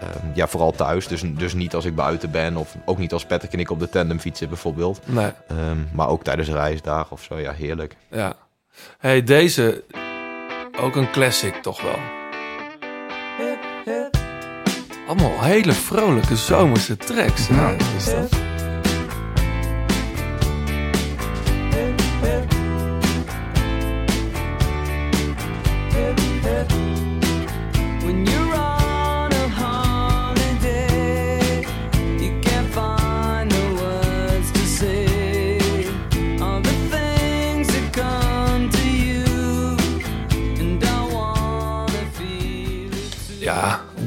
[0.00, 1.08] Ehm, ja, vooral thuis.
[1.08, 2.56] Dus, dus niet als ik buiten ben.
[2.56, 5.00] Of ook niet als Patrick en ik op de tandem fietsen bijvoorbeeld.
[5.04, 5.30] Nee.
[5.48, 7.38] Ehm, maar ook tijdens reisdagen of zo.
[7.38, 7.96] Ja, heerlijk.
[8.10, 8.32] Ja.
[8.98, 9.84] hey, deze
[10.76, 11.98] ook een classic toch wel.
[15.06, 17.48] Allemaal hele vrolijke zomerse tracks.
[17.48, 17.76] Ja.
[17.96, 18.53] is dat.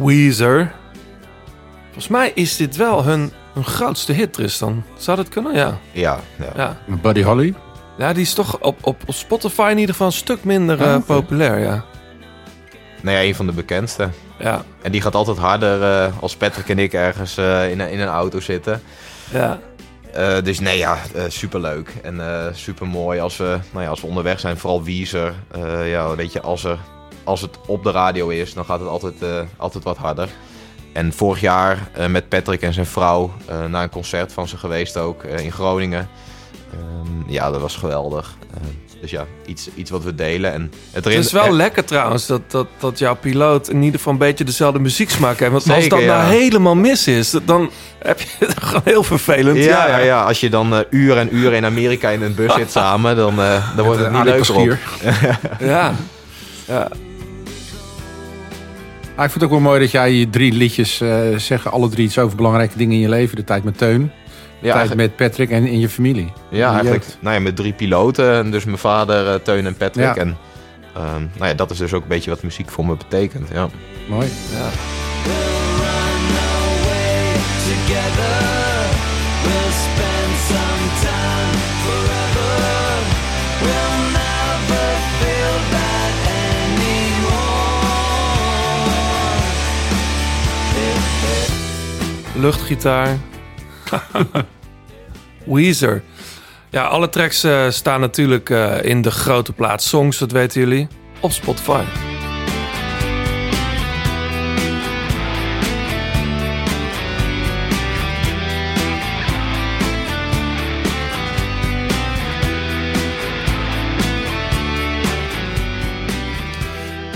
[0.04, 0.72] Weezer.
[1.86, 4.84] Volgens mij is dit wel hun, hun grootste hit, Tristan.
[4.98, 5.54] Zou dat kunnen?
[5.56, 5.78] Ja.
[5.91, 6.52] Ja, ja.
[6.56, 7.54] Ja, Buddy Holly.
[7.98, 10.88] ja die is toch op, op, op Spotify in ieder geval een stuk minder eh,
[10.88, 11.06] Ah, oké.
[11.06, 11.84] populair, ja.
[13.02, 14.10] Nou ja, een van de bekendste.
[14.39, 17.89] Ja, En die gaat altijd harder eh, als Patrick en ik ergens eh, in, een-
[17.91, 18.82] in een auto zitten.
[19.32, 19.60] ja.
[20.14, 21.93] Eh, dus nee, ja, eh, superleuk.
[22.04, 24.58] En eh super mooi als we, nou ja, als we onderweg zijn.
[24.58, 25.34] Vooral Weezer.
[25.52, 26.78] Eh, ja, weet je, als, er,
[27.28, 30.30] als het op de radio is, dan gaat het altijd, eh, altijd wat harder.
[30.93, 34.57] En vorig jaar eh, met Patrick en zijn vrouw eh, naar een concert van ze
[34.57, 36.09] geweest ook in Groningen.
[36.71, 38.36] Ehm, ja, dat was geweldig.
[39.01, 40.53] Dus ja, iets, iets wat we delen.
[40.53, 44.13] En het, Het is wel lekker trouwens dat, dat, dat jouw piloot in ieder geval
[44.13, 45.51] een beetje dezelfde muzieksmaak heeft.
[45.51, 49.57] Want als dat nou helemaal mis is, dan heb je het gewoon heel vervelend.
[49.57, 52.71] Ja, ja, ja, als je dan uren en uren in Amerika in een bus zit
[52.71, 53.36] samen, dan,
[53.75, 54.78] dan wordt het niet leuker op.
[55.59, 55.95] Ja.
[56.67, 56.88] ja.
[59.18, 61.72] Ah, ik vind het ook wel mooi dat jij je drie liedjes eh zeggen.
[61.72, 63.36] Alle drie iets over belangrijke dingen in je leven.
[63.36, 64.11] De tijd met Teun.
[64.61, 66.32] De tijd met Patrick en in je familie.
[66.49, 67.18] Ja, je eigenlijk jeugd.
[67.22, 68.51] nou ja, met drie piloten.
[68.51, 70.05] Dus mijn vader, eh, Teun en Patrick.
[70.05, 70.15] Ja.
[70.15, 70.38] En
[70.95, 73.49] ehm, nou ja, dat is dus ook een beetje wat muziek voor me betekent.
[73.53, 73.70] Ja.
[74.07, 74.28] Mooi.
[74.51, 74.70] ja.
[92.38, 93.17] Luchtgitaar.
[95.45, 96.03] Weezer.
[96.69, 100.88] Ja, alle tracks eh, staan natuurlijk eh, in de grote plaats songs, dat weten jullie,
[101.19, 102.07] op Spotify.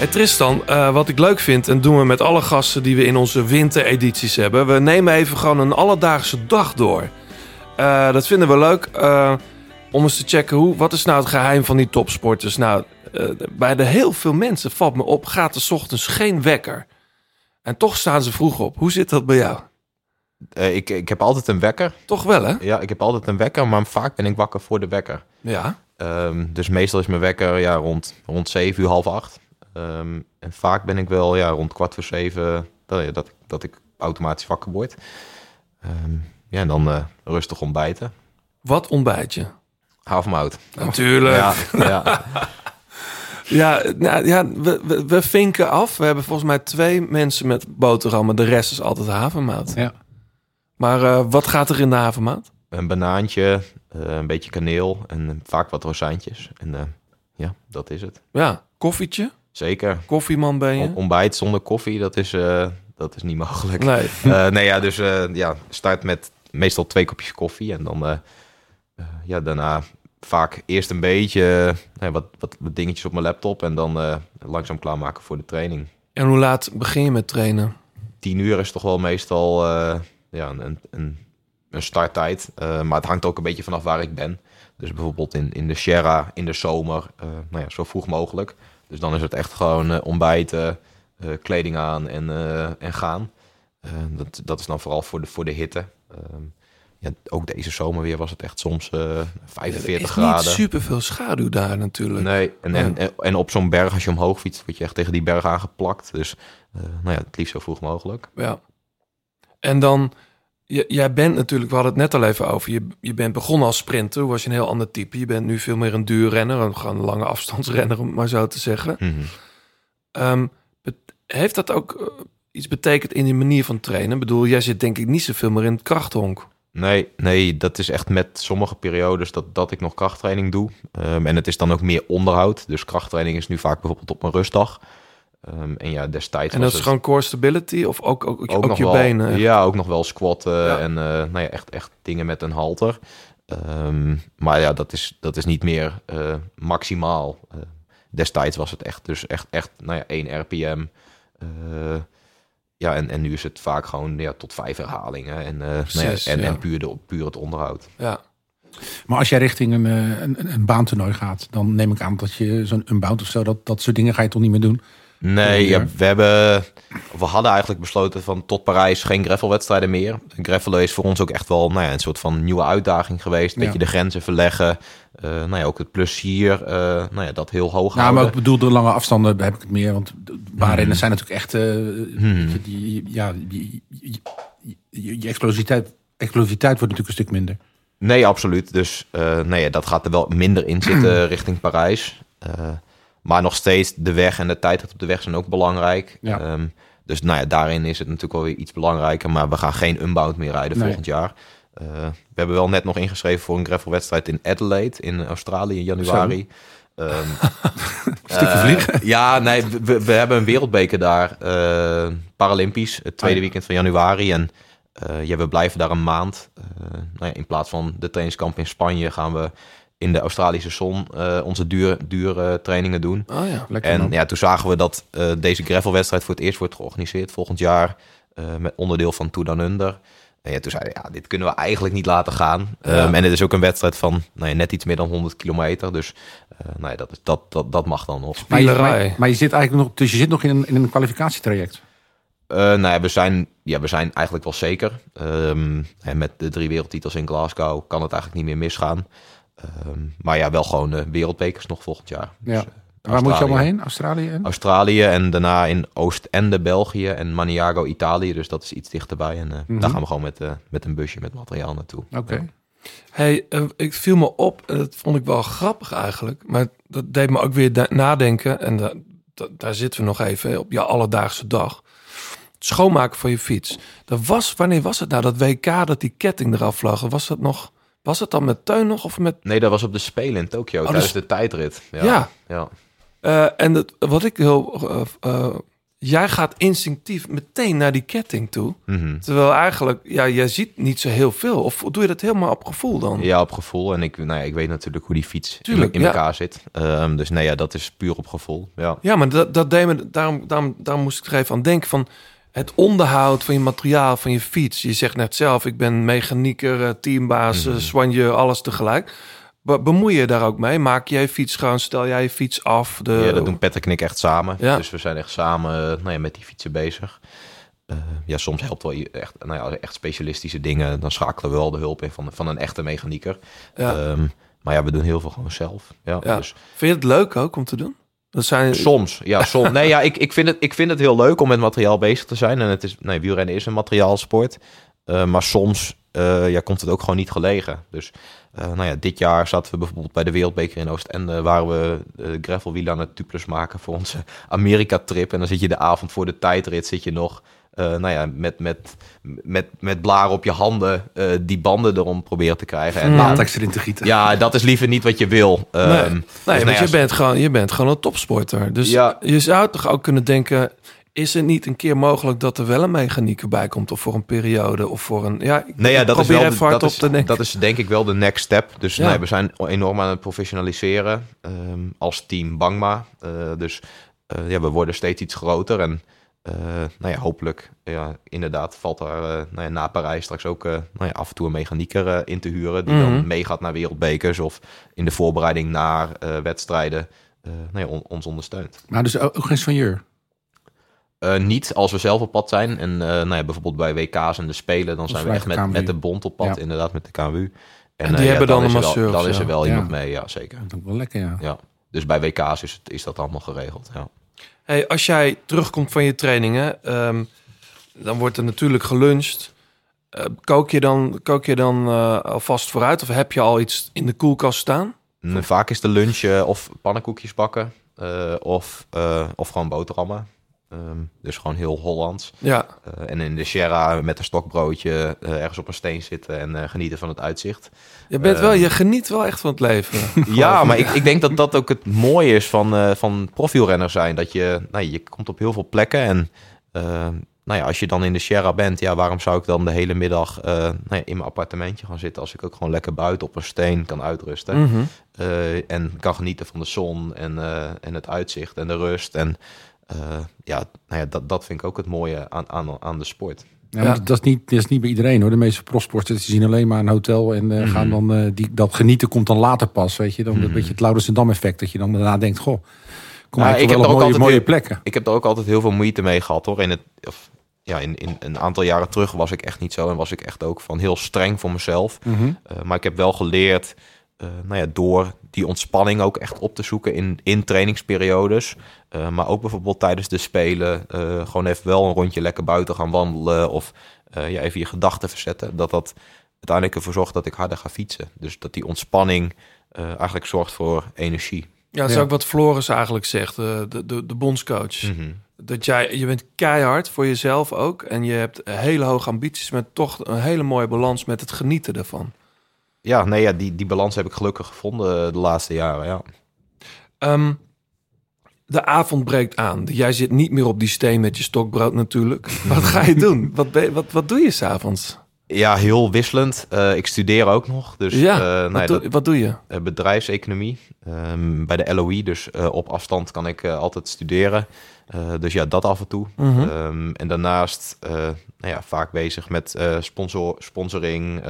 [0.02, 3.04] Hey Tristan, uh, wat ik leuk vind, en doen we met alle gasten die we
[3.04, 4.68] in onze winteredities hebben.
[4.68, 7.10] We nemen even gewoon een alledaagse dag door.
[7.76, 8.90] Eh, dat vinden we leuk
[9.92, 12.58] om eens te checken hoe, wat is nou het geheim van die topsporters.
[12.58, 12.84] Nou,
[13.52, 16.86] bij de heel veel mensen valt me op, gaat de ochtends geen wekker.
[17.62, 18.78] En toch staan ze vroeg op.
[18.78, 19.60] Hoe zit dat bij jou?
[20.74, 21.94] Ik, ik heb altijd een wekker.
[22.06, 22.56] Toch wel, hè?
[22.60, 25.24] Ja, ik heb altijd een wekker, maar vaak ben ik wakker voor de wekker.
[25.42, 25.80] Ja.
[25.98, 29.40] Ehm, dus meestal is mijn wekker ja, rond, rond 7 uur, half 8.
[29.74, 33.82] Ehm, en vaak ben ik wel ja, rond kwart voor zeven dat, dat, dat ik
[33.98, 34.96] automatisch wakker word.
[35.82, 36.16] Ehm,
[36.48, 38.14] ja, en dan eh, rustig ontbijten.
[38.62, 39.46] Wat ontbijt je?
[40.04, 40.58] Havermout.
[40.76, 41.36] Natuurlijk.
[41.36, 42.04] Ja, ja.
[43.50, 45.98] Nou, ja, we, we, we, vinken af.
[45.98, 48.36] We hebben volgens mij twee mensen met boterhammen.
[48.36, 49.94] De rest is altijd havermout Ja.
[50.76, 52.52] Maar eh, wat gaat er in de havenmaat?
[52.70, 56.52] Een banaantje, eh, een beetje kaneel en vaak wat rozijntjes.
[56.58, 56.96] En
[57.36, 58.22] ja, dat is het.
[58.32, 59.32] Ja, koffietje?
[59.52, 59.98] Zeker.
[60.06, 60.84] Koffieman ben je.
[60.84, 63.84] On- ontbijt zonder koffie, dat is, eh, dat is niet mogelijk.
[63.84, 64.08] Nee.
[64.34, 67.74] Eh, nee, ja, dus eh, ja, start met meestal twee kopjes koffie.
[67.74, 68.20] En dan
[69.26, 69.82] ja, daarna
[70.20, 71.76] vaak eerst een beetje
[72.12, 73.64] wat, wat, wat dingetjes op mijn laptop.
[73.64, 75.88] En dan langzaam klaarmaken voor de training.
[76.14, 77.76] En hoe laat begin je met trainen?
[78.20, 79.66] Tien uur is toch wel meestal
[80.30, 81.18] ja, een, een,
[81.70, 82.52] een starttijd.
[82.56, 84.40] Maar het hangt ook een beetje vanaf waar ik ben.
[84.78, 87.06] Dus bijvoorbeeld in, in de Sierra in de zomer,
[87.50, 88.56] nou ja, zo vroeg mogelijk.
[88.92, 90.80] Dus dan is het echt gewoon eh, ontbijten,
[91.18, 93.32] eh, kleding aan en, eh, en gaan.
[94.10, 95.86] Dat, dat is dan vooral voor de, voor de hitte.
[96.10, 96.44] Ehm,
[97.00, 100.46] ja, ook deze zomer weer was het echt soms eh 45 er is graden.
[100.46, 102.24] niet super veel schaduw daar natuurlijk.
[102.24, 104.96] Nee, en, en, en, en op zo'n berg, als je omhoog fietst, word je echt
[104.96, 106.14] tegen die berg aangeplakt.
[106.14, 106.36] Dus
[106.72, 108.30] nou ja, het liefst zo vroeg mogelijk.
[108.36, 108.60] Ja.
[109.60, 110.14] En dan,
[110.88, 113.78] jij bent natuurlijk, we hadden het net al even over, je, je bent begonnen als
[113.78, 115.20] sprinter, was je een heel ander type.
[115.20, 118.48] Je bent nu veel meer een duurrenner, een, gewoon een lange afstandsrenner, om maar zo
[118.48, 118.96] te zeggen.
[119.00, 119.12] Mhm.
[120.12, 120.48] Ehm,
[121.28, 124.12] heeft dat ook eh, iets betekend in je manier van trainen?
[124.12, 126.48] Ik bedoel, jij zit denk ik niet zoveel meer in het krachthonk.
[126.72, 130.70] Nee, nee, dat is echt met sommige periodes dat, dat ik nog krachttraining doe.
[130.92, 132.68] Ehm, en het is dan ook meer onderhoud.
[132.68, 134.80] Dus krachttraining is nu vaak bijvoorbeeld op mijn rustdag.
[135.42, 138.42] Ehm, en ja, destijds En was dat is het- gewoon core stability of ook, ook,
[138.52, 139.38] ook, nog je wel, benen?
[139.40, 140.78] Ja, ook nog wel squatten Ja.
[140.80, 143.00] en eh, nou ja, echt, echt dingen met een halter.
[143.46, 147.40] Ehm, maar ja, dat is, dat is niet meer eh, maximaal.
[147.52, 147.58] Eh,
[148.10, 150.86] destijds was het echt, dus echt, echt nou ja, 1 RPM.
[151.40, 151.48] Eh,
[152.78, 155.46] ja, en, en nu is het vaak gewoon ja, tot vijf herhalingen.
[155.46, 156.46] En, eh, nou Precies, en, ja.
[156.46, 157.88] en puur, de, puur het onderhoud.
[157.98, 158.22] Ja.
[159.06, 162.66] Maar als jij richting een, een, een baantoernooi gaat, dan neem ik aan dat je
[162.66, 164.82] zo'n unbound of zo, dat, dat soort dingen ga je toch niet meer doen?
[165.22, 165.86] Nee, Ja.
[165.98, 166.64] we hebben.
[167.18, 170.20] We hadden eigenlijk besloten van tot Parijs geen gravelwedstrijden meer.
[170.42, 173.56] Gravelen is voor ons ook echt wel nou ja, een soort van nieuwe uitdaging geweest.
[173.56, 174.78] Een beetje de grenzen verleggen.
[175.12, 176.74] Eh, nou ja, ook het plezier, eh,
[177.12, 179.72] nou ja, dat heel hoog Nou, maar ik bedoel, de lange afstanden heb ik het
[179.72, 179.94] meer.
[179.94, 180.14] Want
[180.52, 180.96] baanrennen Hmm.
[180.96, 181.52] zijn natuurlijk echt...
[182.18, 182.62] Hmm.
[182.64, 183.84] die, ja, die,
[185.22, 187.58] explosiviteit, explosiviteit wordt natuurlijk een stuk minder.
[187.98, 188.74] Nee, absoluut.
[188.74, 189.08] Dus
[189.46, 192.22] nee, dat gaat er wel minder in zitten richting Parijs.
[193.22, 196.18] Maar nog steeds de weg en de tijd op de weg zijn ook belangrijk.
[196.22, 196.40] Ja.
[196.40, 196.66] Ehm,
[197.06, 199.30] dus nou ja, daarin is het natuurlijk wel weer iets belangrijker.
[199.30, 200.86] Maar we gaan geen unbound meer rijden Nee.
[200.86, 201.34] volgend jaar.
[201.74, 205.84] Eh, we hebben wel net nog ingeschreven voor een gravelwedstrijd in Adelaide in Australië in
[205.84, 206.48] januari.
[206.96, 207.28] Ehm,
[208.26, 209.00] Stukje eh, vliegen.
[209.08, 211.36] Ja, nee, we, we hebben een wereldbeker daar.
[211.40, 213.40] eh, Paralympisch, het tweede Ah, ja.
[213.40, 214.32] weekend van januari.
[214.32, 214.50] En
[215.24, 216.50] ja, we blijven daar een maand.
[216.92, 219.52] Nou ja, in plaats van de trainingskamp in Spanje gaan we
[220.02, 223.24] in de Australische zon eh, onze dure, dure trainingen doen.
[223.28, 223.66] Oh ja.
[223.70, 224.12] Lekker, En man.
[224.12, 227.96] ja, toen zagen we dat eh, deze gravelwedstrijd voor het eerst wordt georganiseerd volgend jaar.
[228.34, 230.00] eh, met onderdeel van Tour Down Under.
[230.42, 232.70] En ja, toen zeiden we, ja, dit kunnen we eigenlijk niet laten gaan.
[232.82, 232.92] Ja.
[232.92, 235.36] Ehm, en het is ook een wedstrijd van nou ja, net iets meer dan 100
[235.36, 235.94] kilometer.
[235.94, 236.14] Dus
[236.58, 238.48] eh, nou ja, dat, is, dat, dat, dat mag dan nog.
[238.48, 240.76] Maar je, maar, maar je zit eigenlijk nog, dus je zit nog in een, in
[240.76, 241.82] een kwalificatietraject.
[242.48, 244.92] Eh, nou ja, we zijn, ja, we zijn eigenlijk wel zeker.
[245.14, 249.08] Ehm, en met de drie wereldtitels in Glasgow kan het eigenlijk niet meer misgaan.
[249.62, 252.30] Ehm, maar ja, wel gewoon de wereldbekers nog volgend jaar.
[252.44, 252.54] Ja.
[252.54, 253.82] Dus, eh, Waar moet je allemaal heen?
[253.82, 254.44] Australië en?
[254.44, 258.34] Australië en daarna in Oostende, België en Maniago, Italië.
[258.34, 259.38] Dus dat is iets dichterbij.
[259.40, 259.80] En eh, Mhm.
[259.80, 262.04] daar gaan we gewoon met, eh, met een busje met materiaal naartoe.
[262.18, 262.34] Oké.
[262.34, 262.46] Ja.
[263.12, 267.14] Hey, eh, ik viel me op, en dat vond ik wel grappig eigenlijk, maar dat
[267.14, 268.60] deed me ook weer nadenken.
[268.62, 268.94] En da-
[269.34, 271.84] da- daar zitten we nog even op je alledaagse dag.
[272.54, 273.78] Het schoonmaken van je fiets.
[274.06, 277.02] Dat was, wanneer was het nou, dat WK dat die ketting eraf vloog?
[277.02, 277.72] Was dat nog,
[278.04, 279.36] was het dan met Teun nog of met...
[279.44, 281.82] Nee, dat was op de Spelen in Tokio Oh, tijdens dus- de tijdrit.
[281.92, 282.04] Ja.
[282.04, 282.30] Ja.
[282.48, 282.68] ja.
[283.20, 284.90] Eh, en dat, wat ik heel...
[284.90, 285.56] eh, eh,
[285.98, 288.74] jij gaat instinctief meteen naar die ketting toe.
[288.86, 289.20] Mhm.
[289.20, 291.64] Terwijl eigenlijk, ja, jij ziet niet zo heel veel.
[291.64, 293.20] Of doe je dat helemaal op gevoel dan?
[293.22, 293.94] Ja, op gevoel.
[293.94, 296.08] En ik, nou ja, ik weet natuurlijk hoe die fiets in- Tuurlijk, in, ja.
[296.08, 296.64] elkaar zit.
[296.72, 298.72] Ehm, dus nee, ja, dat is puur op gevoel.
[298.76, 298.98] Ja.
[299.02, 301.90] Ja, maar dat, dat deed me, daarom, daarom, daarom moest ik er even aan denken
[301.90, 302.08] van
[302.52, 304.82] het onderhoud van je materiaal, van je fiets.
[304.82, 307.74] Je zegt net zelf, ik ben mechanieker, eh, teambaas, Mhm.
[307.74, 309.14] mm soigneur, alles tegelijk.
[309.62, 310.80] Be- bemoei je daar ook mee?
[310.80, 311.80] Maak jij je fiets schoon?
[311.80, 313.00] Stel jij je fiets af?
[313.04, 314.58] De, ja, dat doen Patrick en ik echt samen.
[314.60, 314.76] Ja.
[314.78, 317.20] Dus we zijn echt samen eh, nou ja, met die fietsen bezig.
[317.86, 321.00] Eh, ja, soms helpt wel je echt, nou ja, echt specialistische dingen.
[321.00, 323.40] Dan schakelen we wel de hulp in van, van een echte mechanieker.
[323.76, 323.96] Ja.
[323.96, 324.28] Ehm,
[324.62, 325.94] maar ja, we doen heel veel gewoon zelf.
[326.04, 326.36] Ja, Ja.
[326.36, 327.96] Dus Vind je het leuk ook om te doen?
[328.32, 329.72] Dat zijn, soms, ja, soms.
[329.72, 332.26] Nee, ja, ik, ik, vind het, ik vind het heel leuk om met materiaal bezig
[332.26, 332.62] te zijn.
[332.62, 334.58] En het is, nee, wielrennen is een materiaalsport.
[335.06, 337.86] Eh, maar soms eh, ja, komt het ook gewoon niet gelegen.
[337.90, 338.12] Dus
[338.54, 341.42] eh, nou ja, dit jaar zaten we bijvoorbeeld bij de Wereldbeker in Oostende...
[341.42, 344.18] waar we uh, gravelwielen aan het tubeless maken voor onze
[344.50, 345.34] Amerika-trip.
[345.34, 347.44] En dan zit je de avond voor de tijdrit zit je nog...
[347.72, 352.24] eh, nou ja, met, met, met, met blaren op je handen eh, die banden erom
[352.24, 353.02] proberen te krijgen.
[353.02, 354.06] En Latex erin te gieten.
[354.06, 355.68] ja, dat is liever niet wat je wil.
[355.72, 358.74] nee, nee dus want nou ja, je, bent gewoon, je bent gewoon een topsporter.
[358.74, 359.18] Dus Ja.
[359.22, 360.72] je zou toch ook kunnen denken...
[361.14, 363.92] is het niet een keer mogelijk dat er wel een mechanieker bij komt...
[363.92, 365.40] of voor een periode of voor een...
[365.44, 367.26] Ja, ik Nee, ja, dat is wel de- dat is, te denken.
[367.28, 368.70] Dat is denk ik wel de next step.
[368.80, 369.08] Dus Ja.
[369.10, 373.06] nee, we zijn enorm aan het professionaliseren ehm, als team Bangma.
[373.20, 373.80] Eh, dus
[374.28, 375.80] eh, ja, we worden steeds iets groter.
[375.80, 376.02] En
[376.42, 376.54] eh,
[377.00, 380.72] nou ja, hopelijk, ja, inderdaad, valt er eh, nou ja, na Parijs straks ook eh,
[380.72, 382.86] nou ja, af en toe een mechanieker in te huren.
[382.86, 383.04] Die Mhm.
[383.04, 384.60] dan meegaat naar wereldbekers of
[384.94, 386.10] in de voorbereiding naar
[386.44, 387.08] wedstrijden
[387.72, 388.84] nou ja, on- ons ondersteunt.
[388.88, 390.04] Maar dus ook geen soigneur.
[391.40, 392.78] Niet als we zelf op pad zijn.
[392.78, 395.86] En nou ja, bijvoorbeeld bij WK's en de Spelen, dan zijn we echt met, met
[395.86, 397.54] de bond op pad, inderdaad, met de KNWU.
[397.96, 400.10] En, die hebben dan is een er wel- masseur Dan is er wel iemand mee,
[400.10, 400.60] ja, zeker.
[400.68, 401.38] Dat is wel lekker, ja.
[401.42, 401.58] Ja.
[401.92, 404.08] Dus bij WK's is, het, is dat allemaal geregeld, ja.
[404.88, 407.24] Als jij terugkomt van je trainingen, ehm,
[407.94, 409.54] dan wordt er natuurlijk geluncht.
[410.10, 413.90] Eh, kook je dan, kook je dan eh, alvast vooruit of heb je al iets
[413.94, 414.96] in de koelkast staan?
[415.22, 418.88] En vaak is de lunch of pannenkoekjes bakken eh, of,
[419.36, 420.28] of gewoon boterhammen.
[420.72, 422.34] Ehm, dus gewoon heel Hollands.
[422.38, 422.66] Ja.
[422.84, 426.56] Eh, en in de Sierra met een stokbroodje eh, ergens op een steen zitten en
[426.56, 427.70] eh, genieten van het uitzicht.
[428.08, 430.00] Je, bent Eh, wel, je geniet wel echt van het leven.
[430.34, 434.16] ja, maar ik, ik denk dat dat ook het mooie is van, van profielrenner zijn.
[434.16, 436.30] Dat je, nou, je komt op heel veel plekken en
[437.44, 439.72] nou ja, als je dan in de Sierra bent, ja, waarom zou ik dan de
[439.72, 443.28] hele middag nou ja, in mijn appartementje gaan zitten als ik ook gewoon lekker buiten
[443.28, 444.88] op een steen kan uitrusten.
[445.12, 447.38] Eh, en kan genieten van de zon en,
[447.82, 449.38] en het uitzicht en de rust en
[450.44, 453.46] ja, nou ja dat, dat vind ik ook het mooie aan, aan, aan de sport.
[453.70, 455.30] Ja, Dat, is niet, dat is niet bij iedereen hoor.
[455.30, 457.68] De meeste profsporters die zien alleen maar een hotel en eh, Mhm.
[457.70, 460.24] gaan dan eh, die, dat genieten komt dan later pas, weet je.
[460.24, 460.44] Dan Mhm.
[460.44, 462.64] een beetje het Laurensdam effect dat je dan daarna denkt, goh,
[463.30, 464.80] kom Ja, eigenlijk heb wel op mooie, mooie heel- plekken.
[464.84, 466.62] Ik heb daar ook altijd heel veel moeite mee gehad hoor.
[466.62, 467.30] In het, of,
[467.64, 470.22] ja, in, in een aantal jaren terug was ik echt niet zo en was ik
[470.22, 472.00] echt ook van heel streng voor mezelf.
[472.06, 472.32] Mhm.
[472.44, 473.76] Eh, maar ik heb wel geleerd,
[474.18, 478.56] eh, nou ja, door die ontspanning ook echt op te zoeken in, in trainingsperiodes.
[478.90, 482.76] Eh, maar ook bijvoorbeeld tijdens de spelen, eh, gewoon even wel een rondje lekker buiten
[482.76, 483.74] gaan wandelen of
[484.12, 485.56] eh, ja, even je gedachten verzetten.
[485.56, 485.94] Dat dat
[486.34, 488.10] uiteindelijk ervoor zorgt dat ik harder ga fietsen.
[488.14, 489.34] Dus dat die ontspanning
[489.72, 491.46] eh, eigenlijk zorgt voor energie.
[491.72, 494.82] Ja, dat is ook wat Floris eigenlijk zegt, eh, de, de, de bondscoach.
[494.82, 495.12] Mhm.
[495.38, 497.84] Dat jij, je bent keihard voor jezelf ook.
[497.84, 501.74] En je hebt hele hoge ambities, met toch een hele mooie balans met het genieten
[501.74, 502.12] ervan.
[502.82, 506.02] Ja, nee, ja, die, die balans heb ik gelukkig gevonden eh, de laatste jaren, ja.
[506.98, 507.34] Ehm,
[508.46, 509.64] de avond breekt aan.
[509.72, 512.32] Jij zit niet meer op die steen met je stokbrood natuurlijk.
[512.48, 513.32] Wat ga je doen?
[513.36, 515.00] Wat, ben wat, wat doe je s'avonds?
[515.28, 516.46] Ja, heel wisselend.
[516.50, 517.76] Eh, ik studeer ook nog.
[517.78, 519.34] Dus, Ja, eh, nou wat ja, doe- dat- wat doe je?
[519.62, 522.04] bedrijfseconomie ehm, bij de LOE.
[522.04, 524.48] Dus op afstand kan ik altijd studeren.
[525.20, 526.08] Dus ja, dat af en toe.
[526.16, 526.40] Mhm.
[526.42, 527.78] Ehm, en daarnaast
[528.38, 531.22] nou ja, vaak bezig met sponsor, sponsoring.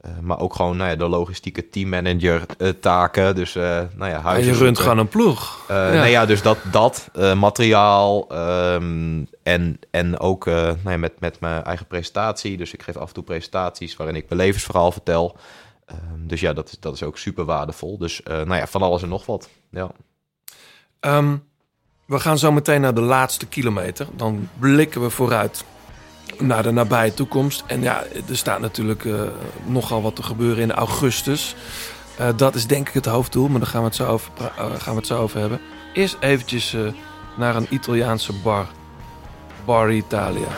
[0.00, 3.34] Eh, maar ook gewoon nou ja, de logistieke teammanager eh, taken.
[3.34, 5.64] Dus eh, nou ja, huizen je runt gewoon een ploeg.
[5.68, 5.90] Ja.
[5.90, 11.64] Nee, ja, dus dat, dat materiaal ehm, en, en ook nou ja, met, met mijn
[11.64, 12.56] eigen presentatie.
[12.56, 15.36] Dus ik geef af en toe presentaties waarin ik mijn levensverhaal vertel.
[15.86, 17.98] Ehm, dus ja, dat is, dat is ook super waardevol.
[17.98, 19.48] Dus nou ja, van alles en nog wat.
[19.70, 19.90] Ja.
[21.00, 21.36] Ehm,
[22.06, 24.06] we gaan zo meteen naar de laatste kilometer.
[24.16, 25.64] Dan blikken we vooruit
[26.40, 27.64] naar de nabije toekomst.
[27.66, 29.20] En ja, er staat natuurlijk eh,
[29.64, 31.54] nogal wat te gebeuren in augustus.
[32.16, 34.64] Eh, dat is denk ik het hoofddoel, maar daar gaan we het zo over, eh,
[34.78, 35.60] gaan we het zo over hebben.
[35.92, 36.76] Eerst eventjes
[37.36, 38.66] naar een Italiaanse bar.
[39.64, 40.48] Bar Italia.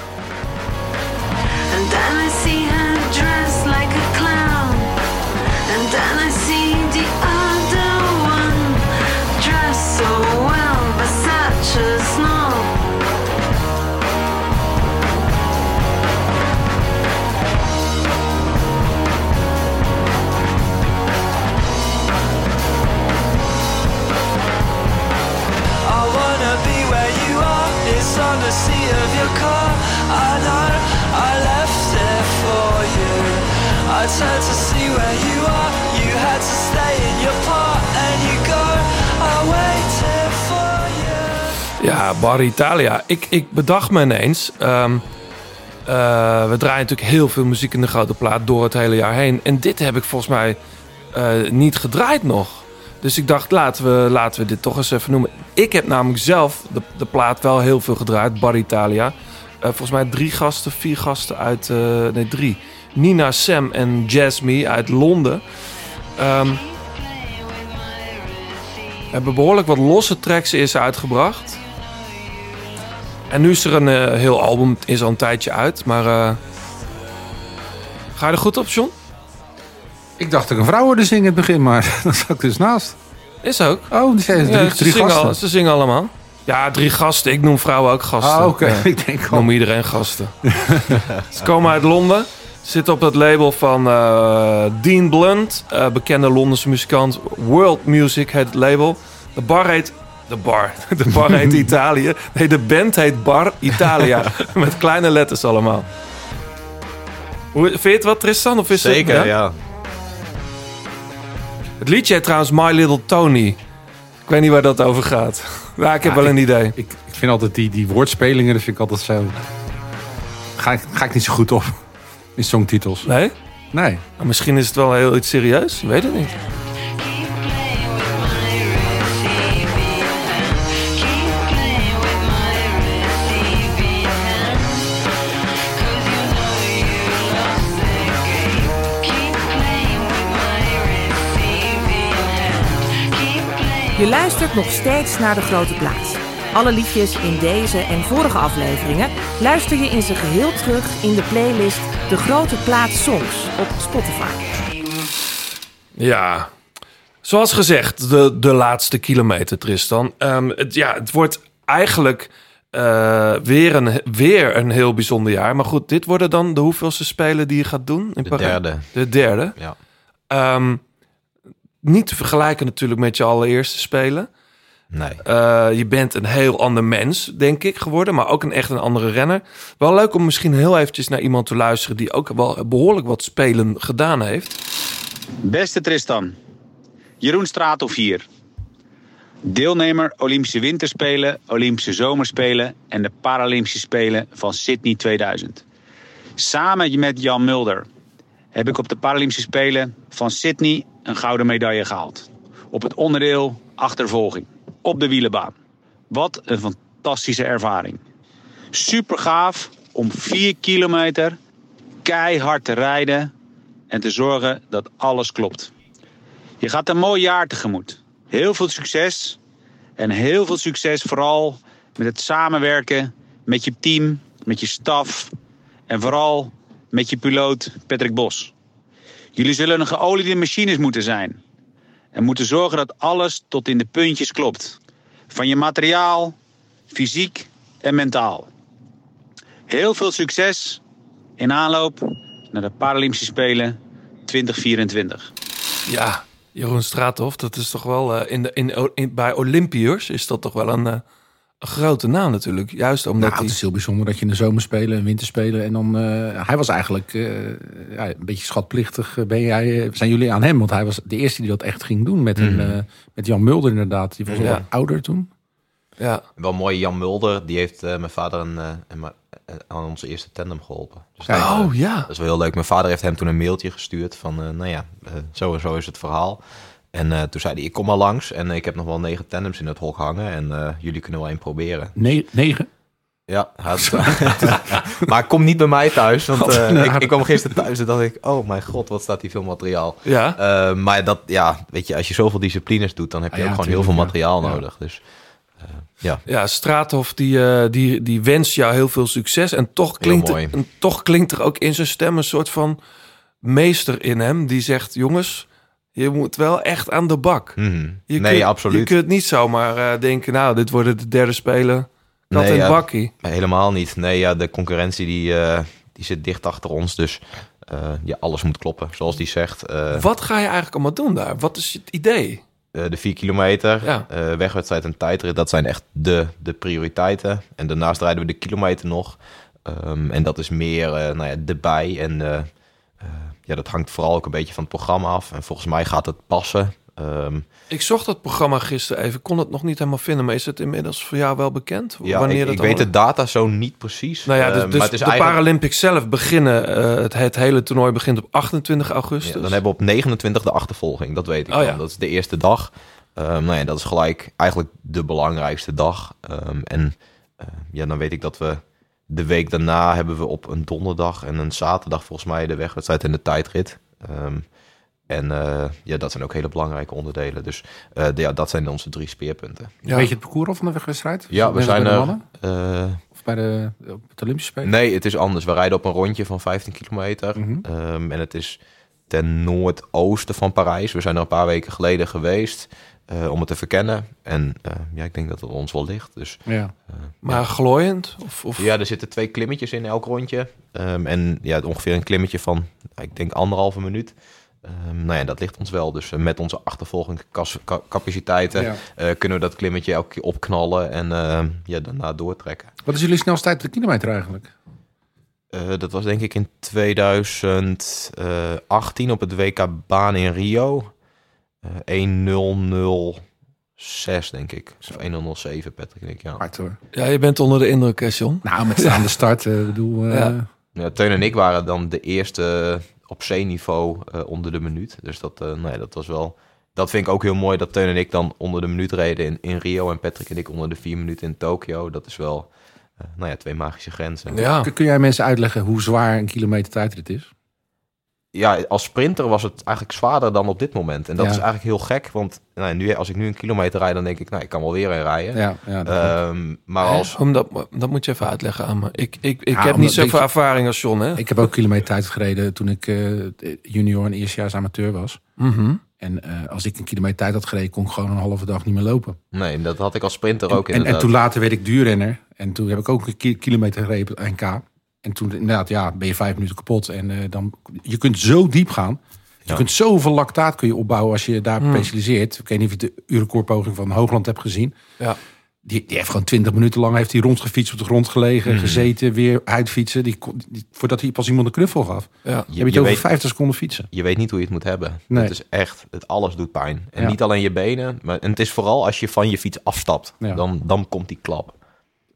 [42.20, 43.02] Bar Italia.
[43.06, 44.52] Ik, ik bedacht me ineens.
[44.58, 44.92] ehm,
[45.84, 49.14] eh, we draaien natuurlijk heel veel muziek in de grote plaat door het hele jaar
[49.14, 49.40] heen.
[49.42, 50.56] En dit heb ik volgens mij
[51.14, 52.48] eh, niet gedraaid nog.
[53.00, 55.30] Dus ik dacht, laten we, laten we dit toch eens even noemen.
[55.54, 59.06] Ik heb namelijk zelf de, de plaat wel heel veel gedraaid, Bar Italia.
[59.58, 61.68] Eh, volgens mij drie gasten, vier gasten uit...
[62.14, 62.56] nee, drie.
[62.92, 65.40] Nina, Sam en Jasmine uit Londen.
[66.18, 66.48] Ehm,
[69.10, 71.59] hebben behoorlijk wat losse tracks is uitgebracht.
[73.30, 76.30] En nu is er een eh, heel album, is al een tijdje uit, maar eh,
[78.14, 78.90] ga je er goed op, John?
[80.16, 82.40] Ik dacht dat ik een vrouw hoorde zingen in het begin, maar dan zat ik
[82.40, 82.96] dus naast.
[83.42, 83.80] Is ook.
[83.90, 85.28] Oh, die zijn Ja, drie, ze, drie zingen gasten.
[85.28, 86.08] al- ze zingen allemaal.
[86.44, 87.32] Ja, drie gasten.
[87.32, 88.38] Ik noem vrouwen ook gasten.
[88.38, 88.66] Ah, oké.
[88.66, 88.74] Ja.
[88.90, 89.38] Ik denk al.
[89.38, 90.28] noem iedereen gasten.
[91.36, 92.24] ze komen uit Londen.
[92.62, 97.18] Zitten op het label van eh, Dean Blunt, bekende Londense muzikant.
[97.36, 98.96] World Music heet het label.
[99.34, 99.92] De bar heet...
[100.30, 100.72] De bar.
[100.96, 102.12] De bar heet Italië.
[102.32, 104.22] Nee, de band heet Bar Italia.
[104.54, 105.84] Met kleine letters allemaal.
[107.52, 108.58] Hoe, vind je het wat, Tristan?
[108.58, 109.52] Of is het- Zeker, ja.
[111.78, 113.46] Het liedje heet trouwens My Little Tony.
[114.22, 115.42] Ik weet niet waar dat over gaat.
[115.76, 116.66] Ja, ik heb Ja, wel een idee.
[116.74, 119.24] Ik, ik vind altijd die, die woordspelingen, dat vind ik altijd zo...
[120.56, 121.62] Ga ik, ga ik niet zo goed op.
[122.34, 123.04] In songtitels.
[123.06, 123.30] Nee?
[123.70, 123.98] Nee.
[124.16, 125.82] Maar misschien is het wel heel iets serieus.
[125.82, 126.28] Ik weet het niet.
[144.00, 146.14] Je luistert nog steeds naar de grote plaats.
[146.54, 149.08] Alle liedjes in deze en vorige afleveringen
[149.40, 154.32] luister je in zijn geheel terug in de playlist De Grote Plaat Songs op Spotify.
[155.90, 156.48] Ja,
[157.20, 160.14] zoals gezegd, de, de laatste kilometer, Tristan.
[160.18, 162.30] Ehm, het, ja, het wordt eigenlijk
[162.70, 165.56] eh, weer, een, weer een heel bijzonder jaar.
[165.56, 168.50] Maar goed, dit worden dan de hoeveelste spelen die je gaat doen in De Parijs?
[168.50, 168.78] derde.
[168.92, 169.52] De derde.
[169.56, 169.76] Ja.
[170.26, 170.76] Ehm,
[171.80, 174.28] niet te vergelijken natuurlijk met je allereerste spelen.
[174.88, 175.22] Nee.
[175.22, 178.14] Eh, je bent een heel ander mens, denk ik, geworden.
[178.14, 179.42] Maar ook een echt een andere renner.
[179.78, 181.96] Wel leuk om misschien heel eventjes naar iemand te luisteren...
[181.96, 184.58] die ook wel behoorlijk wat spelen gedaan heeft.
[185.40, 186.34] Beste Tristan,
[187.18, 188.26] Jeroen Straathof hier.
[189.40, 195.64] Deelnemer Olympische Winterspelen, Olympische Zomerspelen en de Paralympische Spelen van Sydney 2000.
[196.34, 197.86] Samen met Jan Mulder
[198.50, 202.30] heb ik op de Paralympische Spelen van Sydney een gouden medaille gehaald.
[202.70, 204.46] Op het onderdeel achtervolging,
[204.82, 205.54] op de wielenbaan.
[206.08, 207.98] Wat een fantastische ervaring.
[208.70, 211.36] Super gaaf om 4 kilometer
[212.02, 213.32] keihard te rijden
[213.86, 215.72] en te zorgen dat alles klopt.
[216.58, 218.02] Je gaat een mooi jaar tegemoet.
[218.28, 219.38] Heel veel succes.
[219.94, 221.58] En heel veel succes vooral
[221.96, 223.14] met het samenwerken
[223.44, 225.30] met je team, met je staf
[225.86, 226.52] en vooral
[226.90, 228.52] met je piloot Patrick Bos.
[229.30, 231.42] Jullie zullen een geoliede machines moeten zijn.
[232.10, 234.80] En moeten zorgen dat alles tot in de puntjes klopt.
[235.26, 236.36] Van je materiaal,
[236.86, 237.48] fysiek
[237.80, 238.48] en mentaal.
[239.66, 240.80] Heel veel succes
[241.34, 242.00] in aanloop
[242.50, 243.80] naar de Paralympische Spelen
[244.24, 245.32] 2024.
[245.90, 250.40] Ja, Jeroen Straathof, dat is toch wel eh, in de, in, bij Olympiërs is dat
[250.42, 251.00] toch wel een, eh,
[251.66, 252.70] grote naam natuurlijk.
[252.70, 253.42] Juist omdat Nou, hij.
[253.42, 255.64] het is heel bijzonder dat je in de zomer spelen en winter spelen.
[255.64, 257.48] En dan, eh, hij was eigenlijk eh,
[257.90, 259.18] ja, een beetje schatplichtig.
[259.18, 260.58] eh, Ben jij, zijn jullie aan hem?
[260.58, 262.82] Want hij was de eerste die dat echt ging doen met, een, Mhm.
[263.14, 264.16] met Jan Mulder inderdaad.
[264.16, 264.50] Die was al Ja.
[264.50, 265.30] wat ouder toen.
[265.96, 266.22] Ja.
[266.34, 269.14] Wel mooi, Jan Mulder, die heeft eh, mijn vader een, eh, een ma-
[269.44, 271.02] eh, aan onze eerste tandem geholpen.
[271.16, 272.00] Dus dat, Oh, ja.
[272.00, 272.54] Dat is wel heel leuk.
[272.54, 275.60] Mijn vader heeft hem toen een mailtje gestuurd van, eh, nou ja, eh, zo en
[275.60, 276.42] zo is het verhaal.
[276.90, 279.26] En eh, toen zei hij, ik kom maar langs en ik heb nog wel negen
[279.26, 281.90] tandems in het hok hangen en eh, jullie kunnen wel één proberen.
[281.94, 282.68] Ne negen?
[283.24, 283.90] Ja, had-
[285.06, 287.02] maar kom niet bij mij thuis, want Wat eh, ik, aard.
[287.02, 289.96] ik kwam gisteren thuis en dacht ik, oh mijn god, wat staat hier veel materiaal.
[290.02, 290.74] Ja.
[290.76, 293.54] Maar dat, ja, weet je, als je zoveel disciplines doet, dan heb je Ah, ook
[293.54, 294.48] gewoon heel veel materiaal Ja.
[294.48, 294.76] nodig.
[294.78, 295.00] Dus
[295.98, 296.20] ja.
[296.24, 299.52] Ja, Straathof die, die, die wenst jou heel veel succes.
[299.52, 302.80] En toch klinkt, er, en toch klinkt er ook in zijn stem een soort van
[303.38, 304.46] meester in hem.
[304.46, 305.46] Die zegt, jongens,
[306.00, 307.52] je moet wel echt aan de bak.
[307.56, 307.88] Mhm.
[308.06, 308.88] Je Nee, kunt, absoluut.
[308.88, 311.88] Je kunt niet zomaar eh, denken, nou, dit worden de derde spelen.
[312.28, 313.12] Kat in ja, bakkie.
[313.20, 313.96] Helemaal niet.
[313.96, 315.58] Nee, ja, de concurrentie die, eh,
[315.92, 316.94] die zit dicht achter ons.
[316.94, 317.20] Dus
[317.58, 319.62] eh, ja, alles moet kloppen, zoals die zegt.
[320.00, 321.38] Wat ga je eigenlijk allemaal doen daar?
[321.38, 322.42] Wat is het idee?
[322.70, 324.06] de vier kilometer, Ja.
[324.36, 327.42] wegwedstrijd en tijdrit, dat zijn echt de, de prioriteiten.
[327.56, 329.18] En daarnaast rijden we de kilometer nog.
[329.62, 332.00] Ehm, en dat is meer nou ja, erbij.
[332.00, 332.20] En
[333.50, 335.32] ja, dat hangt vooral ook een beetje van het programma af.
[335.32, 336.74] En volgens mij gaat het passen.
[336.94, 340.24] Ehm, Ik zocht dat programma gisteren even, kon het nog niet helemaal vinden.
[340.24, 341.98] Maar is het inmiddels voor jou wel bekend?
[342.02, 344.24] ja, wanneer ik, dat ik weet de data zo niet precies.
[344.24, 347.12] Nou ja, dus, Eh, dus maar het is de eigenlijk- Paralympics zelf beginnen, eh, het,
[347.12, 349.34] het hele toernooi begint op 28 augustus.
[349.34, 351.76] Ja, dan hebben we op 29 de achtervolging, dat weet ik Oh, ja.
[351.76, 352.72] Dat is de eerste dag.
[353.14, 356.14] Ehm, nou ja, dat is gelijk eigenlijk de belangrijkste dag.
[356.20, 356.94] Ehm, en
[357.36, 358.56] eh, ja, dan weet ik dat we
[359.12, 363.04] de week daarna hebben we op een donderdag en een zaterdag volgens mij de wegwedstrijd
[363.04, 363.78] en de tijdrit.
[364.08, 364.36] Ehm,
[365.06, 367.42] en eh, ja, dat zijn ook hele belangrijke onderdelen.
[367.42, 369.70] Dus eh, de- ja, dat zijn onze drie speerpunten.
[369.80, 371.26] Weet je het parcours al van de wegwedstrijd?
[371.30, 371.96] Ja, we zijn er.
[371.98, 372.22] mannen?
[372.40, 374.70] eh, Of bij de, op het Olympische Spelen?
[374.70, 375.44] Nee, het is anders.
[375.44, 377.36] We rijden op een rondje van 15 kilometer.
[377.62, 378.60] Ehm, en het is
[379.06, 380.92] ten noordoosten van Parijs.
[380.92, 382.68] We zijn er een paar weken geleden geweest
[383.10, 384.06] eh, om het te verkennen.
[384.22, 386.10] En eh, ja, ik denk dat het ons wel ligt.
[386.14, 386.74] Dus, Ja.
[386.86, 388.16] eh, Maar glooiend?
[388.24, 388.62] Of, of...
[388.62, 390.48] Ja, er zitten twee klimmetjes in elk rondje.
[390.72, 392.64] Ehm, en ja, ongeveer een klimmetje van,
[392.96, 394.14] ik denk, anderhalve minuut.
[394.62, 395.92] Ehm, nou ja, dat ligt ons wel.
[395.92, 398.74] Dus met onze achtervolgingscapaciteiten Ja.
[399.14, 402.68] kunnen we dat klimmetje elke keer opknallen en ehm, ja, daarna doortrekken.
[402.84, 404.56] Wat is jullie snelste tijd de kilometer eigenlijk?
[405.78, 410.92] Dat was denk ik in 2018 op het WK Baan in Rio.
[411.60, 414.76] Eh 1006 denk ik.
[414.90, 416.34] Of 1007 Patrick en ik, ja.
[416.38, 416.76] Hard hoor.
[416.90, 418.40] Ja, je bent onder de indruk, hè, John?
[418.42, 419.46] Nou, met staande start.
[419.46, 420.46] eh, bedoel, eh, Ja.
[420.72, 424.96] Ja, Teun en ik waren dan de eerste op C-niveau eh, onder de minuut.
[425.02, 426.38] Dus dat, eh, nee, dat was wel...
[426.74, 429.26] Dat vind ik ook heel mooi dat Teun en ik dan onder de minuut reden
[429.26, 429.90] in, in Rio...
[429.90, 431.90] en Patrick en ik onder de vier minuten in Tokio.
[431.90, 432.50] Dat is wel,
[432.96, 434.34] eh, nou ja, twee magische grenzen.
[434.62, 437.32] Kun- Kun jij mensen uitleggen hoe zwaar een kilometer tijdrit is?
[438.30, 441.08] Ja, als sprinter was het eigenlijk zwaarder dan op dit moment.
[441.08, 441.30] En dat Ja.
[441.30, 444.18] is eigenlijk heel gek, want nou, nu, als ik nu een kilometer rijd, dan denk
[444.18, 445.36] ik, nou, ik kan wel weer een rijden.
[445.36, 447.16] Ja, ja, dat Ehm, maar als...
[447.16, 447.46] Om dat,
[447.90, 448.88] moet je even uitleggen aan me.
[448.92, 451.16] Ik, ik, ik Ja, heb omdat- niet zoveel ervaring als John, hè?
[451.18, 452.96] Ik heb ook kilometer tijd gereden toen ik eh,
[453.62, 455.20] junior en eerstejaars amateur was.
[455.34, 455.74] Mhm.
[455.96, 458.64] En eh, als ik een kilometer tijd had gereden, kon ik gewoon een halve dag
[458.64, 459.16] niet meer lopen.
[459.30, 461.00] Nee, dat had ik als sprinter ook En, en inderdaad.
[461.00, 462.18] toen later werd ik duurrenner.
[462.36, 464.60] En toen heb ik ook een ki- kilometer gereden op NK.
[465.00, 466.88] En toen inderdaad, ja, ben je vijf minuten kapot.
[466.88, 467.52] En eh, dan,
[467.82, 469.00] je kunt zo diep gaan.
[469.42, 469.54] Je Ja.
[469.54, 471.72] kunt zoveel lactaat kun je opbouwen als je daar Hmm.
[471.74, 472.38] specialiseert.
[472.38, 474.74] Ik weet niet of je de urenkoorpoging van Hoogland hebt gezien.
[474.98, 475.16] Ja.
[475.62, 478.60] Die, die heeft gewoon twintig minuten lang heeft hij rondgefietst, op de grond gelegen, Mhm.
[478.60, 480.02] gezeten, weer uitfietsen.
[480.04, 480.18] Die,
[480.72, 482.08] voordat hij pas iemand een knuffel gaf.
[482.22, 482.30] Ja.
[482.30, 483.86] Je, Je- heb je het over weet- 50 seconden fietsen.
[483.90, 485.00] Je weet niet hoe je het moet hebben.
[485.08, 485.22] Nee.
[485.22, 486.86] Het is echt, het alles doet pijn.
[486.90, 487.08] En Ja.
[487.08, 490.14] niet alleen je benen, maar en het is vooral als je van je fiets afstapt.
[490.18, 490.34] Ja.
[490.34, 491.54] Dan, dan komt die klap.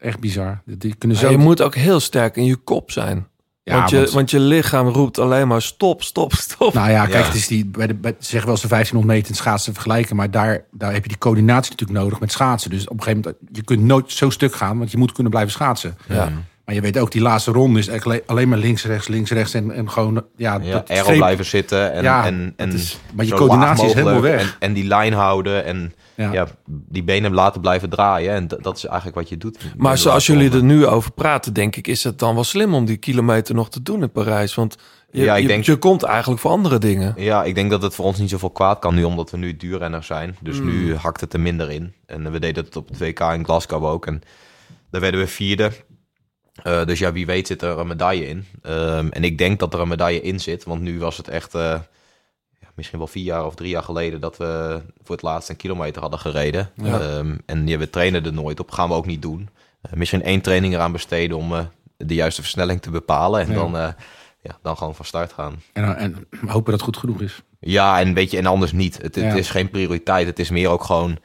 [0.04, 0.62] Echt bizar.
[0.64, 1.32] Die kunnen Maar zo...
[1.32, 3.26] je moet ook heel sterk in je kop zijn.
[3.62, 6.74] Ja, want, je, want- want je lichaam roept alleen maar stop, stop, stop.
[6.74, 7.26] Nou ja, kijk, Ja.
[7.26, 9.72] het is die, bij de, bij, ze zeggen wel eens de 1500 meter in schaatsen
[9.72, 10.16] vergelijken.
[10.16, 12.70] Maar daar, daar heb je die coördinatie natuurlijk nodig met schaatsen.
[12.70, 15.32] Dus op een gegeven moment, je kunt nooit zo stuk gaan, want je moet kunnen
[15.32, 15.96] blijven schaatsen.
[16.08, 16.32] Ja.
[16.64, 19.54] Maar je weet ook, die laatste ronde is echt alleen- maar links, rechts, links, rechts.
[19.54, 23.86] En, en gewoon, ja, dat blijven zitten en, Ja, en, en is- maar je coördinatie
[23.86, 24.40] is helemaal weg.
[24.42, 26.32] En, en die lijn houden en Ja.
[26.32, 26.46] ja.
[26.66, 28.32] die benen laten blijven draaien.
[28.34, 29.58] En dat, is eigenlijk wat je doet.
[29.76, 30.58] Maar zoals jullie ronde.
[30.58, 33.70] er nu over praten, denk ik, is het dan wel slim om die kilometer nog
[33.70, 34.54] te doen in Parijs.
[34.54, 34.76] Want
[35.10, 37.14] je, Ja, ik je, denk- je komt eigenlijk voor andere dingen.
[37.16, 39.56] Ja, ik denk dat het voor ons niet zoveel kwaad kan nu, omdat we nu
[39.56, 40.36] duurrenners zijn.
[40.40, 40.66] Dus Mm.
[40.66, 41.92] nu hakt het er minder in.
[42.06, 44.06] En we deden het op het WK in Glasgow ook.
[44.06, 44.22] En
[44.90, 45.70] daar werden we vierde.
[46.62, 48.46] Eh, dus ja, wie weet zit er een medaille in.
[48.62, 50.64] Ehm, en ik denk dat er een medaille in zit.
[50.64, 51.80] Want nu was het echt eh,
[52.60, 54.20] ja, misschien wel vier jaar of drie jaar geleden...
[54.20, 56.70] dat we voor het laatst een kilometer hadden gereden.
[56.82, 57.00] Ja.
[57.00, 58.70] Ehm, en ja, we trainen er nooit op.
[58.70, 59.48] Gaan we ook niet doen.
[59.80, 63.40] Eh, misschien één training eraan besteden om de juiste versnelling te bepalen.
[63.40, 63.54] En Ja.
[63.54, 63.72] dan,
[64.42, 65.62] ja, dan gewoon van start gaan.
[65.72, 67.42] En, en hopen dat het goed genoeg is.
[67.60, 69.02] Ja, en weet je, en anders niet.
[69.02, 70.26] Het, is geen prioriteit.
[70.26, 71.18] Het is meer ook gewoon.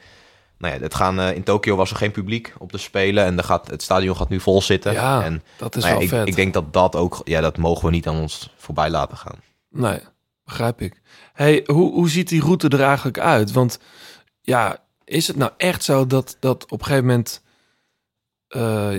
[0.60, 3.24] Nou ja, het gaan, eh, in Tokio was er geen publiek op de spelen.
[3.24, 4.92] En er gaat, het stadion gaat nu vol zitten.
[4.92, 6.28] Ja, en, dat is nou wel ik, vet.
[6.28, 7.20] ik denk dat dat ook.
[7.24, 9.38] Ja, dat mogen we niet aan ons voorbij laten gaan.
[9.70, 10.00] Nee,
[10.44, 11.00] begrijp ik.
[11.32, 13.52] Hey, hoe, hoe ziet die route er eigenlijk uit?
[13.52, 13.78] Want
[14.40, 17.42] ja, is het nou echt zo dat, dat op een gegeven moment
[18.48, 18.90] eh,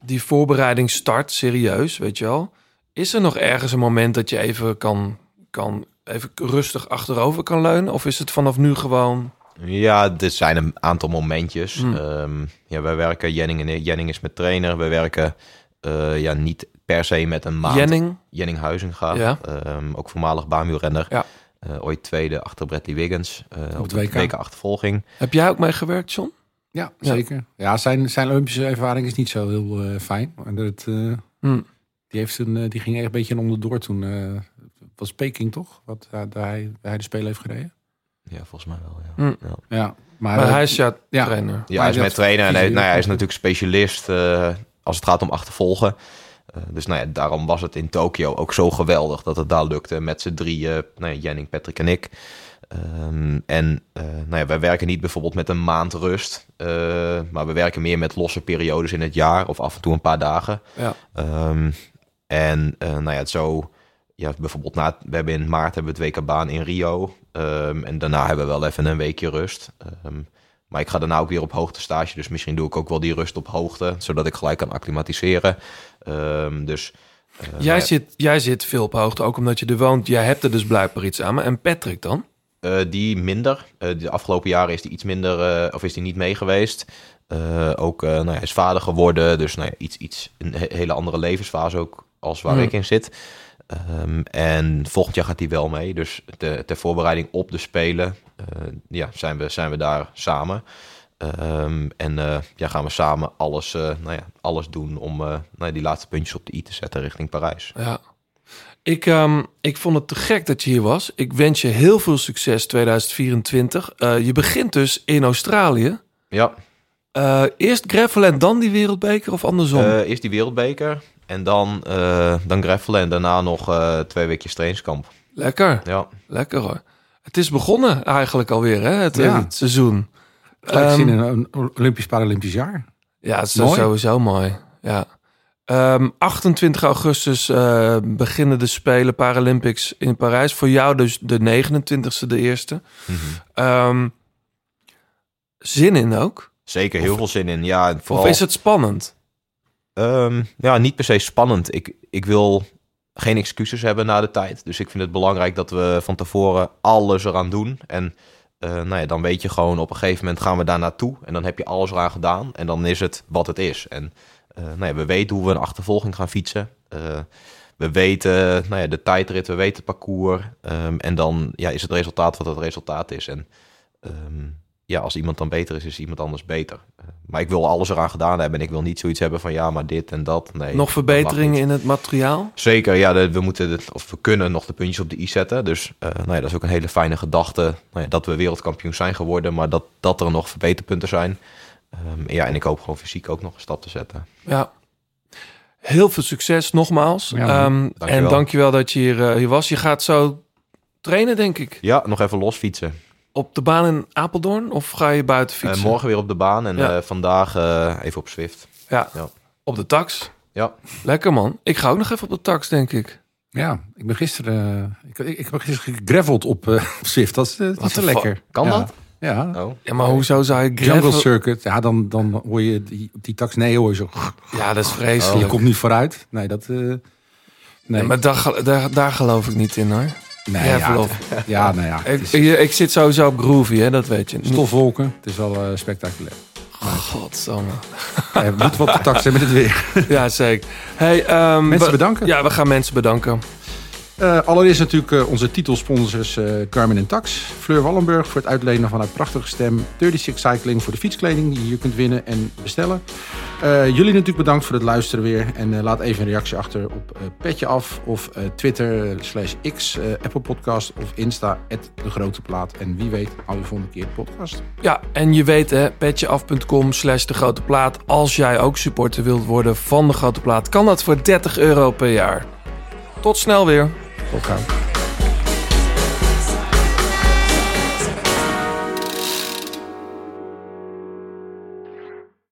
[0.00, 2.52] die voorbereiding start, serieus, weet je wel?
[2.92, 5.18] Is er nog ergens een moment dat je even kan,
[5.50, 7.92] kan even rustig achterover kan leunen?
[7.92, 9.32] Of is het vanaf nu gewoon...
[9.60, 11.74] Ja, er zijn een aantal momentjes.
[11.80, 11.94] Hmm.
[11.96, 14.76] Ehm, ja, wij werken, Jenning, en, Jenning is met trainer.
[14.76, 15.34] We werken
[15.80, 17.76] eh, ja, niet per se met een maand.
[17.78, 18.16] Jenning?
[18.30, 19.14] Jenning Huizinga.
[19.14, 19.38] Ja.
[19.42, 21.06] Ehm, ook voormalig baanwielrenner.
[21.10, 21.24] Ja.
[21.58, 23.44] Eh, ooit tweede achter Bradley Wiggins.
[23.48, 24.12] eh, op de WK.
[24.12, 25.02] WK achtervolging.
[25.18, 26.32] Heb jij ook meegewerkt, John?
[26.70, 27.14] Ja, Ja.
[27.14, 27.44] zeker.
[27.56, 30.34] Ja, zijn, zijn Olympische ervaring is niet zo heel fijn.
[30.44, 31.66] En dat, eh, Hmm.
[32.08, 34.04] die, heeft een, die ging echt een beetje onderdoor toen.
[34.04, 34.40] eh
[34.96, 35.82] was Peking toch?
[35.84, 37.72] Wat daar, daar hij, hij de Spelen heeft gereden.
[38.24, 39.00] Ja, volgens mij wel.
[39.04, 39.12] Ja.
[39.22, 39.36] Hmm.
[39.40, 39.76] Ja.
[39.76, 41.24] Ja, maar, Maar hij is jouw ja.
[41.24, 41.62] trainer.
[41.66, 44.48] Ja, hij is met trainer en hij, nou ja, hij is natuurlijk specialist eh,
[44.82, 45.96] als het gaat om achtervolgen.
[46.46, 49.64] Eh, dus nou ja, daarom was het in Tokio ook zo geweldig dat het daar
[49.64, 52.10] lukte met z'n drieën, nou ja, Jenning, Patrick en ik.
[52.68, 56.66] Ehm, en eh, nou ja, wij werken niet bijvoorbeeld met een maand rust, eh,
[57.30, 60.00] maar we werken meer met losse periodes in het jaar of af en toe een
[60.00, 60.60] paar dagen.
[60.76, 60.94] Ja.
[61.12, 61.70] Ehm,
[62.26, 63.70] en eh, nou ja, zo,
[64.14, 67.14] ja, bijvoorbeeld na, we hebben in maart hebben we het WK baan in Rio.
[67.34, 69.72] Ehm, en daarna hebben we wel even een weekje rust.
[69.78, 70.14] Ehm,
[70.68, 72.14] maar ik ga daarna ook weer op hoogte stage.
[72.14, 73.94] Dus misschien doe ik ook wel die rust op hoogte.
[73.98, 75.56] Zodat ik gelijk kan acclimatiseren.
[76.02, 76.92] Ehm, dus,
[77.40, 80.06] eh, Jij, zit, jij zit veel op hoogte, ook omdat je er woont.
[80.06, 81.42] Jij hebt er dus blijkbaar iets aan.
[81.42, 82.24] En Patrick dan?
[82.60, 83.64] eh, die minder.
[83.78, 85.74] Eh, de afgelopen jaren is die iets minder.
[85.74, 86.84] of is die niet mee geweest.
[87.76, 89.38] Ook nou ja, hij is vader geworden.
[89.38, 92.62] Dus nou ja, iets, iets, een he- hele andere levensfase ook als waar Hmm.
[92.62, 93.10] ik in zit.
[93.74, 95.94] Ehm, en volgend jaar gaat hij wel mee.
[95.94, 98.46] Dus ter voorbereiding op de Spelen eh,
[98.88, 100.62] ja, zijn, we, zijn we daar samen.
[101.16, 105.42] Ehm, en eh, ja, gaan we samen alles, eh, nou ja, alles doen om nou
[105.58, 107.72] ja, die laatste puntjes op de i te zetten richting Parijs.
[107.76, 108.00] Ja.
[108.82, 111.12] Ik, ehm, ik vond het te gek dat je hier was.
[111.14, 113.92] Ik wens je heel veel succes 2024.
[113.96, 116.00] Eh, je begint dus in Australië.
[116.28, 116.54] Ja,
[117.56, 119.84] eerst Greffel en dan die wereldbeker of andersom?
[119.84, 125.06] Eerst die wereldbeker en dan, eh dan greffelen en daarna nog eh, twee weekjes trainingskamp.
[125.34, 126.06] Lekker, Ja.
[126.26, 126.82] lekker hoor.
[127.22, 129.38] Het is begonnen eigenlijk alweer, hè, het, Ja.
[129.38, 130.08] het seizoen.
[130.60, 131.48] gelijk Ehm, zien in een
[131.78, 132.84] Olympisch Paralympisch jaar.
[133.20, 133.80] Ja, het is Mooi.
[133.80, 134.56] sowieso mooi.
[134.82, 135.04] Ja.
[135.64, 140.54] Ehm, 28 augustus eh, beginnen de Spelen Paralympics in Parijs.
[140.54, 142.82] Voor jou dus de 29ste, de eerste.
[143.54, 144.08] Ehm,
[145.58, 146.52] zin in ook?
[146.64, 147.64] Zeker, heel veel zin in.
[147.64, 149.16] Ja, en vooral, Of is het spannend?
[149.94, 151.74] Ehm, ja, niet per se spannend.
[151.74, 152.64] Ik, ik wil
[153.14, 154.64] geen excuses hebben na de tijd.
[154.64, 157.80] Dus ik vind het belangrijk dat we van tevoren alles eraan doen.
[157.86, 158.14] En
[158.58, 161.16] eh, nou ja, dan weet je gewoon op een gegeven moment gaan we daar naartoe.
[161.24, 162.54] En dan heb je alles eraan gedaan.
[162.54, 163.88] En dan is het wat het is.
[163.88, 164.12] En
[164.48, 166.68] eh, nou ja, we weten hoe we een achtervolging gaan fietsen.
[166.88, 167.20] Eh,
[167.76, 170.42] we weten nou ja, de tijdrit, we weten het parcours.
[170.60, 173.28] Ehm, en dan ja, is het resultaat wat het resultaat is.
[173.28, 173.48] En
[174.00, 174.48] ehm,
[174.86, 176.78] ja, als iemand dan beter is, is iemand anders beter.
[176.96, 178.58] Eh, maar ik wil alles eraan gedaan hebben.
[178.58, 180.50] En ik wil niet zoiets hebben van ja, maar dit en dat.
[180.54, 182.50] Nee, Nog verbeteringen in het materiaal?
[182.54, 185.26] Zeker, ja, de- we moeten het, of we kunnen nog de puntjes op de i
[185.26, 185.64] zetten.
[185.64, 187.62] Dus eh, nou ja, dat is ook een hele fijne gedachte.
[187.62, 191.38] Nou ja, dat we wereldkampioen zijn geworden, maar dat, dat er nog verbeterpunten zijn.
[191.90, 194.26] Ehm, ja, en ik hoop gewoon fysiek ook nog een stap te zetten.
[194.40, 194.72] Ja.
[195.78, 197.32] Heel veel succes nogmaals.
[197.36, 198.08] Ja, Ehm, dankjewel.
[198.08, 199.68] en dankjewel dat je hier, eh, hier was.
[199.68, 200.42] Je gaat zo
[201.00, 201.78] trainen, denk ik.
[201.80, 202.94] Ja, nog even los fietsen.
[203.36, 205.88] Op de baan in Apeldoorn of ga je buiten Eh, fietsen?
[205.88, 206.96] morgen weer op de baan en Ja.
[206.96, 208.68] eh, vandaag eh, even op Zwift.
[208.88, 209.08] Ja.
[209.14, 209.28] Ja.
[209.64, 210.30] Op de tax.
[210.52, 210.72] Ja.
[211.02, 211.58] Lekker man.
[211.62, 213.22] Ik ga ook nog even op de tax, denk ik.
[213.50, 217.34] Ja, ik ben gisteren, ik, ik, ik heb gisteren gegraveld op, eh, op Zwift.
[217.34, 218.42] Dat is, dat is wel lekker.
[218.50, 218.70] Kan ja.
[218.70, 218.92] dat?
[219.20, 219.50] Ja.
[219.64, 219.72] Oh.
[219.82, 223.24] Ja, maar hoezo zou je Jungle gravel- Circuit, ja, dan, dan hoor je die, op
[223.24, 224.10] die tax nee hoor je zo.
[224.56, 225.40] Ja, dat is vreselijk.
[225.40, 226.26] Je komt niet vooruit.
[226.30, 226.66] Nee, dat.
[226.68, 226.92] eh,
[227.86, 228.02] nee.
[228.02, 230.06] Maar daar, daar, daar geloof ik niet in hoor.
[230.50, 231.10] Nee, ja, op.
[231.46, 234.30] ja, nou ja, Ik, het is- ik, ik zit sowieso op groovy, hè, dat weet
[234.30, 234.38] je.
[234.42, 236.34] Stofwolken, het is wel eh, spectaculair.
[237.10, 237.70] Godsamme.
[238.34, 239.84] Ja, we moeten wat tax hebben met het weer.
[240.08, 240.68] Ja, zeker.
[240.96, 242.26] Hey, ehm, Mensen bedanken.
[242.26, 243.40] Ja, we gaan mensen bedanken.
[244.16, 247.32] Eh, allereerst natuurlijk eh, onze titelsponsors eh Garmin en Tax.
[247.60, 249.86] Fleur Wallenburg voor het uitlenen van haar prachtige stem.
[249.98, 253.02] 36 Cycling voor de fietskleding die je hier kunt winnen en bestellen.
[253.62, 255.46] Jullie natuurlijk bedankt voor het luisteren weer.
[255.54, 260.92] En laat even een reactie achter op Petje Af of Twitter slash X, Apple Podcast
[261.02, 262.72] of Insta, De Grote Plaat.
[262.76, 264.62] En wie weet, hou je volgende keer podcast.
[264.80, 267.98] Ja, en je weet hè, petjeaf.com slash de grote plaat.
[268.06, 271.90] Als jij ook supporter wilt worden van de grote plaat, kan dat voor 30 euro
[271.90, 272.46] per jaar.
[273.20, 273.90] Tot snel weer.
[274.40, 275.03] come